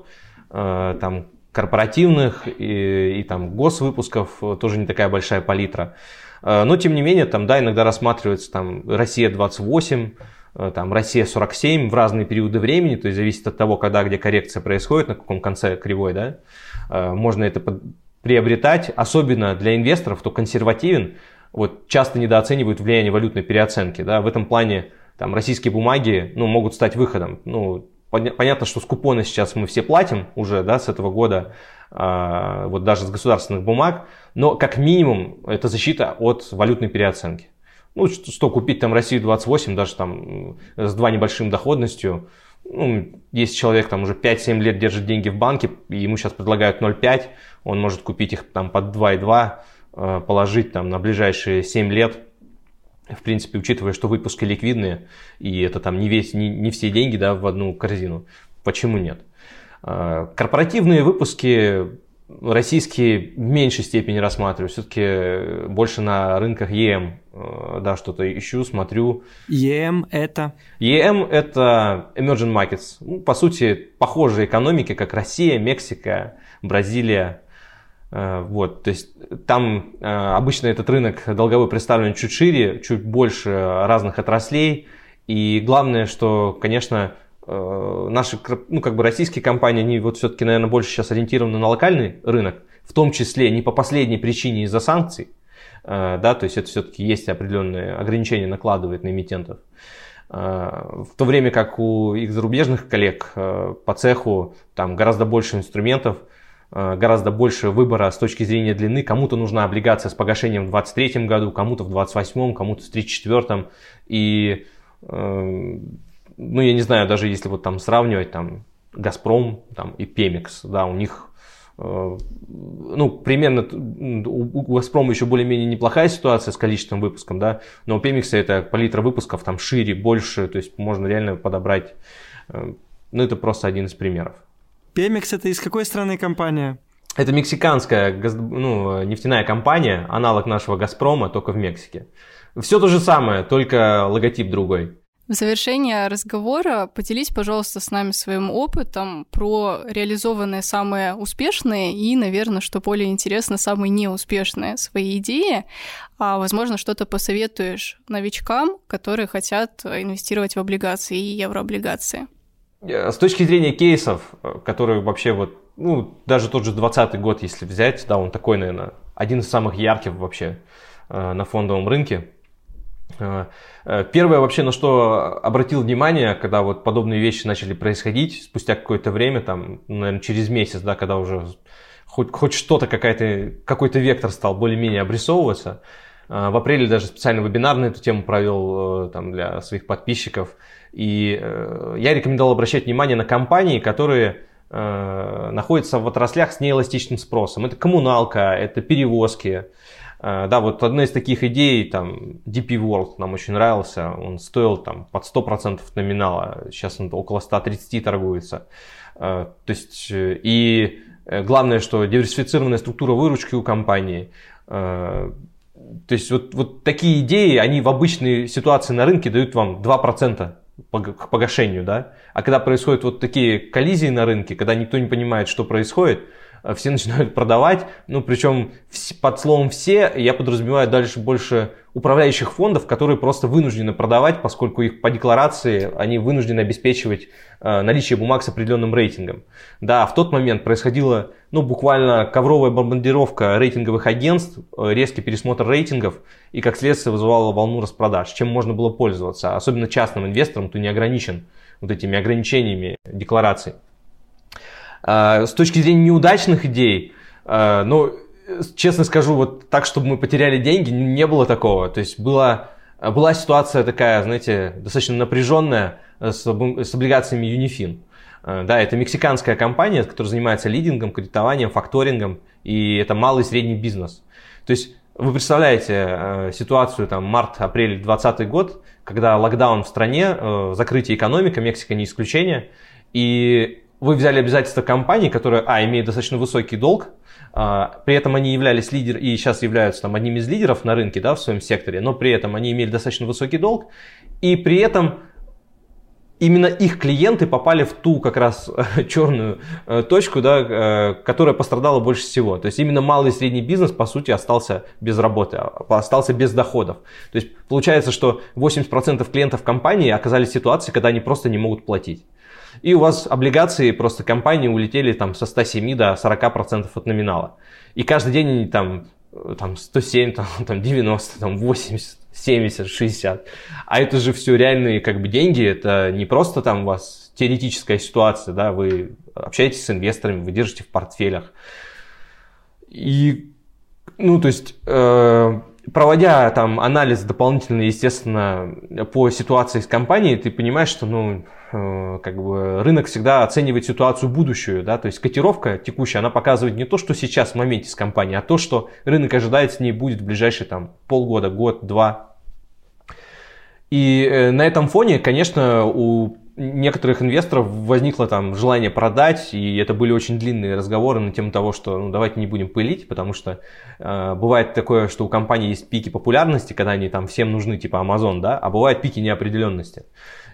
э, 0.51 0.99
там 1.01 1.27
корпоративных 1.53 2.49
и, 2.49 3.21
и 3.21 3.23
там 3.23 3.51
госвыпусков 3.51 4.43
тоже 4.61 4.79
не 4.79 4.87
такая 4.87 5.09
большая 5.09 5.41
палитра. 5.41 5.95
Э, 6.43 6.65
но 6.65 6.77
тем 6.77 6.97
не 6.97 7.03
менее, 7.03 7.27
там, 7.27 7.47
да, 7.47 7.61
иногда 7.61 7.85
рассматривается 7.85 8.51
там 8.51 8.83
Россия 8.91 9.31
28, 9.31 10.01
э, 10.01 10.11
там 10.75 10.93
Россия 10.93 11.25
47 11.25 11.89
в 11.89 11.95
разные 11.95 12.27
периоды 12.27 12.59
времени, 12.59 12.97
то 12.97 13.09
есть 13.09 13.17
зависит 13.17 13.47
от 13.47 13.57
того, 13.57 13.77
когда, 13.77 14.05
где 14.05 14.19
коррекция 14.19 14.61
происходит, 14.61 15.09
на 15.09 15.15
каком 15.15 15.41
конце 15.41 15.77
кривой, 15.77 16.13
да, 16.13 16.39
можно 16.91 17.45
это 17.45 17.81
приобретать, 18.23 18.91
особенно 18.95 19.55
для 19.55 19.77
инвесторов, 19.77 20.21
кто 20.21 20.31
консервативен, 20.31 21.15
вот 21.53 21.89
часто 21.89 22.19
недооценивают 22.19 22.81
влияние 22.81 23.13
валютной 23.13 23.43
переоценки. 23.43 24.03
Да? 24.03 24.21
В 24.21 24.27
этом 24.27 24.47
плане 24.47 24.93
там, 25.17 25.35
российские 25.35 25.73
бумаги 25.73 26.33
ну, 26.37 26.47
могут 26.47 26.75
стать 26.75 26.97
выходом. 26.97 27.41
Ну, 27.45 27.89
понятно, 28.11 28.67
что 28.67 28.81
с 28.81 28.85
купона 28.85 29.25
сейчас 29.25 29.55
мы 29.55 29.67
все 29.67 29.83
платим 29.83 30.27
уже 30.35 30.63
да, 30.63 30.79
с 30.79 30.89
этого 30.89 31.11
года, 31.11 31.55
э, 31.91 32.65
вот 32.67 32.85
даже 32.85 33.05
с 33.05 33.11
государственных 33.11 33.65
бумаг, 33.65 34.07
но 34.35 34.57
как 34.57 34.79
минимум 34.79 35.39
это 35.47 35.69
защита 35.69 36.15
от 36.19 36.47
валютной 36.53 36.89
переоценки. 36.89 37.49
Ну, 37.99 38.07
что, 38.07 38.51
купить 38.51 38.81
там 38.81 38.95
Россию 38.95 39.23
28, 39.23 39.77
даже 39.77 39.95
там 39.95 40.59
с 40.77 40.95
два 40.95 41.11
небольшим 41.11 41.51
доходностью, 41.51 42.29
ну, 42.65 43.21
если 43.33 43.55
человек 43.55 43.89
там 43.89 44.03
уже 44.03 44.15
5-7 44.15 44.61
лет 44.61 44.79
держит 44.79 45.07
деньги 45.07 45.29
в 45.29 45.37
банке, 45.37 45.71
и 45.89 45.99
ему 45.99 46.17
сейчас 46.17 46.33
предлагают 46.33 46.81
0,5, 46.81 47.23
он 47.65 47.81
может 47.81 48.03
купить 48.03 48.33
их 48.33 48.45
там 48.53 48.71
под 48.71 48.95
2,2, 48.95 49.59
Э, 50.01 50.21
положить 50.25 50.71
там 50.71 50.91
на 50.91 51.01
ближайшие 51.01 51.65
7 51.65 51.91
лет, 51.93 52.19
в 53.09 53.21
принципе, 53.23 53.59
учитывая, 53.59 53.93
что 53.93 54.07
выпуски 54.07 54.45
ликвидные, 54.45 55.09
и 55.41 55.61
это 55.63 55.81
там 55.81 55.99
не, 55.99 56.09
весь, 56.09 56.35
не, 56.35 56.51
не 56.51 56.71
все 56.71 56.91
деньги 56.91 57.17
да, 57.17 57.35
в 57.35 57.45
одну 57.45 57.75
корзину, 57.75 58.25
почему 58.63 58.99
нет? 58.99 59.23
Э, 59.83 60.29
корпоративные 60.37 61.03
выпуски 61.03 61.99
российские 62.41 63.33
в 63.37 63.39
меньшей 63.39 63.85
степени 63.85 64.19
рассматриваю. 64.19 64.69
Все-таки 64.69 65.67
больше 65.69 66.01
на 66.01 66.39
рынках 66.39 66.71
EM, 66.71 67.13
э, 67.33 67.81
да, 67.83 67.97
что-то 67.97 68.31
ищу, 68.37 68.65
смотрю. 68.65 69.25
EM 69.51 70.07
это? 70.11 70.55
EM 70.81 71.29
это 71.29 72.13
Emerging 72.17 72.53
Markets. 72.53 72.97
Ну, 73.01 73.21
по 73.21 73.35
сути, 73.35 73.75
похожие 73.99 74.47
экономики, 74.47 74.95
как 74.95 75.15
Россия, 75.15 75.59
Мексика, 75.59 76.35
Бразилия, 76.63 77.43
Э, 78.11 78.41
вот, 78.41 78.85
то 78.85 78.91
есть 78.91 79.11
там 79.47 79.95
э, 80.01 80.07
обычно 80.07 80.69
этот 80.69 80.89
рынок 80.89 81.23
долговой 81.27 81.69
представлен 81.69 82.15
чуть 82.15 82.33
шире, 82.33 82.81
чуть 82.81 83.05
больше 83.05 83.51
разных 83.51 84.19
отраслей. 84.19 84.89
И 85.27 85.63
главное, 85.65 86.07
что, 86.07 86.53
конечно, 86.55 87.13
наши, 87.51 88.39
ну, 88.69 88.81
как 88.81 88.95
бы 88.95 89.03
российские 89.03 89.43
компании, 89.43 89.83
они 89.83 90.01
вот 90.01 90.19
все-таки, 90.19 90.45
наверное, 90.45 90.69
больше 90.69 90.91
сейчас 90.91 91.11
ориентированы 91.11 91.59
на 91.59 91.69
локальный 91.69 92.17
рынок, 92.23 92.57
в 92.85 92.93
том 92.93 93.11
числе 93.11 93.51
не 93.51 93.63
по 93.63 93.73
последней 93.73 94.19
причине 94.19 94.65
из-за 94.65 94.81
санкций, 94.81 95.29
да, 95.83 96.35
то 96.35 96.45
есть 96.45 96.59
это 96.59 96.69
все-таки 96.69 97.03
есть 97.05 97.29
определенные 97.29 97.95
ограничения 97.95 98.47
накладывает 98.47 99.03
на 99.03 99.09
эмитентов. 99.09 99.59
В 100.29 101.09
то 101.17 101.25
время 101.25 101.51
как 101.51 101.79
у 101.79 102.15
их 102.15 102.33
зарубежных 102.33 102.87
коллег 102.87 103.33
по 103.35 103.95
цеху 103.97 104.55
там 104.75 104.95
гораздо 104.95 105.25
больше 105.25 105.57
инструментов, 105.57 106.19
Э, 106.71 106.97
гораздо 106.97 107.31
больше 107.31 107.71
выбора 107.71 108.11
с 108.11 108.19
точки 108.19 108.45
зрения 108.45 108.75
длины. 108.75 109.03
Кому-то 109.03 109.37
нужна 109.37 109.65
облигация 109.65 110.11
с 110.11 110.15
погашением 110.15 110.67
в 110.67 110.71
2023 110.71 111.27
году, 111.27 111.53
кому-то 111.53 111.85
в 111.85 111.89
2028, 111.89 112.55
кому-то 112.55 112.83
в 112.83 112.91
2034. 112.91 113.69
И, 114.07 114.67
э, 115.03 115.79
ну, 116.39 116.61
я 116.63 116.73
не 116.73 116.81
знаю, 116.81 117.07
даже 117.07 117.29
если 117.29 117.49
вот 117.49 117.63
там 117.63 117.79
сравнивать 117.79 118.31
там 118.31 118.65
Газпром 118.93 119.65
там, 119.75 119.91
и 119.99 120.07
Пемикс, 120.07 120.63
да, 120.65 120.87
у 120.87 120.95
них 120.95 121.29
э, 121.77 121.83
ну, 122.49 123.11
примерно 123.11 123.63
у 124.27 124.75
Газпрома 124.75 125.11
еще 125.13 125.27
более-менее 125.27 125.67
неплохая 125.67 126.09
ситуация 126.09 126.53
с 126.53 126.57
количеством 126.57 127.01
выпусков, 127.01 127.39
да, 127.39 127.61
но 127.87 127.97
у 127.97 128.01
Пемикса 128.01 128.37
это 128.37 128.63
палитра 128.63 129.03
выпусков 129.03 129.45
там 129.45 129.59
шире, 129.59 129.95
больше, 129.95 130.49
то 130.49 130.57
есть 130.57 130.79
можно 130.79 131.07
реально 131.07 131.37
подобрать, 131.37 131.95
ну, 132.49 133.23
это 133.23 133.37
просто 133.37 133.69
один 133.69 133.87
из 133.87 133.95
примеров. 133.95 134.35
Пемекс 134.95 135.33
это 135.33 135.49
из 135.49 135.61
какой 135.61 135.85
страны 135.85 136.17
компания? 136.17 136.79
Это 137.17 137.33
мексиканская 137.33 138.13
ну, 138.13 139.03
нефтяная 139.03 139.45
компания, 139.45 140.07
аналог 140.09 140.47
нашего 140.47 140.77
Газпрома, 140.77 141.29
только 141.29 141.53
в 141.53 141.57
Мексике. 141.57 142.07
Все 142.59 142.79
то 142.79 142.89
же 142.89 143.01
самое, 143.01 143.43
только 143.43 144.07
логотип 144.07 144.51
другой. 144.51 144.99
В 145.29 145.35
завершение 145.35 146.09
разговора 146.09 146.87
поделись, 146.87 147.29
пожалуйста, 147.29 147.81
с 147.81 147.91
нами 147.91 148.13
своим 148.13 148.51
опытом 148.51 149.27
про 149.31 149.81
реализованные 149.87 150.63
самые 150.63 151.15
успешные 151.15 151.93
и, 151.93 152.17
наверное, 152.17 152.63
что 152.63 152.81
более 152.81 153.11
интересно, 153.11 153.59
самые 153.59 153.91
неуспешные 153.91 154.79
свои 154.79 155.19
идеи. 155.19 155.67
А, 156.19 156.39
возможно, 156.39 156.79
что-то 156.79 157.05
посоветуешь 157.05 158.01
новичкам, 158.09 158.79
которые 158.87 159.27
хотят 159.27 159.85
инвестировать 159.85 160.57
в 160.57 160.61
облигации 160.61 161.19
и 161.19 161.37
еврооблигации. 161.37 162.27
Э, 162.81 163.13
с 163.13 163.19
точки 163.19 163.43
зрения 163.43 163.73
кейсов, 163.73 164.23
э, 164.43 164.55
которые 164.65 165.03
вообще 165.03 165.33
вот, 165.33 165.59
ну, 165.77 166.23
даже 166.25 166.49
тот 166.49 166.65
же 166.65 166.73
20 166.73 167.21
год, 167.21 167.43
если 167.43 167.67
взять, 167.67 168.07
да, 168.09 168.17
он 168.17 168.31
такой, 168.31 168.57
наверное, 168.57 168.95
один 169.15 169.41
из 169.41 169.49
самых 169.51 169.75
ярких 169.75 170.15
вообще 170.15 170.59
э, 171.11 171.33
на 171.35 171.45
фондовом 171.45 171.87
рынке. 171.87 172.31
Первое 173.19 174.41
вообще, 174.41 174.63
на 174.63 174.73
что 174.73 175.41
обратил 175.43 175.83
внимание, 175.83 176.35
когда 176.35 176.63
вот 176.63 176.85
подобные 176.85 177.21
вещи 177.21 177.47
начали 177.47 177.73
происходить, 177.73 178.43
спустя 178.43 178.75
какое-то 178.75 179.11
время, 179.11 179.41
там, 179.41 179.81
наверное, 179.89 180.21
через 180.21 180.49
месяц, 180.49 180.81
да, 180.81 180.95
когда 180.95 181.17
уже 181.17 181.47
хоть, 182.07 182.31
хоть 182.33 182.53
что-то, 182.53 182.87
какая-то, 182.87 183.53
какой-то 183.65 183.99
вектор 183.99 184.31
стал 184.31 184.55
более-менее 184.55 185.01
обрисовываться. 185.01 185.83
В 186.29 186.57
апреле 186.57 186.87
даже 186.87 187.07
специальный 187.07 187.43
вебинар 187.43 187.77
на 187.77 187.87
эту 187.87 188.03
тему 188.03 188.23
провел 188.23 189.09
там, 189.11 189.33
для 189.33 189.61
своих 189.61 189.87
подписчиков– 189.87 190.51
и 190.93 191.39
э, 191.41 191.97
я 191.99 192.15
рекомендовал 192.15 192.53
обращать 192.53 192.87
внимание 192.87 193.17
на 193.17 193.25
компании, 193.25 193.79
которые 193.79 194.39
э, 194.71 195.51
находятся 195.53 195.99
в 195.99 196.07
отраслях 196.07 196.53
с 196.53 196.61
неэластичным 196.61 197.19
спросом. 197.19 197.67
Это 197.67 197.77
коммуналка, 197.77 198.53
это 198.53 198.81
перевозки. 198.81 199.67
Э, 200.21 200.47
да, 200.49 200.61
вот 200.61 200.83
одна 200.83 201.05
из 201.05 201.11
таких 201.11 201.45
идей, 201.45 201.89
там, 201.91 202.41
DP 202.47 202.77
World 202.77 203.15
нам 203.19 203.35
очень 203.35 203.55
нравился, 203.55 204.11
он 204.11 204.39
стоил 204.39 204.77
там 204.77 205.07
под 205.11 205.25
100% 205.25 205.81
номинала, 205.95 206.67
сейчас 206.71 207.01
он 207.01 207.09
около 207.13 207.41
130 207.41 208.03
торгуется. 208.03 208.67
То 209.15 209.55
есть, 209.67 210.13
и 210.13 211.01
главное, 211.27 211.81
что 211.81 212.05
диверсифицированная 212.05 212.79
структура 212.79 213.15
выручки 213.15 213.57
у 213.57 213.63
компании, 213.65 214.31
то 214.67 215.33
есть 216.09 216.31
вот, 216.31 216.55
вот 216.55 216.85
такие 216.85 217.21
идеи, 217.23 217.57
они 217.57 217.81
в 217.81 217.89
обычной 217.89 218.47
ситуации 218.47 218.95
на 218.95 219.05
рынке 219.07 219.29
дают 219.29 219.55
вам 219.57 219.83
2% 219.83 220.53
к 220.93 221.29
погашению, 221.31 221.85
да. 221.85 222.13
А 222.35 222.43
когда 222.43 222.61
происходят 222.61 223.05
вот 223.05 223.21
такие 223.21 223.59
коллизии 223.59 224.09
на 224.09 224.25
рынке, 224.25 224.55
когда 224.55 224.75
никто 224.75 224.99
не 224.99 225.07
понимает, 225.07 225.49
что 225.49 225.65
происходит, 225.65 226.21
э, 226.21 226.23
все 226.75 226.91
начинают 226.91 227.35
продавать, 227.35 227.87
ну, 228.07 228.23
причем 228.23 228.73
под 229.21 229.41
словом 229.41 229.71
«все» 229.71 230.13
я 230.17 230.35
подразумеваю 230.35 230.89
дальше 230.89 231.19
больше 231.19 231.73
управляющих 231.95 232.53
фондов, 232.53 232.87
которые 232.87 233.17
просто 233.17 233.49
вынуждены 233.49 233.93
продавать, 233.93 234.41
поскольку 234.41 234.83
их 234.83 235.01
по 235.01 235.11
декларации 235.11 235.91
они 235.97 236.19
вынуждены 236.19 236.61
обеспечивать 236.61 237.29
э, 237.61 237.83
наличие 237.83 238.17
бумаг 238.17 238.43
с 238.43 238.49
определенным 238.49 238.95
рейтингом. 238.95 239.43
Да, 239.81 240.07
в 240.07 240.15
тот 240.15 240.31
момент 240.31 240.65
происходила, 240.65 241.33
ну, 241.51 241.63
буквально 241.63 242.25
ковровая 242.25 242.71
бомбардировка 242.71 243.59
рейтинговых 243.59 244.07
агентств, 244.07 244.59
э, 244.77 244.93
резкий 244.93 245.23
пересмотр 245.23 245.67
рейтингов, 245.67 246.21
и 246.53 246.61
как 246.61 246.77
следствие 246.77 247.13
вызывало 247.13 247.53
волну 247.53 247.81
распродаж, 247.81 248.33
чем 248.33 248.49
можно 248.49 248.75
было 248.75 248.91
пользоваться, 248.91 249.57
особенно 249.57 249.89
частным 249.89 250.27
инвесторам, 250.27 250.69
кто 250.69 250.79
не 250.79 250.89
ограничен 250.89 251.47
вот 251.81 251.91
этими 251.91 252.19
ограничениями 252.19 252.97
деклараций. 253.07 253.75
Э, 255.07 255.47
с 255.47 255.53
точки 255.53 255.81
зрения 255.81 256.05
неудачных 256.05 256.65
идей, 256.65 257.13
э, 257.45 257.83
ну, 257.85 258.13
честно 258.77 259.05
скажу, 259.05 259.35
вот 259.35 259.69
так, 259.69 259.87
чтобы 259.87 260.07
мы 260.07 260.19
потеряли 260.19 260.59
деньги, 260.59 260.91
не 260.91 261.27
было 261.27 261.47
такого. 261.47 261.89
То 261.89 262.01
есть 262.01 262.19
была, 262.19 262.71
была 263.01 263.35
ситуация 263.35 263.85
такая, 263.85 264.23
знаете, 264.23 264.75
достаточно 264.79 265.17
напряженная 265.17 266.01
с, 266.21 266.45
с 266.45 266.95
облигациями 266.95 267.47
Unifin. 267.47 268.01
Э, 268.43 268.65
да, 268.65 268.81
это 268.81 268.97
мексиканская 268.97 269.57
компания, 269.57 270.05
которая 270.05 270.31
занимается 270.31 270.69
лидингом, 270.69 271.13
кредитованием, 271.13 271.71
факторингом, 271.71 272.41
и 272.65 272.97
это 272.97 273.15
малый 273.15 273.43
и 273.43 273.45
средний 273.45 273.75
бизнес. 273.75 274.23
То 274.67 274.71
есть 274.71 274.97
вы 275.15 275.33
представляете 275.33 276.07
э, 276.09 276.53
ситуацию, 276.55 277.09
там, 277.09 277.25
март-апрель 277.25 278.03
2020 278.03 278.49
год, 278.49 278.83
когда 279.05 279.37
локдаун 279.37 279.83
в 279.83 279.89
стране, 279.89 280.37
э, 280.39 280.73
закрытие 280.77 281.17
экономика, 281.17 281.61
Мексика 281.61 281.95
не 281.95 282.05
исключение, 282.05 282.69
и 283.13 283.83
вы 284.01 284.15
взяли 284.15 284.39
обязательства 284.39 284.83
компании, 284.83 285.29
которая, 285.29 285.63
а, 285.67 285.85
имеет 285.85 286.07
достаточно 286.07 286.39
высокий 286.39 286.77
долг, 286.77 287.09
а, 287.53 288.03
при 288.07 288.15
этом 288.15 288.37
они 288.37 288.53
являлись 288.53 288.93
лидером 288.93 289.21
и 289.21 289.37
сейчас 289.37 289.63
являются 289.63 290.03
там 290.03 290.15
одним 290.15 290.37
из 290.37 290.49
лидеров 290.49 290.85
на 290.85 290.95
рынке, 290.95 291.21
да, 291.21 291.35
в 291.35 291.41
своем 291.41 291.61
секторе, 291.61 292.01
но 292.01 292.15
при 292.15 292.31
этом 292.31 292.55
они 292.55 292.73
имели 292.73 292.91
достаточно 292.91 293.27
высокий 293.27 293.59
долг, 293.59 293.87
и 294.41 294.57
при 294.57 294.79
этом 294.79 295.21
именно 296.39 296.67
их 296.67 296.99
клиенты 296.99 297.47
попали 297.47 297.85
в 297.85 297.93
ту 297.93 298.21
как 298.21 298.37
раз 298.37 298.71
черную 299.09 299.59
э, 299.87 300.03
точку, 300.03 300.41
да, 300.41 300.61
э, 300.61 301.15
которая 301.25 301.55
пострадала 301.55 302.01
больше 302.01 302.23
всего. 302.23 302.59
То 302.59 302.67
есть 302.67 302.79
именно 302.79 303.01
малый 303.01 303.31
и 303.31 303.33
средний 303.33 303.63
бизнес, 303.63 303.91
по 303.91 304.07
сути, 304.07 304.31
остался 304.31 304.85
без 305.01 305.19
работы, 305.19 305.57
а, 305.57 305.85
остался 305.89 306.33
без 306.33 306.53
доходов. 306.53 306.99
То 307.33 307.37
есть 307.37 307.49
получается, 307.69 308.13
что 308.13 308.41
80% 308.55 309.29
клиентов 309.31 309.63
компании 309.63 310.11
оказались 310.11 310.51
в 310.51 310.53
ситуации, 310.53 310.93
когда 310.93 311.09
они 311.09 311.21
просто 311.21 311.49
не 311.49 311.59
могут 311.59 311.85
платить. 311.85 312.25
И 312.83 312.95
у 312.95 313.01
вас 313.01 313.27
облигации 313.29 313.91
просто 313.91 314.25
компании 314.25 314.69
улетели 314.69 315.13
там 315.13 315.35
со 315.35 315.47
107 315.47 315.97
до 315.97 316.19
40% 316.23 316.89
от 316.95 317.07
номинала. 317.07 317.57
И 317.95 318.03
каждый 318.03 318.33
день 318.33 318.49
они 318.49 318.67
там, 318.67 319.09
э, 319.33 319.55
там 319.59 319.77
107, 319.77 320.33
там, 320.33 320.47
там 320.67 320.83
90, 320.83 321.41
там 321.41 321.59
80, 321.59 322.19
70, 322.33 322.87
60. 322.87 323.47
А 323.87 324.01
это 324.01 324.19
же 324.19 324.33
все 324.33 324.57
реальные 324.57 325.01
как 325.01 325.21
бы 325.21 325.29
деньги, 325.29 325.65
это 325.65 326.13
не 326.13 326.27
просто 326.27 326.63
там 326.63 326.83
у 326.83 326.87
вас 326.87 327.33
теоретическая 327.35 327.99
ситуация, 327.99 328.55
да, 328.55 328.73
вы 328.73 329.13
общаетесь 329.35 329.85
с 329.85 329.91
инвесторами, 329.91 330.45
вы 330.45 330.53
держите 330.53 330.85
в 330.85 330.89
портфелях. 330.89 331.53
И, 332.89 333.53
ну, 334.17 334.41
то 334.41 334.49
есть, 334.49 334.75
э, 334.87 335.61
проводя 335.93 336.51
там 336.51 336.81
анализ 336.81 337.23
дополнительный, 337.23 337.87
естественно, 337.87 338.75
по 339.13 339.31
ситуации 339.31 339.81
с 339.81 339.87
компанией, 339.87 340.37
ты 340.37 340.51
понимаешь, 340.51 340.89
что, 340.89 341.07
ну, 341.07 341.45
э, 341.73 342.19
как 342.23 342.37
бы 342.37 342.83
рынок 342.83 343.07
всегда 343.07 343.45
оценивает 343.45 343.85
ситуацию 343.85 344.29
будущую, 344.29 344.83
да, 344.83 344.99
то 344.99 345.07
есть 345.07 345.19
котировка 345.19 345.79
текущая, 345.79 346.19
она 346.19 346.31
показывает 346.31 346.77
не 346.77 346.85
то, 346.85 346.99
что 346.99 347.15
сейчас 347.15 347.53
в 347.53 347.55
моменте 347.55 347.89
с 347.89 347.95
компанией, 347.95 348.37
а 348.37 348.43
то, 348.43 348.59
что 348.59 348.91
рынок 349.05 349.33
ожидает 349.35 349.73
с 349.73 349.81
ней 349.81 349.93
будет 349.93 350.21
в 350.21 350.25
ближайшие 350.25 350.67
там 350.67 350.93
полгода, 351.07 351.51
год, 351.51 351.87
два, 351.87 352.29
и 353.91 354.29
э, 354.31 354.51
на 354.51 354.67
этом 354.67 354.89
фоне, 354.89 355.19
конечно, 355.19 355.85
у 355.87 356.37
некоторых 356.59 357.23
инвесторов 357.23 357.69
возникло 357.69 358.27
там 358.27 358.55
желание 358.55 358.91
продать, 358.91 359.55
и 359.55 359.77
это 359.77 359.95
были 359.95 360.13
очень 360.13 360.39
длинные 360.39 360.75
разговоры 360.75 361.21
на 361.21 361.31
тему 361.31 361.53
того, 361.53 361.73
что 361.73 361.99
ну, 361.99 362.11
давайте 362.11 362.41
не 362.41 362.47
будем 362.47 362.69
пылить, 362.69 363.09
потому 363.09 363.33
что 363.33 363.61
э, 363.99 364.35
бывает 364.35 364.75
такое, 364.75 365.09
что 365.09 365.25
у 365.25 365.29
компании 365.29 365.69
есть 365.69 365.89
пики 365.89 366.09
популярности, 366.09 366.73
когда 366.73 366.93
они 366.93 367.09
там 367.09 367.27
всем 367.29 367.53
нужны, 367.53 367.79
типа 367.79 367.97
Amazon, 367.97 368.41
да, 368.41 368.59
а 368.59 368.71
бывают 368.71 369.01
пики 369.01 369.21
неопределенности. 369.21 370.05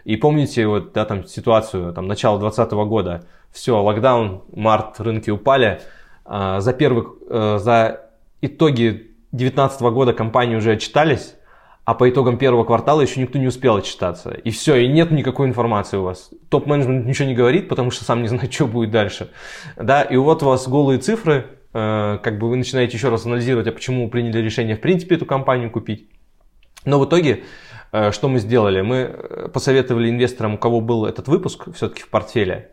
И 0.04 0.16
помните 0.16 0.66
вот, 0.66 0.92
да, 0.92 1.06
там 1.06 1.24
ситуацию, 1.24 1.94
там, 1.94 2.06
начала 2.06 2.38
2020 2.38 2.88
года, 2.88 3.24
все, 3.50 3.80
локдаун, 3.82 4.42
март, 4.52 5.00
рынки 5.00 5.30
упали, 5.30 5.80
э, 6.26 6.56
за 6.58 6.72
первых, 6.74 7.14
э, 7.30 7.58
за 7.58 8.10
итоги 8.42 9.10
2019 9.32 9.80
года 9.82 10.12
компании 10.12 10.56
уже 10.56 10.72
отчитались, 10.72 11.34
а 11.84 11.94
по 11.94 12.08
итогам 12.08 12.38
первого 12.38 12.64
квартала 12.64 13.02
еще 13.02 13.20
никто 13.20 13.38
не 13.38 13.46
успел 13.46 13.76
отчитаться. 13.76 14.30
И 14.30 14.50
все, 14.50 14.76
и 14.76 14.88
нет 14.88 15.10
никакой 15.10 15.48
информации 15.48 15.98
у 15.98 16.02
вас. 16.02 16.30
Топ-менеджмент 16.48 17.06
ничего 17.06 17.28
не 17.28 17.34
говорит, 17.34 17.68
потому 17.68 17.90
что 17.90 18.04
сам 18.04 18.22
не 18.22 18.28
знает, 18.28 18.52
что 18.52 18.66
будет 18.66 18.90
дальше. 18.90 19.30
Да, 19.76 20.02
и 20.02 20.16
вот 20.16 20.42
у 20.42 20.46
вас 20.46 20.66
голые 20.66 20.98
цифры, 20.98 21.46
э, 21.74 22.18
как 22.22 22.38
бы 22.38 22.48
вы 22.48 22.56
начинаете 22.56 22.96
еще 22.96 23.10
раз 23.10 23.26
анализировать, 23.26 23.66
а 23.66 23.72
почему 23.72 24.08
приняли 24.08 24.38
решение 24.38 24.76
в 24.76 24.80
принципе 24.80 25.16
эту 25.16 25.26
компанию 25.26 25.70
купить. 25.70 26.08
Но 26.86 26.98
в 26.98 27.06
итоге, 27.06 27.44
э, 27.92 28.12
что 28.12 28.28
мы 28.28 28.38
сделали? 28.38 28.80
Мы 28.80 28.96
э, 28.96 29.48
посоветовали 29.52 30.08
инвесторам, 30.08 30.54
у 30.54 30.58
кого 30.58 30.80
был 30.80 31.04
этот 31.04 31.28
выпуск 31.28 31.68
все-таки 31.74 32.02
в 32.02 32.08
портфеле, 32.08 32.70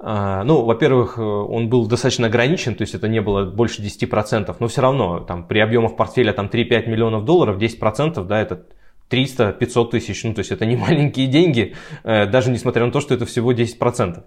ну, 0.00 0.64
во-первых, 0.64 1.18
э, 1.18 1.22
он 1.22 1.68
был 1.68 1.86
достаточно 1.86 2.28
ограничен, 2.28 2.76
то 2.76 2.82
есть 2.82 2.94
это 2.94 3.08
не 3.08 3.20
было 3.20 3.44
больше 3.44 3.82
10%, 3.82 4.54
но 4.58 4.68
все 4.68 4.80
равно 4.80 5.20
там, 5.20 5.44
при 5.44 5.58
объемах 5.58 5.96
портфеля 5.96 6.32
там, 6.32 6.46
3-5 6.46 6.88
миллионов 6.88 7.24
долларов, 7.24 7.58
10%, 7.58 8.24
да, 8.24 8.40
это 8.40 8.62
300-500 9.10 9.90
тысяч, 9.90 10.22
ну, 10.22 10.34
то 10.34 10.40
есть 10.40 10.52
это 10.52 10.66
не 10.66 10.76
маленькие 10.88 11.26
деньги, 11.26 11.74
э, 12.04 12.26
даже 12.26 12.50
несмотря 12.50 12.86
на 12.86 12.92
то, 12.92 13.00
что 13.00 13.12
это 13.12 13.26
всего 13.26 13.52
10%. 13.52 14.22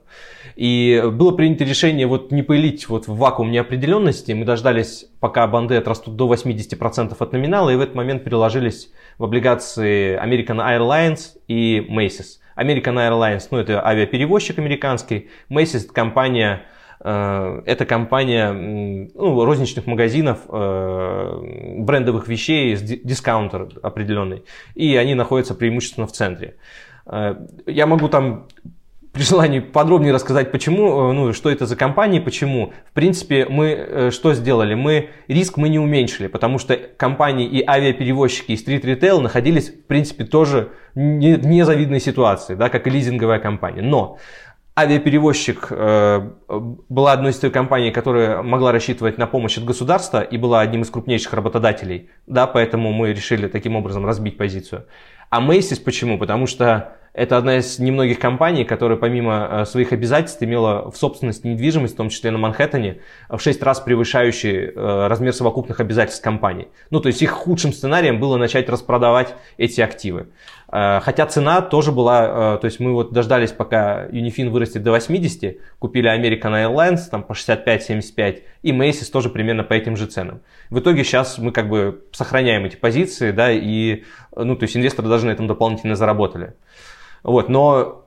И 0.57 1.01
было 1.13 1.31
принято 1.31 1.63
решение 1.63 2.05
вот 2.05 2.33
не 2.33 2.43
пылить 2.43 2.89
вот 2.89 3.07
в 3.07 3.15
вакуум 3.15 3.51
неопределенности, 3.51 4.33
мы 4.33 4.43
дождались, 4.43 5.05
пока 5.21 5.47
банды 5.47 5.75
отрастут 5.75 6.17
до 6.17 6.31
80% 6.33 7.15
от 7.17 7.31
номинала, 7.31 7.69
и 7.69 7.77
в 7.77 7.79
этот 7.79 7.95
момент 7.95 8.25
переложились 8.25 8.91
в 9.17 9.23
облигации 9.23 10.21
American 10.21 10.57
Airlines 10.57 11.37
и 11.47 11.79
Macy's. 11.79 12.40
American 12.61 12.95
Airlines, 12.95 13.47
ну 13.51 13.57
это 13.57 13.85
авиаперевозчик 13.85 14.59
американский, 14.59 15.29
Macy's 15.49 15.85
это 15.85 15.93
компания, 15.93 16.63
э, 16.99 17.61
это 17.65 17.85
компания 17.85 18.51
ну, 18.51 19.45
розничных 19.45 19.87
магазинов, 19.87 20.39
э, 20.47 21.41
брендовых 21.79 22.27
вещей, 22.27 22.75
дискаунтер 22.75 23.69
определенный, 23.81 24.43
и 24.75 24.95
они 24.95 25.15
находятся 25.15 25.55
преимущественно 25.55 26.07
в 26.07 26.11
центре. 26.11 26.55
Э, 27.05 27.35
я 27.65 27.87
могу 27.87 28.07
там 28.07 28.47
при 29.11 29.23
желании 29.23 29.59
подробнее 29.59 30.13
рассказать, 30.13 30.51
почему, 30.51 31.09
э, 31.09 31.13
ну, 31.13 31.33
что 31.33 31.49
это 31.49 31.65
за 31.65 31.75
компания, 31.75 32.21
почему. 32.21 32.73
В 32.91 32.93
принципе, 32.93 33.45
мы 33.49 33.67
э, 33.67 34.11
что 34.11 34.33
сделали? 34.33 34.73
Мы 34.73 35.09
риск 35.27 35.57
мы 35.57 35.67
не 35.67 35.79
уменьшили, 35.79 36.27
потому 36.27 36.59
что 36.59 36.77
компании 36.77 37.45
и 37.45 37.63
авиаперевозчики, 37.65 38.53
и 38.53 38.57
стрит-ритейл 38.57 39.19
находились, 39.19 39.69
в 39.69 39.85
принципе, 39.85 40.23
тоже 40.23 40.69
в 40.95 40.99
незавидной 40.99 41.99
ситуации, 41.99 42.55
да, 42.55 42.69
как 42.69 42.87
и 42.87 42.89
лизинговая 42.89 43.39
компания. 43.39 43.81
Но 43.81 44.17
авиаперевозчик 44.79 45.67
э, 45.69 46.29
была 46.47 47.11
одной 47.11 47.31
из 47.31 47.39
той 47.39 47.51
компаний, 47.51 47.91
которая 47.91 48.41
могла 48.41 48.71
рассчитывать 48.71 49.17
на 49.17 49.27
помощь 49.27 49.57
от 49.57 49.65
государства 49.65 50.21
и 50.21 50.37
была 50.37 50.61
одним 50.61 50.83
из 50.83 50.89
крупнейших 50.89 51.33
работодателей, 51.33 52.09
да, 52.27 52.47
поэтому 52.47 52.93
мы 52.93 53.11
решили 53.11 53.47
таким 53.47 53.75
образом 53.75 54.05
разбить 54.05 54.37
позицию. 54.37 54.85
А 55.29 55.41
Macy's 55.41 55.81
почему? 55.83 56.17
Потому 56.17 56.47
что 56.47 56.97
это 57.13 57.37
одна 57.37 57.57
из 57.57 57.77
немногих 57.77 58.19
компаний, 58.19 58.63
которая 58.63 58.97
помимо 58.97 59.47
э, 59.51 59.65
своих 59.65 59.91
обязательств 59.91 60.41
имела 60.41 60.89
в 60.89 60.95
собственности 60.95 61.45
недвижимость, 61.45 61.95
в 61.95 61.97
том 61.97 62.09
числе 62.09 62.31
на 62.31 62.37
Манхэттене, 62.37 63.01
в 63.29 63.39
6 63.39 63.61
раз 63.63 63.81
превышающий 63.81 64.67
э, 64.67 65.07
размер 65.07 65.33
совокупных 65.33 65.81
обязательств 65.81 66.23
компании. 66.23 66.69
Ну, 66.89 67.01
то 67.01 67.07
есть 67.07 67.21
их 67.21 67.31
худшим 67.31 67.73
сценарием 67.73 68.19
было 68.19 68.37
начать 68.37 68.69
распродавать 68.69 69.35
эти 69.57 69.81
активы. 69.81 70.27
Э, 70.71 71.01
хотя 71.01 71.25
цена 71.25 71.61
тоже 71.61 71.91
была, 71.91 72.57
то 72.57 72.65
есть 72.65 72.79
мы 72.79 72.93
вот 72.93 73.11
дождались, 73.11 73.51
пока 73.51 74.05
Unifin 74.07 74.49
вырастет 74.49 74.81
до 74.81 74.91
80, 74.91 75.57
купили 75.79 76.09
American 76.09 76.53
Airlines 76.53 77.09
там 77.11 77.23
по 77.23 77.33
65-75 77.33 78.43
и 78.61 78.71
Macy's 78.71 79.11
тоже 79.11 79.29
примерно 79.29 79.63
по 79.63 79.73
этим 79.73 79.97
же 79.97 80.05
ценам. 80.05 80.41
В 80.69 80.79
итоге 80.79 81.03
сейчас 81.03 81.37
мы 81.37 81.51
как 81.51 81.67
бы 81.67 82.05
сохраняем 82.13 82.63
эти 82.63 82.77
позиции, 82.77 83.31
да, 83.31 83.51
и, 83.51 84.03
ну, 84.33 84.55
то 84.55 84.63
есть 84.63 84.77
инвесторы 84.77 85.09
даже 85.09 85.25
на 85.25 85.31
этом 85.31 85.47
дополнительно 85.47 85.95
заработали. 85.95 86.53
Вот, 87.23 87.49
но 87.49 88.05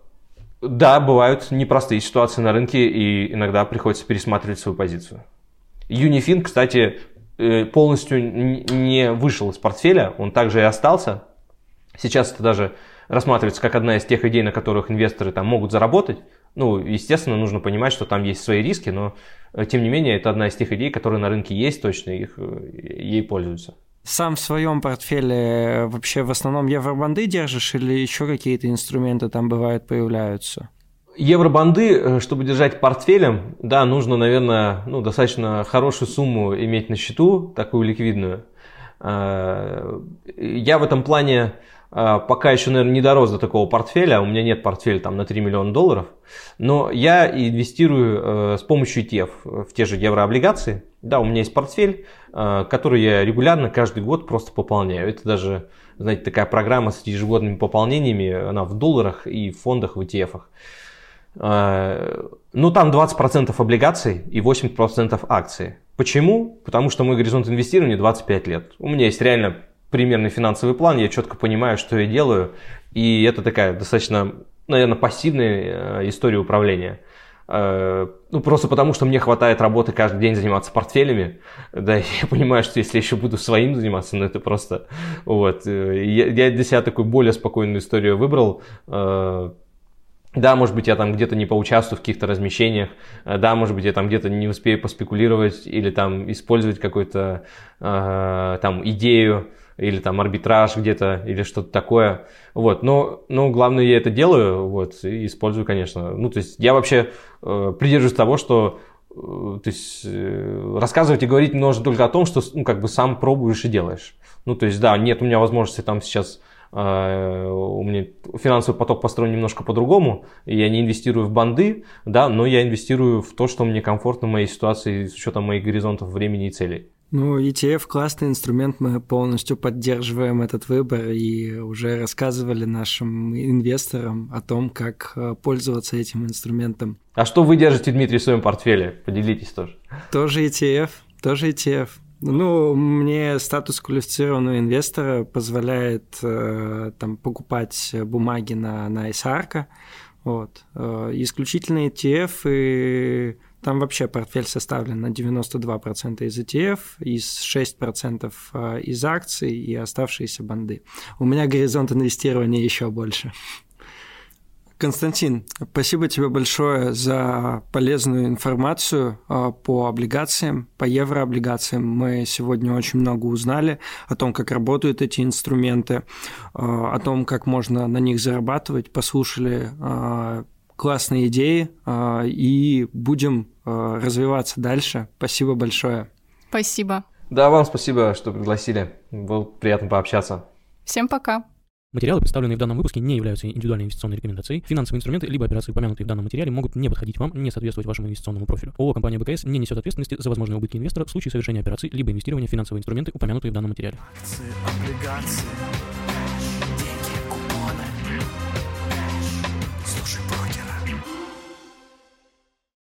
да, 0.61 0.99
бывают 1.01 1.51
непростые 1.51 2.01
ситуации 2.01 2.41
на 2.41 2.53
рынке, 2.53 2.89
и 2.89 3.33
иногда 3.33 3.65
приходится 3.65 4.07
пересматривать 4.07 4.59
свою 4.59 4.77
позицию. 4.77 5.23
Юнифин, 5.89 6.43
кстати, 6.43 7.01
э, 7.39 7.67
полностью 7.67 8.23
не 8.23 9.13
вышел 9.13 9.51
из 9.51 9.59
портфеля, 9.59 10.15
он 10.17 10.33
также 10.33 10.61
и 10.61 10.63
остался. 10.63 11.25
Сейчас 11.97 12.33
это 12.33 12.43
даже 12.43 12.75
рассматривается 13.09 13.61
как 13.61 13.75
одна 13.75 13.97
из 13.97 14.05
тех 14.05 14.25
идей, 14.25 14.43
на 14.43 14.53
которых 14.53 14.91
инвесторы 14.91 15.33
там 15.33 15.47
могут 15.47 15.71
заработать. 15.71 16.19
Ну, 16.55 16.79
естественно, 16.79 17.37
нужно 17.37 17.61
понимать, 17.61 17.93
что 17.93 18.07
там 18.07 18.23
есть 18.23 18.43
свои 18.43 18.63
риски, 18.63 18.89
но 18.91 19.15
э, 19.53 19.67
тем 19.67 19.83
не 19.83 19.91
менее 19.91 20.17
это 20.17 20.31
одна 20.31 20.49
из 20.49 20.57
тех 20.57 20.73
идей, 20.73 20.91
которые 20.91 21.21
на 21.21 21.29
рынке 21.29 21.55
есть 21.55 21.83
точно, 21.83 22.11
их, 22.11 22.35
э, 22.39 22.71
ей 22.73 23.23
пользуются 23.23 23.75
сам 24.05 24.37
в 24.37 24.41
своем 24.41 24.81
портфеле 24.81 25.87
вообще 25.87 26.23
в 26.23 26.31
основном 26.31 26.67
евробанды 26.67 27.27
держишь 27.27 27.75
или 27.75 27.95
еще 27.95 28.27
какие-то 28.27 28.69
инструменты 28.69 29.29
там 29.31 29.49
бывают, 29.49 29.87
появляются? 29.87 30.69
Евробанды, 31.17 31.97
э, 31.97 32.21
чтобы 32.21 32.45
держать 32.45 32.81
портфелем, 32.81 33.57
да, 33.61 33.85
нужно, 33.85 34.17
наверное, 34.17 34.83
ну, 34.87 35.01
достаточно 35.01 35.65
хорошую 35.65 36.09
сумму 36.09 36.55
иметь 36.55 36.91
на 36.91 36.97
счету, 36.97 37.53
такую 37.55 37.85
ликвидную. 37.85 38.45
Э, 39.01 40.01
я 40.37 40.79
в 40.79 40.83
этом 40.83 41.05
плане 41.05 41.55
э, 41.93 42.19
пока 42.29 42.51
еще, 42.51 42.71
наверное, 42.71 42.95
не 42.95 43.01
дорос 43.01 43.31
до 43.31 43.39
такого 43.39 43.67
портфеля, 43.69 44.21
у 44.21 44.27
меня 44.27 44.43
нет 44.43 44.65
портфеля 44.65 44.99
там 44.99 45.17
на 45.17 45.25
3 45.25 45.41
миллиона 45.41 45.73
долларов, 45.73 46.07
но 46.59 46.91
я 46.91 47.31
инвестирую 47.31 48.59
с 48.59 48.63
помощью 48.63 49.05
ETF 49.05 49.67
в 49.69 49.73
те 49.73 49.85
же 49.85 49.97
еврооблигации. 49.97 50.83
Да, 51.05 51.21
у 51.21 51.25
меня 51.25 51.39
есть 51.39 51.55
портфель, 51.55 52.07
Э, 52.37 52.65
который 52.69 53.01
я 53.01 53.25
регулярно 53.25 53.71
каждый 53.71 54.03
год 54.03 54.27
просто 54.27 54.51
пополняю. 54.51 55.09
Это 55.09 55.23
даже, 55.23 55.69
знаете, 55.99 56.25
такая 56.25 56.47
программа 56.47 56.91
с 56.91 57.07
ежегодными 57.07 57.55
пополнениями, 57.55 58.33
она 58.33 58.65
в 58.65 58.75
долларах 58.75 59.29
и 59.29 59.51
в 59.51 59.61
фондах, 59.61 59.95
в 59.95 60.01
ETF. 60.01 60.41
Э, 61.37 62.25
ну, 62.53 62.73
там 62.73 62.91
20% 62.91 63.55
облигаций 63.57 64.23
и 64.33 64.41
80% 64.41 65.25
акций. 65.29 65.77
Почему? 65.97 66.61
Потому 66.65 66.91
что 66.91 67.05
мой 67.05 67.15
горизонт 67.15 67.49
инвестирования 67.49 67.97
25 67.97 68.47
лет. 68.49 68.73
У 68.81 68.89
меня 68.89 69.05
есть 69.05 69.21
реально 69.21 69.59
примерный 69.91 70.31
финансовый 70.31 70.75
план, 70.75 70.99
я 70.99 71.07
четко 71.07 71.37
понимаю, 71.37 71.79
что 71.79 71.97
я 71.97 72.07
делаю, 72.07 72.55
и 72.95 73.23
это 73.23 73.43
такая 73.43 73.75
достаточно, 73.75 74.35
наверное, 74.67 74.97
пассивная 74.97 76.01
э, 76.01 76.09
история 76.09 76.39
управления. 76.39 76.99
Э, 77.47 78.07
ну, 78.31 78.41
просто 78.41 78.69
потому, 78.69 78.93
что 78.95 79.05
мне 79.05 79.19
хватает 79.19 79.61
работы 79.61 79.93
каждый 79.93 80.21
день 80.21 80.35
заниматься 80.35 80.73
портфелями. 80.73 81.41
Да, 81.73 81.97
я 82.23 82.27
понимаю, 82.29 82.63
что 82.63 82.79
если 82.79 82.99
я 82.99 83.03
еще 83.03 83.17
буду 83.17 83.37
своим 83.37 83.75
заниматься, 83.75 84.17
ну, 84.17 84.25
это 84.25 84.41
просто... 84.41 84.87
Вот. 85.25 85.67
Э, 85.67 86.05
я, 86.05 86.27
я 86.27 86.51
для 86.51 86.65
себя 86.65 86.83
такую 86.83 87.07
более 87.07 87.33
спокойную 87.33 87.79
историю 87.79 88.17
выбрал. 88.17 88.63
Да, 88.87 90.57
может 90.57 90.75
быть, 90.75 90.89
я 90.89 90.97
там 90.97 91.13
где-то 91.13 91.37
не 91.37 91.47
поучаствую 91.47 91.97
в 91.97 92.01
каких-то 92.01 92.27
размещениях, 92.27 92.89
да, 93.25 93.55
может 93.55 93.77
быть, 93.77 93.85
я 93.85 93.93
там 93.93 94.09
где-то 94.09 94.29
не 94.29 94.49
успею 94.49 94.81
поспекулировать 94.81 95.65
или 95.65 95.91
там 95.91 96.29
использовать 96.29 96.81
какую-то 96.81 97.45
э, 97.79 98.59
там 98.61 98.85
идею, 98.85 99.47
или 99.77 99.99
там 99.99 100.21
арбитраж 100.21 100.77
где-то, 100.77 101.23
или 101.27 101.43
что-то 101.43 101.71
такое. 101.71 102.27
Вот, 102.55 102.83
но, 102.83 103.25
но 103.29 103.51
главное, 103.51 103.85
я 103.85 103.97
это 103.97 104.11
делаю, 104.11 104.69
вот, 104.69 105.05
и 105.05 105.27
использую, 105.27 105.65
конечно. 105.65 106.13
Ну, 106.13 106.31
то 106.31 106.39
есть 106.39 106.57
я 106.59 106.75
вообще 106.75 107.11
э, 107.43 107.75
придерживаюсь 107.79 108.17
того, 108.17 108.37
что 108.37 108.79
э, 109.11 109.15
то 109.17 109.63
есть 109.65 110.03
э, 110.05 110.79
рассказывать 110.79 111.23
и 111.23 111.27
говорить 111.27 111.55
нужно 111.55 111.83
только 111.83 112.05
о 112.05 112.09
том, 112.09 112.27
что 112.27 112.41
ну, 112.55 112.65
как 112.65 112.81
бы 112.81 112.89
сам 112.89 113.19
пробуешь 113.19 113.65
и 113.65 113.69
делаешь. 113.69 114.17
Ну, 114.45 114.55
то 114.55 114.67
есть, 114.67 114.81
да, 114.81 114.97
нет 114.97 115.23
у 115.23 115.25
меня 115.25 115.39
возможности 115.39 115.81
там 115.81 116.01
сейчас 116.03 116.41
э, 116.73 117.49
у 117.49 117.83
меня 117.83 118.07
финансовый 118.39 118.77
поток 118.77 119.01
построен 119.01 119.33
немножко 119.33 119.65
по-другому, 119.65 120.27
я 120.45 120.69
не 120.69 120.83
инвестирую 120.83 121.27
в 121.27 121.33
банды, 121.33 121.85
да, 122.05 122.29
но 122.29 122.47
я 122.47 122.63
инвестирую 122.63 123.23
в 123.23 123.33
то, 123.35 123.49
что 123.49 123.65
мне 123.65 123.81
комфортно 123.81 124.29
в 124.29 124.31
моей 124.31 124.47
ситуации 124.47 125.07
с 125.07 125.15
учетом 125.15 125.45
моих 125.45 125.65
горизонтов 125.65 126.11
времени 126.11 126.49
и 126.49 126.51
целей. 126.51 126.91
Ну, 127.11 127.39
ETF 127.39 127.87
классный 127.87 128.29
инструмент, 128.29 128.81
мы 128.81 129.01
полностью 129.01 129.57
поддерживаем 129.57 130.43
этот 130.43 130.69
выбор 130.69 131.11
и 131.11 131.57
уже 131.59 132.01
рассказывали 132.01 132.65
нашим 132.65 133.37
инвесторам 133.37 134.31
о 134.33 134.41
том, 134.41 134.69
как 134.71 135.13
э, 135.15 135.35
пользоваться 135.41 135.97
этим 135.97 136.25
инструментом. 136.25 136.99
А 137.15 137.25
что 137.25 137.45
вы 137.45 137.57
держите, 137.57 137.93
Дмитрий, 137.93 138.19
в 138.19 138.23
своем 138.23 138.43
портфеле? 138.43 139.03
Поделитесь 139.07 139.51
тоже. 139.51 139.77
Тоже 140.11 140.45
ETF, 140.45 140.91
тоже 141.23 141.51
ETF. 141.51 141.89
Ну, 142.21 142.75
мне 142.75 143.39
статус 143.39 143.81
квалифицированного 143.81 144.59
инвестора 144.59 145.25
позволяет 145.25 146.19
э, 146.23 146.93
там 146.99 147.17
покупать 147.17 147.95
бумаги 148.05 148.55
на, 148.55 148.89
на 148.89 149.11
ISARC. 149.11 149.67
Вот. 150.25 150.65
Э, 150.75 151.11
исключительно 151.13 151.87
ETF 151.87 152.31
и 152.47 153.37
там 153.65 153.81
вообще 153.81 154.07
портфель 154.07 154.45
составлен 154.45 155.01
на 155.01 155.07
92% 155.07 156.25
из 156.25 156.39
ETF, 156.39 156.79
из 157.01 157.25
6% 157.25 158.33
а, 158.53 158.77
из 158.77 159.05
акций 159.05 159.51
и 159.51 159.75
оставшиеся 159.75 160.43
банды. 160.43 160.83
У 161.19 161.25
меня 161.25 161.47
горизонт 161.47 161.91
инвестирования 161.91 162.63
еще 162.63 162.91
больше. 162.91 163.33
Константин, 164.77 165.47
спасибо 165.71 166.09
тебе 166.09 166.29
большое 166.29 166.93
за 166.93 167.63
полезную 167.73 168.27
информацию 168.27 169.19
а, 169.29 169.51
по 169.51 169.87
облигациям, 169.87 170.69
по 170.77 170.85
еврооблигациям. 170.85 171.87
Мы 171.87 172.25
сегодня 172.27 172.75
очень 172.75 172.99
много 172.99 173.25
узнали 173.25 173.79
о 174.09 174.15
том, 174.15 174.35
как 174.35 174.51
работают 174.51 175.01
эти 175.01 175.23
инструменты, 175.23 176.03
а, 176.53 176.93
о 176.93 176.99
том, 176.99 177.25
как 177.25 177.47
можно 177.47 177.87
на 177.87 177.99
них 177.99 178.21
зарабатывать, 178.21 178.93
послушали 178.93 179.71
классные 180.77 181.29
идеи 181.29 181.71
и 182.27 182.89
будем 182.93 183.49
Э, 183.67 183.99
развиваться 184.03 184.61
дальше. 184.61 185.09
Спасибо 185.17 185.55
большое. 185.55 186.11
Спасибо. 186.49 187.05
Да, 187.31 187.49
вам 187.49 187.65
спасибо, 187.65 188.15
что 188.15 188.33
пригласили. 188.33 188.93
Было 189.11 189.45
приятно 189.45 189.89
пообщаться. 189.89 190.45
Всем 190.85 191.09
пока. 191.09 191.45
Материалы, 191.93 192.21
представленные 192.21 192.57
в 192.57 192.59
данном 192.59 192.77
выпуске, 192.77 193.01
не 193.01 193.17
являются 193.17 193.47
индивидуальной 193.47 193.85
инвестиционной 193.85 194.17
рекомендацией. 194.17 194.65
Финансовые 194.67 194.99
инструменты 194.99 195.29
либо 195.29 195.47
операции, 195.47 195.71
упомянутые 195.71 196.05
в 196.05 196.09
данном 196.09 196.25
материале, 196.25 196.51
могут 196.51 196.75
не 196.75 196.89
подходить 196.89 197.19
вам, 197.19 197.31
не 197.35 197.51
соответствовать 197.53 197.87
вашему 197.87 198.09
инвестиционному 198.09 198.47
профилю. 198.47 198.75
ООО 198.79 198.95
«Компания 198.95 199.19
БКС» 199.19 199.45
не 199.45 199.61
несет 199.61 199.79
ответственности 199.79 200.17
за 200.19 200.29
возможные 200.29 200.59
убытки 200.59 200.77
инвестора 200.77 201.05
в 201.05 201.11
случае 201.11 201.31
совершения 201.31 201.61
операций 201.61 201.89
либо 201.93 202.11
инвестирования 202.11 202.49
в 202.49 202.51
финансовые 202.51 202.81
инструменты, 202.81 203.13
упомянутые 203.15 203.53
в 203.53 203.55
данном 203.55 203.71
материале. 203.71 203.97
Акции, 204.21 204.45
облигации. 204.67 205.47